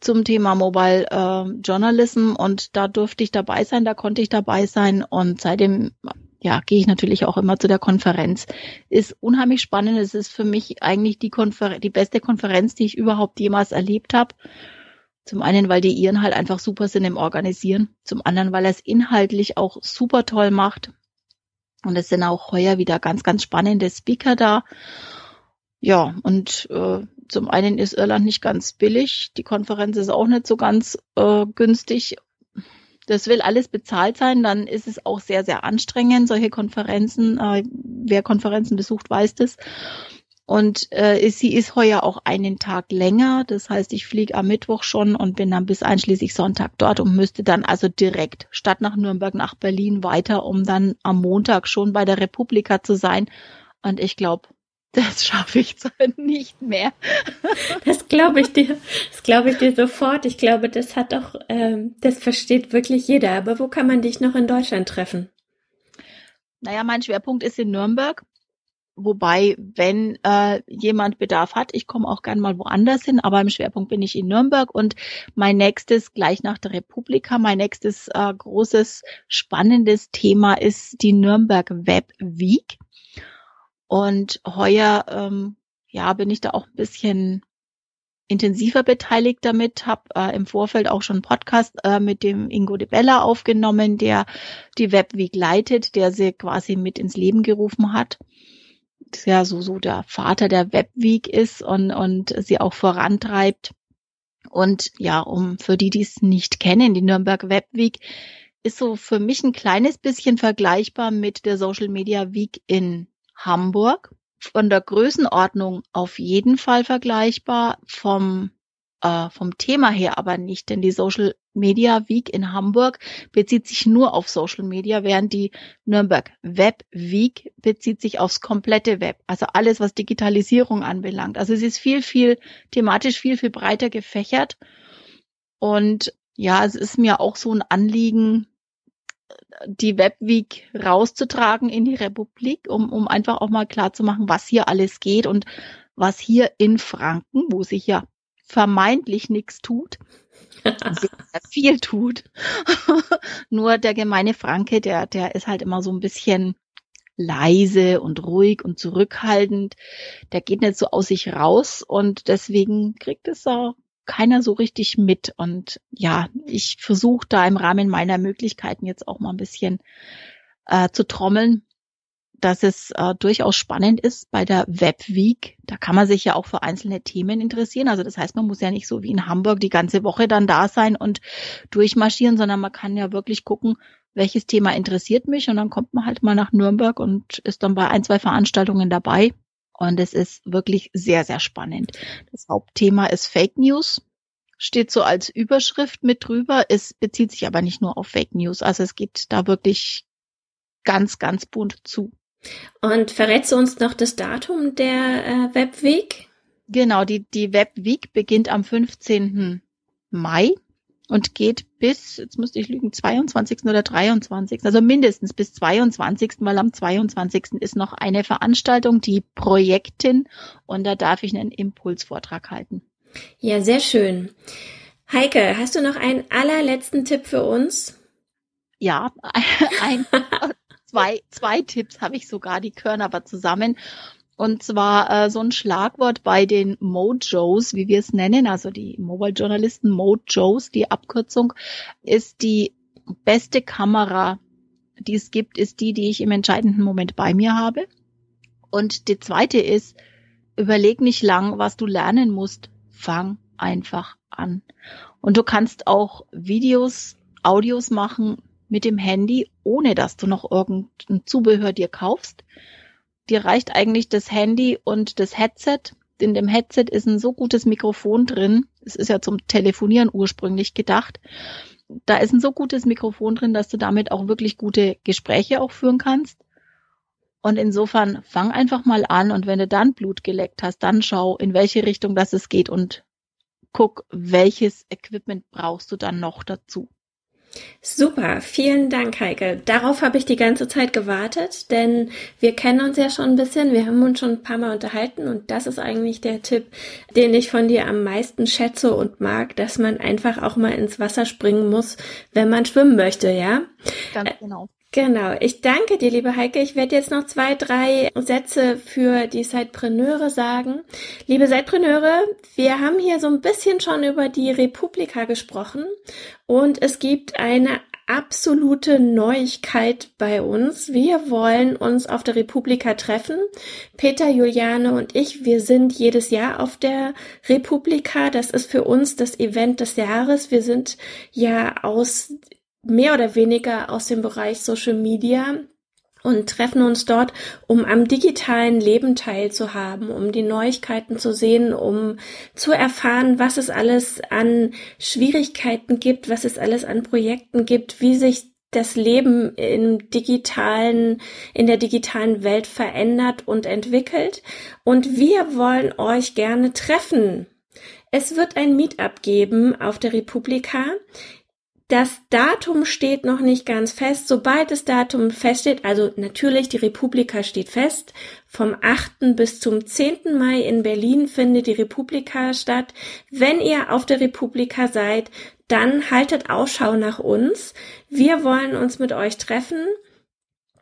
zum 0.00 0.24
Thema 0.24 0.54
Mobile 0.54 1.06
äh, 1.10 1.60
Journalism 1.60 2.34
und 2.36 2.76
da 2.76 2.88
durfte 2.88 3.24
ich 3.24 3.30
dabei 3.30 3.64
sein, 3.64 3.84
da 3.84 3.94
konnte 3.94 4.22
ich 4.22 4.28
dabei 4.28 4.66
sein 4.66 5.02
und 5.02 5.40
seitdem 5.40 5.92
ja, 6.40 6.60
gehe 6.64 6.78
ich 6.78 6.86
natürlich 6.86 7.24
auch 7.24 7.36
immer 7.36 7.58
zu 7.58 7.66
der 7.66 7.80
Konferenz. 7.80 8.46
Ist 8.88 9.16
unheimlich 9.20 9.60
spannend. 9.60 9.98
Es 9.98 10.14
ist 10.14 10.32
für 10.32 10.44
mich 10.44 10.82
eigentlich 10.82 11.18
die 11.18 11.30
Konfer 11.30 11.80
die 11.80 11.90
beste 11.90 12.20
Konferenz, 12.20 12.76
die 12.76 12.84
ich 12.84 12.96
überhaupt 12.96 13.40
jemals 13.40 13.72
erlebt 13.72 14.14
habe. 14.14 14.36
Zum 15.24 15.42
einen, 15.42 15.68
weil 15.68 15.80
die 15.80 15.92
Iren 15.92 16.22
halt 16.22 16.34
einfach 16.34 16.60
super 16.60 16.86
sind 16.86 17.04
im 17.04 17.16
Organisieren. 17.16 17.88
Zum 18.04 18.22
anderen, 18.24 18.52
weil 18.52 18.64
er 18.64 18.70
es 18.70 18.80
inhaltlich 18.80 19.56
auch 19.56 19.78
super 19.82 20.26
toll 20.26 20.52
macht. 20.52 20.92
Und 21.84 21.96
es 21.96 22.08
sind 22.08 22.22
auch 22.22 22.52
heuer 22.52 22.78
wieder 22.78 23.00
ganz, 23.00 23.24
ganz 23.24 23.42
spannende 23.42 23.90
Speaker 23.90 24.36
da. 24.36 24.64
Ja, 25.80 26.14
und 26.22 26.66
äh, 26.70 27.06
zum 27.28 27.48
einen 27.48 27.78
ist 27.78 27.92
Irland 27.92 28.24
nicht 28.24 28.40
ganz 28.40 28.72
billig. 28.72 29.30
Die 29.36 29.44
Konferenz 29.44 29.96
ist 29.96 30.08
auch 30.08 30.26
nicht 30.26 30.46
so 30.46 30.56
ganz 30.56 30.98
äh, 31.14 31.46
günstig. 31.54 32.16
Das 33.06 33.26
will 33.26 33.40
alles 33.40 33.68
bezahlt 33.68 34.18
sein, 34.18 34.42
dann 34.42 34.66
ist 34.66 34.86
es 34.86 35.06
auch 35.06 35.20
sehr, 35.20 35.42
sehr 35.44 35.64
anstrengend, 35.64 36.28
solche 36.28 36.50
Konferenzen. 36.50 37.38
Äh, 37.38 37.62
wer 37.72 38.22
Konferenzen 38.22 38.76
besucht, 38.76 39.08
weiß 39.08 39.34
das. 39.36 39.56
Und 40.44 40.88
äh, 40.92 41.28
sie 41.28 41.54
ist 41.54 41.76
heuer 41.76 42.02
auch 42.02 42.20
einen 42.24 42.58
Tag 42.58 42.90
länger. 42.90 43.44
Das 43.46 43.68
heißt, 43.68 43.92
ich 43.92 44.06
fliege 44.06 44.34
am 44.34 44.46
Mittwoch 44.46 44.82
schon 44.82 45.14
und 45.14 45.36
bin 45.36 45.50
dann 45.50 45.66
bis 45.66 45.82
einschließlich 45.82 46.32
Sonntag 46.32 46.72
dort 46.78 47.00
und 47.00 47.14
müsste 47.14 47.42
dann 47.44 47.66
also 47.66 47.88
direkt 47.88 48.48
statt 48.50 48.80
nach 48.80 48.96
Nürnberg 48.96 49.34
nach 49.34 49.54
Berlin 49.54 50.02
weiter, 50.02 50.44
um 50.44 50.64
dann 50.64 50.94
am 51.02 51.20
Montag 51.20 51.68
schon 51.68 51.92
bei 51.92 52.06
der 52.06 52.18
Republika 52.18 52.82
zu 52.82 52.94
sein. 52.94 53.26
Und 53.82 54.00
ich 54.00 54.16
glaube, 54.16 54.48
das 54.92 55.24
schaffe 55.24 55.58
ich 55.58 55.76
nicht 56.16 56.60
mehr. 56.62 56.92
Das 57.84 58.08
glaube 58.08 58.40
ich 58.40 58.52
dir. 58.52 58.78
Das 59.10 59.22
glaube 59.22 59.50
ich 59.50 59.58
dir 59.58 59.74
sofort. 59.74 60.24
Ich 60.24 60.38
glaube, 60.38 60.68
das 60.68 60.96
hat 60.96 61.14
auch, 61.14 61.34
ähm, 61.48 61.94
das 62.00 62.18
versteht 62.18 62.72
wirklich 62.72 63.06
jeder. 63.06 63.32
Aber 63.32 63.58
wo 63.58 63.68
kann 63.68 63.86
man 63.86 64.02
dich 64.02 64.20
noch 64.20 64.34
in 64.34 64.46
Deutschland 64.46 64.88
treffen? 64.88 65.28
Naja, 66.60 66.84
mein 66.84 67.02
Schwerpunkt 67.02 67.42
ist 67.44 67.58
in 67.58 67.70
Nürnberg. 67.70 68.24
Wobei, 69.00 69.54
wenn 69.58 70.18
äh, 70.24 70.60
jemand 70.66 71.18
Bedarf 71.18 71.54
hat, 71.54 71.70
ich 71.72 71.86
komme 71.86 72.08
auch 72.08 72.22
gern 72.22 72.40
mal 72.40 72.58
woanders 72.58 73.04
hin, 73.04 73.20
aber 73.20 73.40
im 73.40 73.48
Schwerpunkt 73.48 73.90
bin 73.90 74.02
ich 74.02 74.16
in 74.16 74.26
Nürnberg 74.26 74.74
und 74.74 74.96
mein 75.36 75.56
nächstes, 75.56 76.12
gleich 76.14 76.42
nach 76.42 76.58
der 76.58 76.72
Republika, 76.72 77.38
mein 77.38 77.58
nächstes 77.58 78.08
äh, 78.08 78.34
großes, 78.34 79.04
spannendes 79.28 80.10
Thema 80.10 80.54
ist 80.54 81.00
die 81.00 81.12
Nürnberg 81.12 81.70
Web 81.70 82.12
Week. 82.18 82.78
Und 83.88 84.40
heuer, 84.46 85.04
ähm, 85.08 85.56
ja, 85.88 86.12
bin 86.12 86.30
ich 86.30 86.40
da 86.40 86.50
auch 86.50 86.66
ein 86.66 86.76
bisschen 86.76 87.42
intensiver 88.28 88.82
beteiligt 88.82 89.38
damit, 89.42 89.86
habe 89.86 90.02
äh, 90.14 90.36
im 90.36 90.44
Vorfeld 90.44 90.88
auch 90.88 91.02
schon 91.02 91.16
einen 91.16 91.22
Podcast 91.22 91.74
äh, 91.82 91.98
mit 91.98 92.22
dem 92.22 92.50
Ingo 92.50 92.76
de 92.76 92.86
Bella 92.86 93.22
aufgenommen, 93.22 93.96
der 93.96 94.26
die 94.76 94.92
Web 94.92 95.14
Week 95.14 95.34
leitet, 95.34 95.94
der 95.94 96.12
sie 96.12 96.32
quasi 96.32 96.76
mit 96.76 96.98
ins 96.98 97.16
Leben 97.16 97.42
gerufen 97.42 97.94
hat 97.94 98.18
ja 99.24 99.44
so, 99.44 99.60
so 99.60 99.78
der 99.78 100.04
Vater 100.06 100.48
der 100.48 100.72
Webweek 100.72 101.28
ist 101.28 101.62
und, 101.62 101.90
und 101.90 102.34
sie 102.38 102.60
auch 102.60 102.74
vorantreibt. 102.74 103.72
Und 104.50 104.92
ja, 104.98 105.20
um 105.20 105.58
für 105.58 105.76
die, 105.76 105.90
die 105.90 106.02
es 106.02 106.22
nicht 106.22 106.60
kennen, 106.60 106.94
die 106.94 107.02
Nürnberg 107.02 107.48
Webweek 107.48 107.98
ist 108.62 108.78
so 108.78 108.96
für 108.96 109.18
mich 109.18 109.42
ein 109.44 109.52
kleines 109.52 109.98
bisschen 109.98 110.38
vergleichbar 110.38 111.10
mit 111.10 111.44
der 111.44 111.58
Social 111.58 111.88
Media 111.88 112.32
Week 112.32 112.62
in 112.66 113.08
Hamburg. 113.38 114.14
Von 114.40 114.70
der 114.70 114.80
Größenordnung 114.80 115.82
auf 115.92 116.20
jeden 116.20 116.58
Fall 116.58 116.84
vergleichbar, 116.84 117.78
vom 117.86 118.52
äh, 119.02 119.30
vom 119.30 119.56
Thema 119.58 119.90
her 119.90 120.18
aber 120.18 120.38
nicht, 120.38 120.70
denn 120.70 120.82
die 120.82 120.90
Social 120.90 121.34
Media 121.54 122.08
Week 122.08 122.32
in 122.32 122.52
Hamburg 122.52 122.98
bezieht 123.32 123.66
sich 123.66 123.86
nur 123.86 124.14
auf 124.14 124.28
Social 124.28 124.64
Media, 124.64 125.02
während 125.02 125.32
die 125.32 125.52
Nürnberg 125.84 126.30
Web 126.42 126.84
Week 126.90 127.52
bezieht 127.56 128.00
sich 128.00 128.18
aufs 128.18 128.40
komplette 128.40 129.00
Web, 129.00 129.18
also 129.26 129.46
alles, 129.52 129.80
was 129.80 129.94
Digitalisierung 129.94 130.82
anbelangt. 130.82 131.38
Also 131.38 131.52
es 131.52 131.62
ist 131.62 131.78
viel, 131.78 132.02
viel 132.02 132.38
thematisch 132.70 133.20
viel, 133.20 133.36
viel 133.36 133.50
breiter 133.50 133.90
gefächert. 133.90 134.56
Und 135.58 136.12
ja, 136.36 136.64
es 136.64 136.74
ist 136.76 136.98
mir 136.98 137.20
auch 137.20 137.36
so 137.36 137.52
ein 137.52 137.62
Anliegen, 137.62 138.46
die 139.66 139.98
Web 139.98 140.16
Week 140.20 140.70
rauszutragen 140.74 141.68
in 141.68 141.84
die 141.84 141.94
Republik, 141.94 142.66
um, 142.68 142.92
um 142.92 143.08
einfach 143.08 143.40
auch 143.40 143.48
mal 143.48 143.66
klar 143.66 143.92
zu 143.92 144.02
machen, 144.02 144.28
was 144.28 144.46
hier 144.46 144.68
alles 144.68 145.00
geht 145.00 145.26
und 145.26 145.44
was 145.96 146.18
hier 146.18 146.52
in 146.58 146.78
Franken, 146.78 147.44
wo 147.50 147.62
sich 147.62 147.86
ja 147.86 148.04
vermeintlich 148.44 149.28
nichts 149.28 149.60
tut, 149.60 149.98
viel 151.50 151.80
tut. 151.80 152.24
Nur 153.50 153.78
der 153.78 153.94
gemeine 153.94 154.34
Franke, 154.34 154.80
der, 154.80 155.06
der 155.06 155.34
ist 155.34 155.46
halt 155.46 155.62
immer 155.62 155.82
so 155.82 155.92
ein 155.92 156.00
bisschen 156.00 156.54
leise 157.16 158.00
und 158.00 158.24
ruhig 158.24 158.64
und 158.64 158.78
zurückhaltend. 158.78 159.74
Der 160.32 160.40
geht 160.40 160.62
nicht 160.62 160.78
so 160.78 160.86
aus 160.86 161.08
sich 161.08 161.32
raus 161.32 161.82
und 161.86 162.28
deswegen 162.28 162.94
kriegt 162.94 163.28
es 163.28 163.46
auch 163.46 163.74
keiner 164.08 164.42
so 164.42 164.54
richtig 164.54 164.98
mit. 164.98 165.32
Und 165.36 165.80
ja, 165.90 166.28
ich 166.46 166.78
versuche 166.80 167.26
da 167.28 167.46
im 167.46 167.56
Rahmen 167.56 167.88
meiner 167.88 168.18
Möglichkeiten 168.18 168.86
jetzt 168.86 169.06
auch 169.06 169.20
mal 169.20 169.30
ein 169.30 169.36
bisschen 169.36 169.78
äh, 170.66 170.88
zu 170.90 171.06
trommeln, 171.06 171.62
dass 172.40 172.62
es 172.62 172.90
äh, 172.92 173.14
durchaus 173.18 173.54
spannend 173.54 174.00
ist 174.00 174.30
bei 174.30 174.44
der 174.44 174.64
Webweek. 174.66 175.58
Da 175.64 175.76
kann 175.76 175.94
man 175.94 176.06
sich 176.06 176.24
ja 176.24 176.34
auch 176.34 176.46
für 176.46 176.62
einzelne 176.62 177.02
Themen 177.02 177.40
interessieren. 177.40 177.88
Also 177.88 178.02
das 178.02 178.16
heißt, 178.16 178.34
man 178.34 178.46
muss 178.46 178.60
ja 178.60 178.70
nicht 178.70 178.88
so 178.88 179.02
wie 179.02 179.10
in 179.10 179.26
Hamburg 179.26 179.60
die 179.60 179.68
ganze 179.68 180.02
Woche 180.02 180.26
dann 180.26 180.46
da 180.46 180.68
sein 180.68 180.96
und 180.96 181.20
durchmarschieren, 181.70 182.36
sondern 182.36 182.60
man 182.60 182.72
kann 182.72 182.96
ja 182.96 183.12
wirklich 183.12 183.44
gucken, 183.44 183.76
welches 184.14 184.46
Thema 184.46 184.74
interessiert 184.74 185.28
mich 185.28 185.48
und 185.48 185.56
dann 185.56 185.70
kommt 185.70 185.94
man 185.94 186.06
halt 186.06 186.22
mal 186.22 186.34
nach 186.34 186.52
Nürnberg 186.52 186.98
und 186.98 187.38
ist 187.38 187.62
dann 187.62 187.74
bei 187.74 187.88
ein, 187.88 188.02
zwei 188.02 188.18
Veranstaltungen 188.18 188.90
dabei. 188.90 189.32
Und 189.78 190.00
es 190.00 190.12
ist 190.12 190.42
wirklich 190.44 190.90
sehr, 190.92 191.24
sehr 191.24 191.38
spannend. 191.38 191.92
Das 192.32 192.46
Hauptthema 192.48 193.06
ist 193.06 193.26
Fake 193.26 193.56
News. 193.56 194.02
Steht 194.58 194.90
so 194.90 195.02
als 195.02 195.28
Überschrift 195.28 196.02
mit 196.02 196.26
drüber. 196.26 196.64
Es 196.68 196.92
bezieht 196.94 197.30
sich 197.30 197.46
aber 197.46 197.62
nicht 197.62 197.80
nur 197.80 197.96
auf 197.96 198.08
Fake 198.08 198.34
News. 198.34 198.60
Also 198.60 198.82
es 198.82 198.96
geht 198.96 199.26
da 199.28 199.46
wirklich 199.46 200.04
ganz, 200.82 201.20
ganz 201.20 201.46
bunt 201.46 201.86
zu. 201.86 202.10
Und 202.80 203.12
verrätst 203.12 203.52
du 203.52 203.56
uns 203.56 203.78
noch 203.78 203.94
das 203.94 204.16
Datum 204.16 204.74
der 204.74 205.26
äh, 205.26 205.54
Webweek? 205.54 206.28
Genau, 206.66 207.04
die, 207.04 207.28
die 207.30 207.52
Webweek 207.52 208.12
beginnt 208.12 208.48
am 208.48 208.64
15. 208.64 209.62
Mai 210.10 210.54
und 211.08 211.34
geht 211.34 211.66
bis, 211.78 212.18
jetzt 212.18 212.38
müsste 212.38 212.60
ich 212.60 212.68
lügen, 212.68 212.92
22. 212.92 213.64
oder 213.64 213.82
23. 213.82 214.64
Also 214.64 214.80
mindestens 214.80 215.32
bis 215.32 215.54
22. 215.54 216.34
weil 216.40 216.58
am 216.58 216.72
22. 216.72 217.54
ist 217.60 217.76
noch 217.76 217.92
eine 217.92 218.24
Veranstaltung, 218.24 219.00
die 219.00 219.22
Projektin 219.34 220.28
und 220.66 220.84
da 220.84 220.94
darf 220.94 221.22
ich 221.22 221.34
einen 221.34 221.50
Impulsvortrag 221.50 222.50
halten. 222.50 222.82
Ja, 223.38 223.60
sehr 223.60 223.80
schön. 223.80 224.30
Heike, 225.10 225.56
hast 225.56 225.74
du 225.74 225.82
noch 225.82 225.96
einen 225.96 226.24
allerletzten 226.28 227.04
Tipp 227.04 227.26
für 227.26 227.44
uns? 227.44 227.98
Ja, 228.78 229.10
ein, 229.82 230.06
zwei, 230.84 231.22
zwei 231.30 231.62
Tipps 231.62 232.00
habe 232.00 232.16
ich 232.16 232.28
sogar, 232.28 232.60
die 232.60 232.72
gehören 232.72 233.00
aber 233.00 233.24
zusammen. 233.24 233.78
Und 234.38 234.62
zwar 234.62 235.10
äh, 235.10 235.30
so 235.30 235.40
ein 235.40 235.50
Schlagwort 235.50 236.22
bei 236.22 236.46
den 236.46 236.76
Mojos, 236.78 237.74
wie 237.74 237.88
wir 237.88 237.98
es 237.98 238.12
nennen, 238.12 238.46
also 238.46 238.70
die 238.70 238.96
Mobile 238.96 239.32
Journalisten 239.32 239.90
Mojos, 239.90 240.70
die 240.70 240.92
Abkürzung, 240.92 241.54
ist 242.04 242.40
die 242.40 242.72
beste 243.24 243.62
Kamera, 243.62 244.38
die 244.96 245.16
es 245.16 245.32
gibt, 245.32 245.58
ist 245.58 245.80
die, 245.80 245.92
die 245.92 246.08
ich 246.08 246.20
im 246.20 246.30
entscheidenden 246.30 246.84
Moment 246.84 247.16
bei 247.16 247.34
mir 247.34 247.56
habe. 247.56 247.88
Und 248.70 249.08
die 249.08 249.18
zweite 249.18 249.58
ist, 249.58 249.96
überleg 250.56 251.00
nicht 251.00 251.24
lang, 251.24 251.58
was 251.58 251.76
du 251.76 251.86
lernen 251.86 252.30
musst. 252.30 252.70
Fang 252.90 253.38
einfach 253.56 254.16
an. 254.30 254.62
Und 255.20 255.36
du 255.36 255.42
kannst 255.42 255.88
auch 255.88 256.24
Videos, 256.30 257.16
Audios 257.42 257.90
machen, 257.90 258.36
mit 258.68 258.84
dem 258.84 258.98
Handy, 258.98 259.50
ohne 259.64 259.96
dass 259.96 260.16
du 260.16 260.28
noch 260.28 260.48
irgendein 260.48 261.22
Zubehör 261.26 261.72
dir 261.72 261.88
kaufst. 261.88 262.44
Dir 263.28 263.44
reicht 263.44 263.74
eigentlich 263.74 264.08
das 264.08 264.30
Handy 264.30 264.78
und 264.82 265.20
das 265.20 265.36
Headset. 265.36 265.80
In 266.20 266.34
dem 266.34 266.48
Headset 266.48 266.86
ist 266.90 267.06
ein 267.06 267.18
so 267.18 267.32
gutes 267.32 267.66
Mikrofon 267.66 268.26
drin. 268.26 268.66
Es 268.84 268.96
ist 268.96 269.08
ja 269.08 269.20
zum 269.20 269.46
Telefonieren 269.46 270.10
ursprünglich 270.12 270.74
gedacht. 270.74 271.20
Da 272.06 272.18
ist 272.18 272.32
ein 272.32 272.40
so 272.40 272.52
gutes 272.52 272.86
Mikrofon 272.86 273.34
drin, 273.34 273.54
dass 273.54 273.68
du 273.68 273.76
damit 273.76 274.10
auch 274.10 274.28
wirklich 274.28 274.56
gute 274.56 274.96
Gespräche 275.04 275.60
auch 275.60 275.70
führen 275.70 275.98
kannst. 275.98 276.38
Und 277.40 277.56
insofern 277.56 278.22
fang 278.24 278.50
einfach 278.50 278.84
mal 278.84 279.04
an 279.08 279.30
und 279.30 279.46
wenn 279.46 279.60
du 279.60 279.68
dann 279.68 279.94
Blut 279.94 280.24
geleckt 280.24 280.62
hast, 280.62 280.82
dann 280.82 281.02
schau, 281.02 281.36
in 281.36 281.54
welche 281.54 281.86
Richtung 281.86 282.16
das 282.16 282.32
es 282.32 282.48
geht 282.48 282.68
und 282.68 283.04
guck, 283.72 284.04
welches 284.10 284.86
Equipment 284.90 285.48
brauchst 285.50 285.92
du 285.92 285.96
dann 285.96 286.18
noch 286.18 286.42
dazu. 286.42 286.88
Super, 287.80 288.40
vielen 288.40 288.90
Dank, 288.90 289.20
Heike. 289.20 289.62
Darauf 289.64 290.02
habe 290.02 290.18
ich 290.18 290.24
die 290.24 290.36
ganze 290.36 290.68
Zeit 290.68 290.92
gewartet, 290.92 291.70
denn 291.70 292.10
wir 292.40 292.54
kennen 292.54 292.80
uns 292.80 292.96
ja 292.96 293.08
schon 293.08 293.30
ein 293.30 293.36
bisschen, 293.36 293.72
wir 293.72 293.86
haben 293.86 294.02
uns 294.02 294.18
schon 294.18 294.30
ein 294.30 294.42
paar 294.42 294.58
Mal 294.58 294.74
unterhalten 294.74 295.28
und 295.28 295.50
das 295.50 295.66
ist 295.66 295.78
eigentlich 295.78 296.20
der 296.20 296.42
Tipp, 296.42 296.66
den 297.16 297.32
ich 297.34 297.50
von 297.50 297.68
dir 297.68 297.86
am 297.86 298.04
meisten 298.04 298.46
schätze 298.46 298.94
und 298.94 299.20
mag, 299.20 299.56
dass 299.56 299.78
man 299.78 299.98
einfach 299.98 300.42
auch 300.42 300.56
mal 300.56 300.72
ins 300.72 301.00
Wasser 301.00 301.24
springen 301.24 301.70
muss, 301.70 301.96
wenn 302.32 302.50
man 302.50 302.66
schwimmen 302.66 302.96
möchte, 302.96 303.30
ja? 303.30 303.62
Ganz 304.12 304.30
genau. 304.38 304.68
Genau. 304.90 305.36
Ich 305.40 305.60
danke 305.60 305.98
dir, 305.98 306.10
liebe 306.10 306.34
Heike. 306.34 306.60
Ich 306.60 306.74
werde 306.74 306.96
jetzt 306.96 307.10
noch 307.10 307.26
zwei, 307.26 307.54
drei 307.54 308.10
Sätze 308.14 308.78
für 308.78 309.26
die 309.26 309.44
Sidepreneure 309.44 310.30
sagen. 310.30 310.80
Liebe 311.26 311.46
Sidepreneure, 311.46 312.22
wir 312.54 312.80
haben 312.80 312.98
hier 312.98 313.20
so 313.20 313.26
ein 313.26 313.42
bisschen 313.42 313.80
schon 313.80 314.02
über 314.02 314.30
die 314.30 314.50
Republika 314.50 315.26
gesprochen 315.26 315.84
und 316.46 316.80
es 316.80 316.98
gibt 317.00 317.38
eine 317.38 317.80
absolute 318.06 318.98
Neuigkeit 318.98 320.08
bei 320.16 320.40
uns. 320.40 320.90
Wir 320.94 321.28
wollen 321.30 321.76
uns 321.76 322.06
auf 322.06 322.24
der 322.24 322.36
Republika 322.36 322.94
treffen. 322.94 323.36
Peter, 323.98 324.30
Juliane 324.30 324.94
und 324.94 325.14
ich, 325.14 325.44
wir 325.44 325.60
sind 325.60 325.92
jedes 325.92 326.30
Jahr 326.30 326.60
auf 326.60 326.78
der 326.78 327.12
Republika. 327.46 328.30
Das 328.30 328.50
ist 328.50 328.70
für 328.70 328.84
uns 328.84 329.16
das 329.16 329.38
Event 329.38 329.80
des 329.80 329.96
Jahres. 329.96 330.50
Wir 330.50 330.62
sind 330.62 330.96
ja 331.32 331.84
aus 331.84 332.32
mehr 332.82 333.14
oder 333.14 333.34
weniger 333.34 333.90
aus 333.90 334.06
dem 334.06 334.22
Bereich 334.22 334.60
Social 334.60 334.94
Media 334.94 335.58
und 336.22 336.48
treffen 336.48 336.82
uns 336.82 337.04
dort, 337.04 337.32
um 337.66 337.84
am 337.84 338.08
digitalen 338.08 338.80
Leben 338.80 339.14
teilzuhaben, 339.14 340.10
um 340.10 340.32
die 340.32 340.42
Neuigkeiten 340.42 341.18
zu 341.18 341.32
sehen, 341.32 341.72
um 341.72 342.16
zu 342.54 342.72
erfahren, 342.72 343.38
was 343.38 343.56
es 343.56 343.70
alles 343.70 344.20
an 344.30 344.72
Schwierigkeiten 344.98 346.00
gibt, 346.00 346.28
was 346.28 346.44
es 346.44 346.58
alles 346.58 346.84
an 346.84 347.02
Projekten 347.02 347.66
gibt, 347.66 348.00
wie 348.00 348.16
sich 348.16 348.46
das 348.70 348.96
Leben 348.96 349.54
im 349.54 350.10
digitalen, 350.10 351.22
in 351.54 351.66
der 351.66 351.78
digitalen 351.78 352.42
Welt 352.42 352.66
verändert 352.66 353.46
und 353.46 353.64
entwickelt. 353.64 354.42
Und 354.84 355.16
wir 355.16 355.56
wollen 355.56 355.94
euch 355.96 356.34
gerne 356.34 356.72
treffen. 356.74 357.46
Es 358.10 358.36
wird 358.36 358.56
ein 358.56 358.76
Meetup 358.76 359.22
geben 359.22 359.78
auf 359.80 359.98
der 359.98 360.12
Republika. 360.12 360.84
Das 361.88 362.20
Datum 362.28 362.84
steht 362.84 363.24
noch 363.24 363.40
nicht 363.40 363.64
ganz 363.64 363.92
fest. 363.92 364.28
Sobald 364.28 364.70
das 364.70 364.84
Datum 364.84 365.30
feststeht, 365.30 365.86
also 365.86 366.12
natürlich 366.16 366.68
die 366.68 366.76
Republika 366.76 367.42
steht 367.42 367.70
fest, 367.70 368.12
vom 368.46 368.76
8. 368.82 369.34
bis 369.34 369.58
zum 369.58 369.86
10. 369.86 370.36
Mai 370.36 370.60
in 370.60 370.82
Berlin 370.82 371.28
findet 371.28 371.66
die 371.66 371.72
Republika 371.72 372.52
statt. 372.52 372.92
Wenn 373.30 373.62
ihr 373.62 373.90
auf 373.90 374.04
der 374.04 374.20
Republika 374.20 374.88
seid, 374.88 375.30
dann 375.66 376.10
haltet 376.10 376.50
Ausschau 376.50 376.94
nach 376.96 377.20
uns. 377.20 377.72
Wir 378.10 378.44
wollen 378.44 378.76
uns 378.76 378.98
mit 378.98 379.12
euch 379.12 379.38
treffen. 379.38 379.86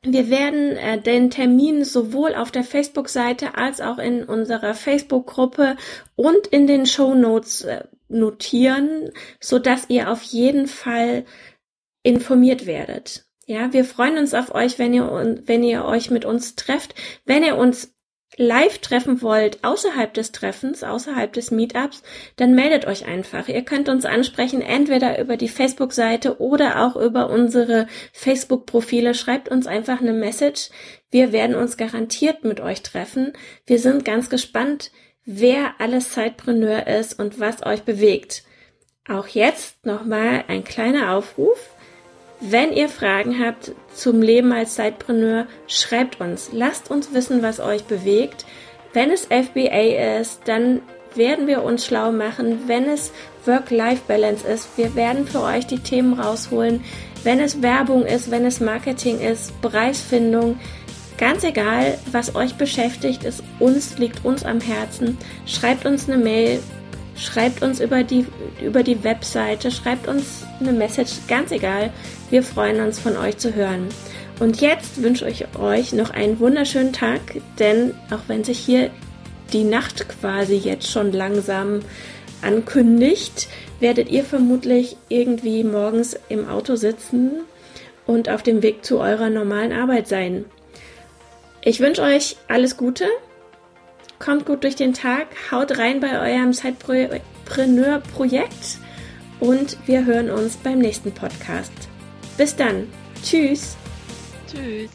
Wir 0.02 0.28
werden 0.28 0.76
äh, 0.76 1.00
den 1.00 1.30
Termin 1.30 1.84
sowohl 1.84 2.34
auf 2.34 2.50
der 2.50 2.64
Facebook-Seite 2.64 3.56
als 3.56 3.80
auch 3.80 3.98
in 3.98 4.24
unserer 4.24 4.74
Facebook-Gruppe 4.74 5.76
und 6.16 6.48
in 6.48 6.66
den 6.66 6.86
Show 6.86 7.14
Notes 7.14 7.62
äh, 7.62 7.84
notieren, 8.08 9.10
so 9.40 9.58
dass 9.58 9.90
ihr 9.90 10.10
auf 10.10 10.22
jeden 10.22 10.66
Fall 10.66 11.24
informiert 12.02 12.66
werdet. 12.66 13.26
Ja, 13.46 13.72
wir 13.72 13.84
freuen 13.84 14.18
uns 14.18 14.34
auf 14.34 14.54
euch, 14.54 14.78
wenn 14.78 14.92
ihr, 14.92 15.04
wenn 15.44 15.62
ihr 15.62 15.84
euch 15.84 16.10
mit 16.10 16.24
uns 16.24 16.56
trefft. 16.56 16.94
Wenn 17.24 17.44
ihr 17.44 17.56
uns 17.56 17.94
live 18.36 18.78
treffen 18.78 19.22
wollt, 19.22 19.64
außerhalb 19.64 20.12
des 20.12 20.32
Treffens, 20.32 20.82
außerhalb 20.82 21.32
des 21.32 21.50
Meetups, 21.50 22.02
dann 22.36 22.54
meldet 22.54 22.86
euch 22.86 23.06
einfach. 23.06 23.48
Ihr 23.48 23.62
könnt 23.62 23.88
uns 23.88 24.04
ansprechen, 24.04 24.62
entweder 24.62 25.20
über 25.20 25.36
die 25.36 25.48
Facebook-Seite 25.48 26.40
oder 26.40 26.84
auch 26.84 26.96
über 26.96 27.30
unsere 27.30 27.86
Facebook-Profile. 28.12 29.14
Schreibt 29.14 29.48
uns 29.48 29.66
einfach 29.66 30.00
eine 30.00 30.12
Message. 30.12 30.70
Wir 31.10 31.32
werden 31.32 31.56
uns 31.56 31.76
garantiert 31.76 32.44
mit 32.44 32.60
euch 32.60 32.82
treffen. 32.82 33.32
Wir 33.64 33.78
sind 33.78 34.04
ganz 34.04 34.28
gespannt, 34.28 34.90
wer 35.26 35.74
alles 35.78 36.12
Zeitpreneur 36.12 36.86
ist 36.86 37.18
und 37.18 37.38
was 37.38 37.66
euch 37.66 37.82
bewegt. 37.82 38.44
Auch 39.08 39.26
jetzt 39.26 39.84
nochmal 39.84 40.44
ein 40.48 40.64
kleiner 40.64 41.12
Aufruf. 41.12 41.58
Wenn 42.40 42.72
ihr 42.72 42.88
Fragen 42.88 43.44
habt 43.44 43.72
zum 43.94 44.22
Leben 44.22 44.52
als 44.52 44.74
Zeitpreneur, 44.74 45.46
schreibt 45.66 46.20
uns. 46.20 46.50
Lasst 46.52 46.90
uns 46.90 47.12
wissen, 47.12 47.42
was 47.42 47.60
euch 47.60 47.84
bewegt. 47.84 48.46
Wenn 48.92 49.10
es 49.10 49.26
FBA 49.26 50.20
ist, 50.20 50.42
dann 50.46 50.82
werden 51.14 51.46
wir 51.46 51.62
uns 51.62 51.86
schlau 51.86 52.12
machen. 52.12 52.68
Wenn 52.68 52.84
es 52.88 53.10
Work-Life-Balance 53.46 54.46
ist, 54.46 54.68
wir 54.76 54.94
werden 54.94 55.26
für 55.26 55.40
euch 55.40 55.66
die 55.66 55.78
Themen 55.78 56.18
rausholen. 56.20 56.84
Wenn 57.24 57.40
es 57.40 57.62
Werbung 57.62 58.04
ist, 58.04 58.30
wenn 58.30 58.44
es 58.44 58.60
Marketing 58.60 59.20
ist, 59.20 59.60
Preisfindung, 59.62 60.58
Ganz 61.18 61.44
egal, 61.44 61.98
was 62.12 62.34
euch 62.34 62.56
beschäftigt, 62.56 63.24
ist 63.24 63.42
uns, 63.58 63.98
liegt 63.98 64.24
uns 64.24 64.44
am 64.44 64.60
Herzen. 64.60 65.16
Schreibt 65.46 65.86
uns 65.86 66.08
eine 66.08 66.22
Mail, 66.22 66.60
schreibt 67.16 67.62
uns 67.62 67.80
über 67.80 68.04
die, 68.04 68.26
über 68.62 68.82
die 68.82 69.02
Webseite, 69.02 69.70
schreibt 69.70 70.08
uns 70.08 70.44
eine 70.60 70.72
Message, 70.72 71.12
ganz 71.26 71.52
egal. 71.52 71.90
Wir 72.28 72.42
freuen 72.42 72.80
uns 72.80 72.98
von 72.98 73.16
euch 73.16 73.38
zu 73.38 73.54
hören. 73.54 73.88
Und 74.40 74.60
jetzt 74.60 75.02
wünsche 75.02 75.26
ich 75.28 75.46
euch 75.58 75.94
noch 75.94 76.10
einen 76.10 76.38
wunderschönen 76.38 76.92
Tag, 76.92 77.20
denn 77.58 77.94
auch 78.10 78.28
wenn 78.28 78.44
sich 78.44 78.58
hier 78.58 78.90
die 79.54 79.64
Nacht 79.64 80.06
quasi 80.08 80.56
jetzt 80.56 80.90
schon 80.90 81.12
langsam 81.12 81.80
ankündigt, 82.42 83.48
werdet 83.80 84.10
ihr 84.10 84.24
vermutlich 84.24 84.98
irgendwie 85.08 85.64
morgens 85.64 86.18
im 86.28 86.46
Auto 86.48 86.76
sitzen 86.76 87.30
und 88.06 88.28
auf 88.28 88.42
dem 88.42 88.62
Weg 88.62 88.84
zu 88.84 88.98
eurer 89.00 89.30
normalen 89.30 89.72
Arbeit 89.72 90.08
sein. 90.08 90.44
Ich 91.66 91.80
wünsche 91.80 92.00
euch 92.02 92.36
alles 92.46 92.76
Gute. 92.76 93.06
Kommt 94.20 94.46
gut 94.46 94.62
durch 94.62 94.76
den 94.76 94.94
Tag. 94.94 95.26
Haut 95.50 95.78
rein 95.78 95.98
bei 95.98 96.20
eurem 96.20 96.52
Sidepreneur-Projekt. 96.52 98.78
Und 99.40 99.76
wir 99.84 100.04
hören 100.04 100.30
uns 100.30 100.56
beim 100.58 100.78
nächsten 100.78 101.10
Podcast. 101.10 101.72
Bis 102.38 102.54
dann. 102.54 102.86
Tschüss. 103.20 103.76
Tschüss. 104.46 104.92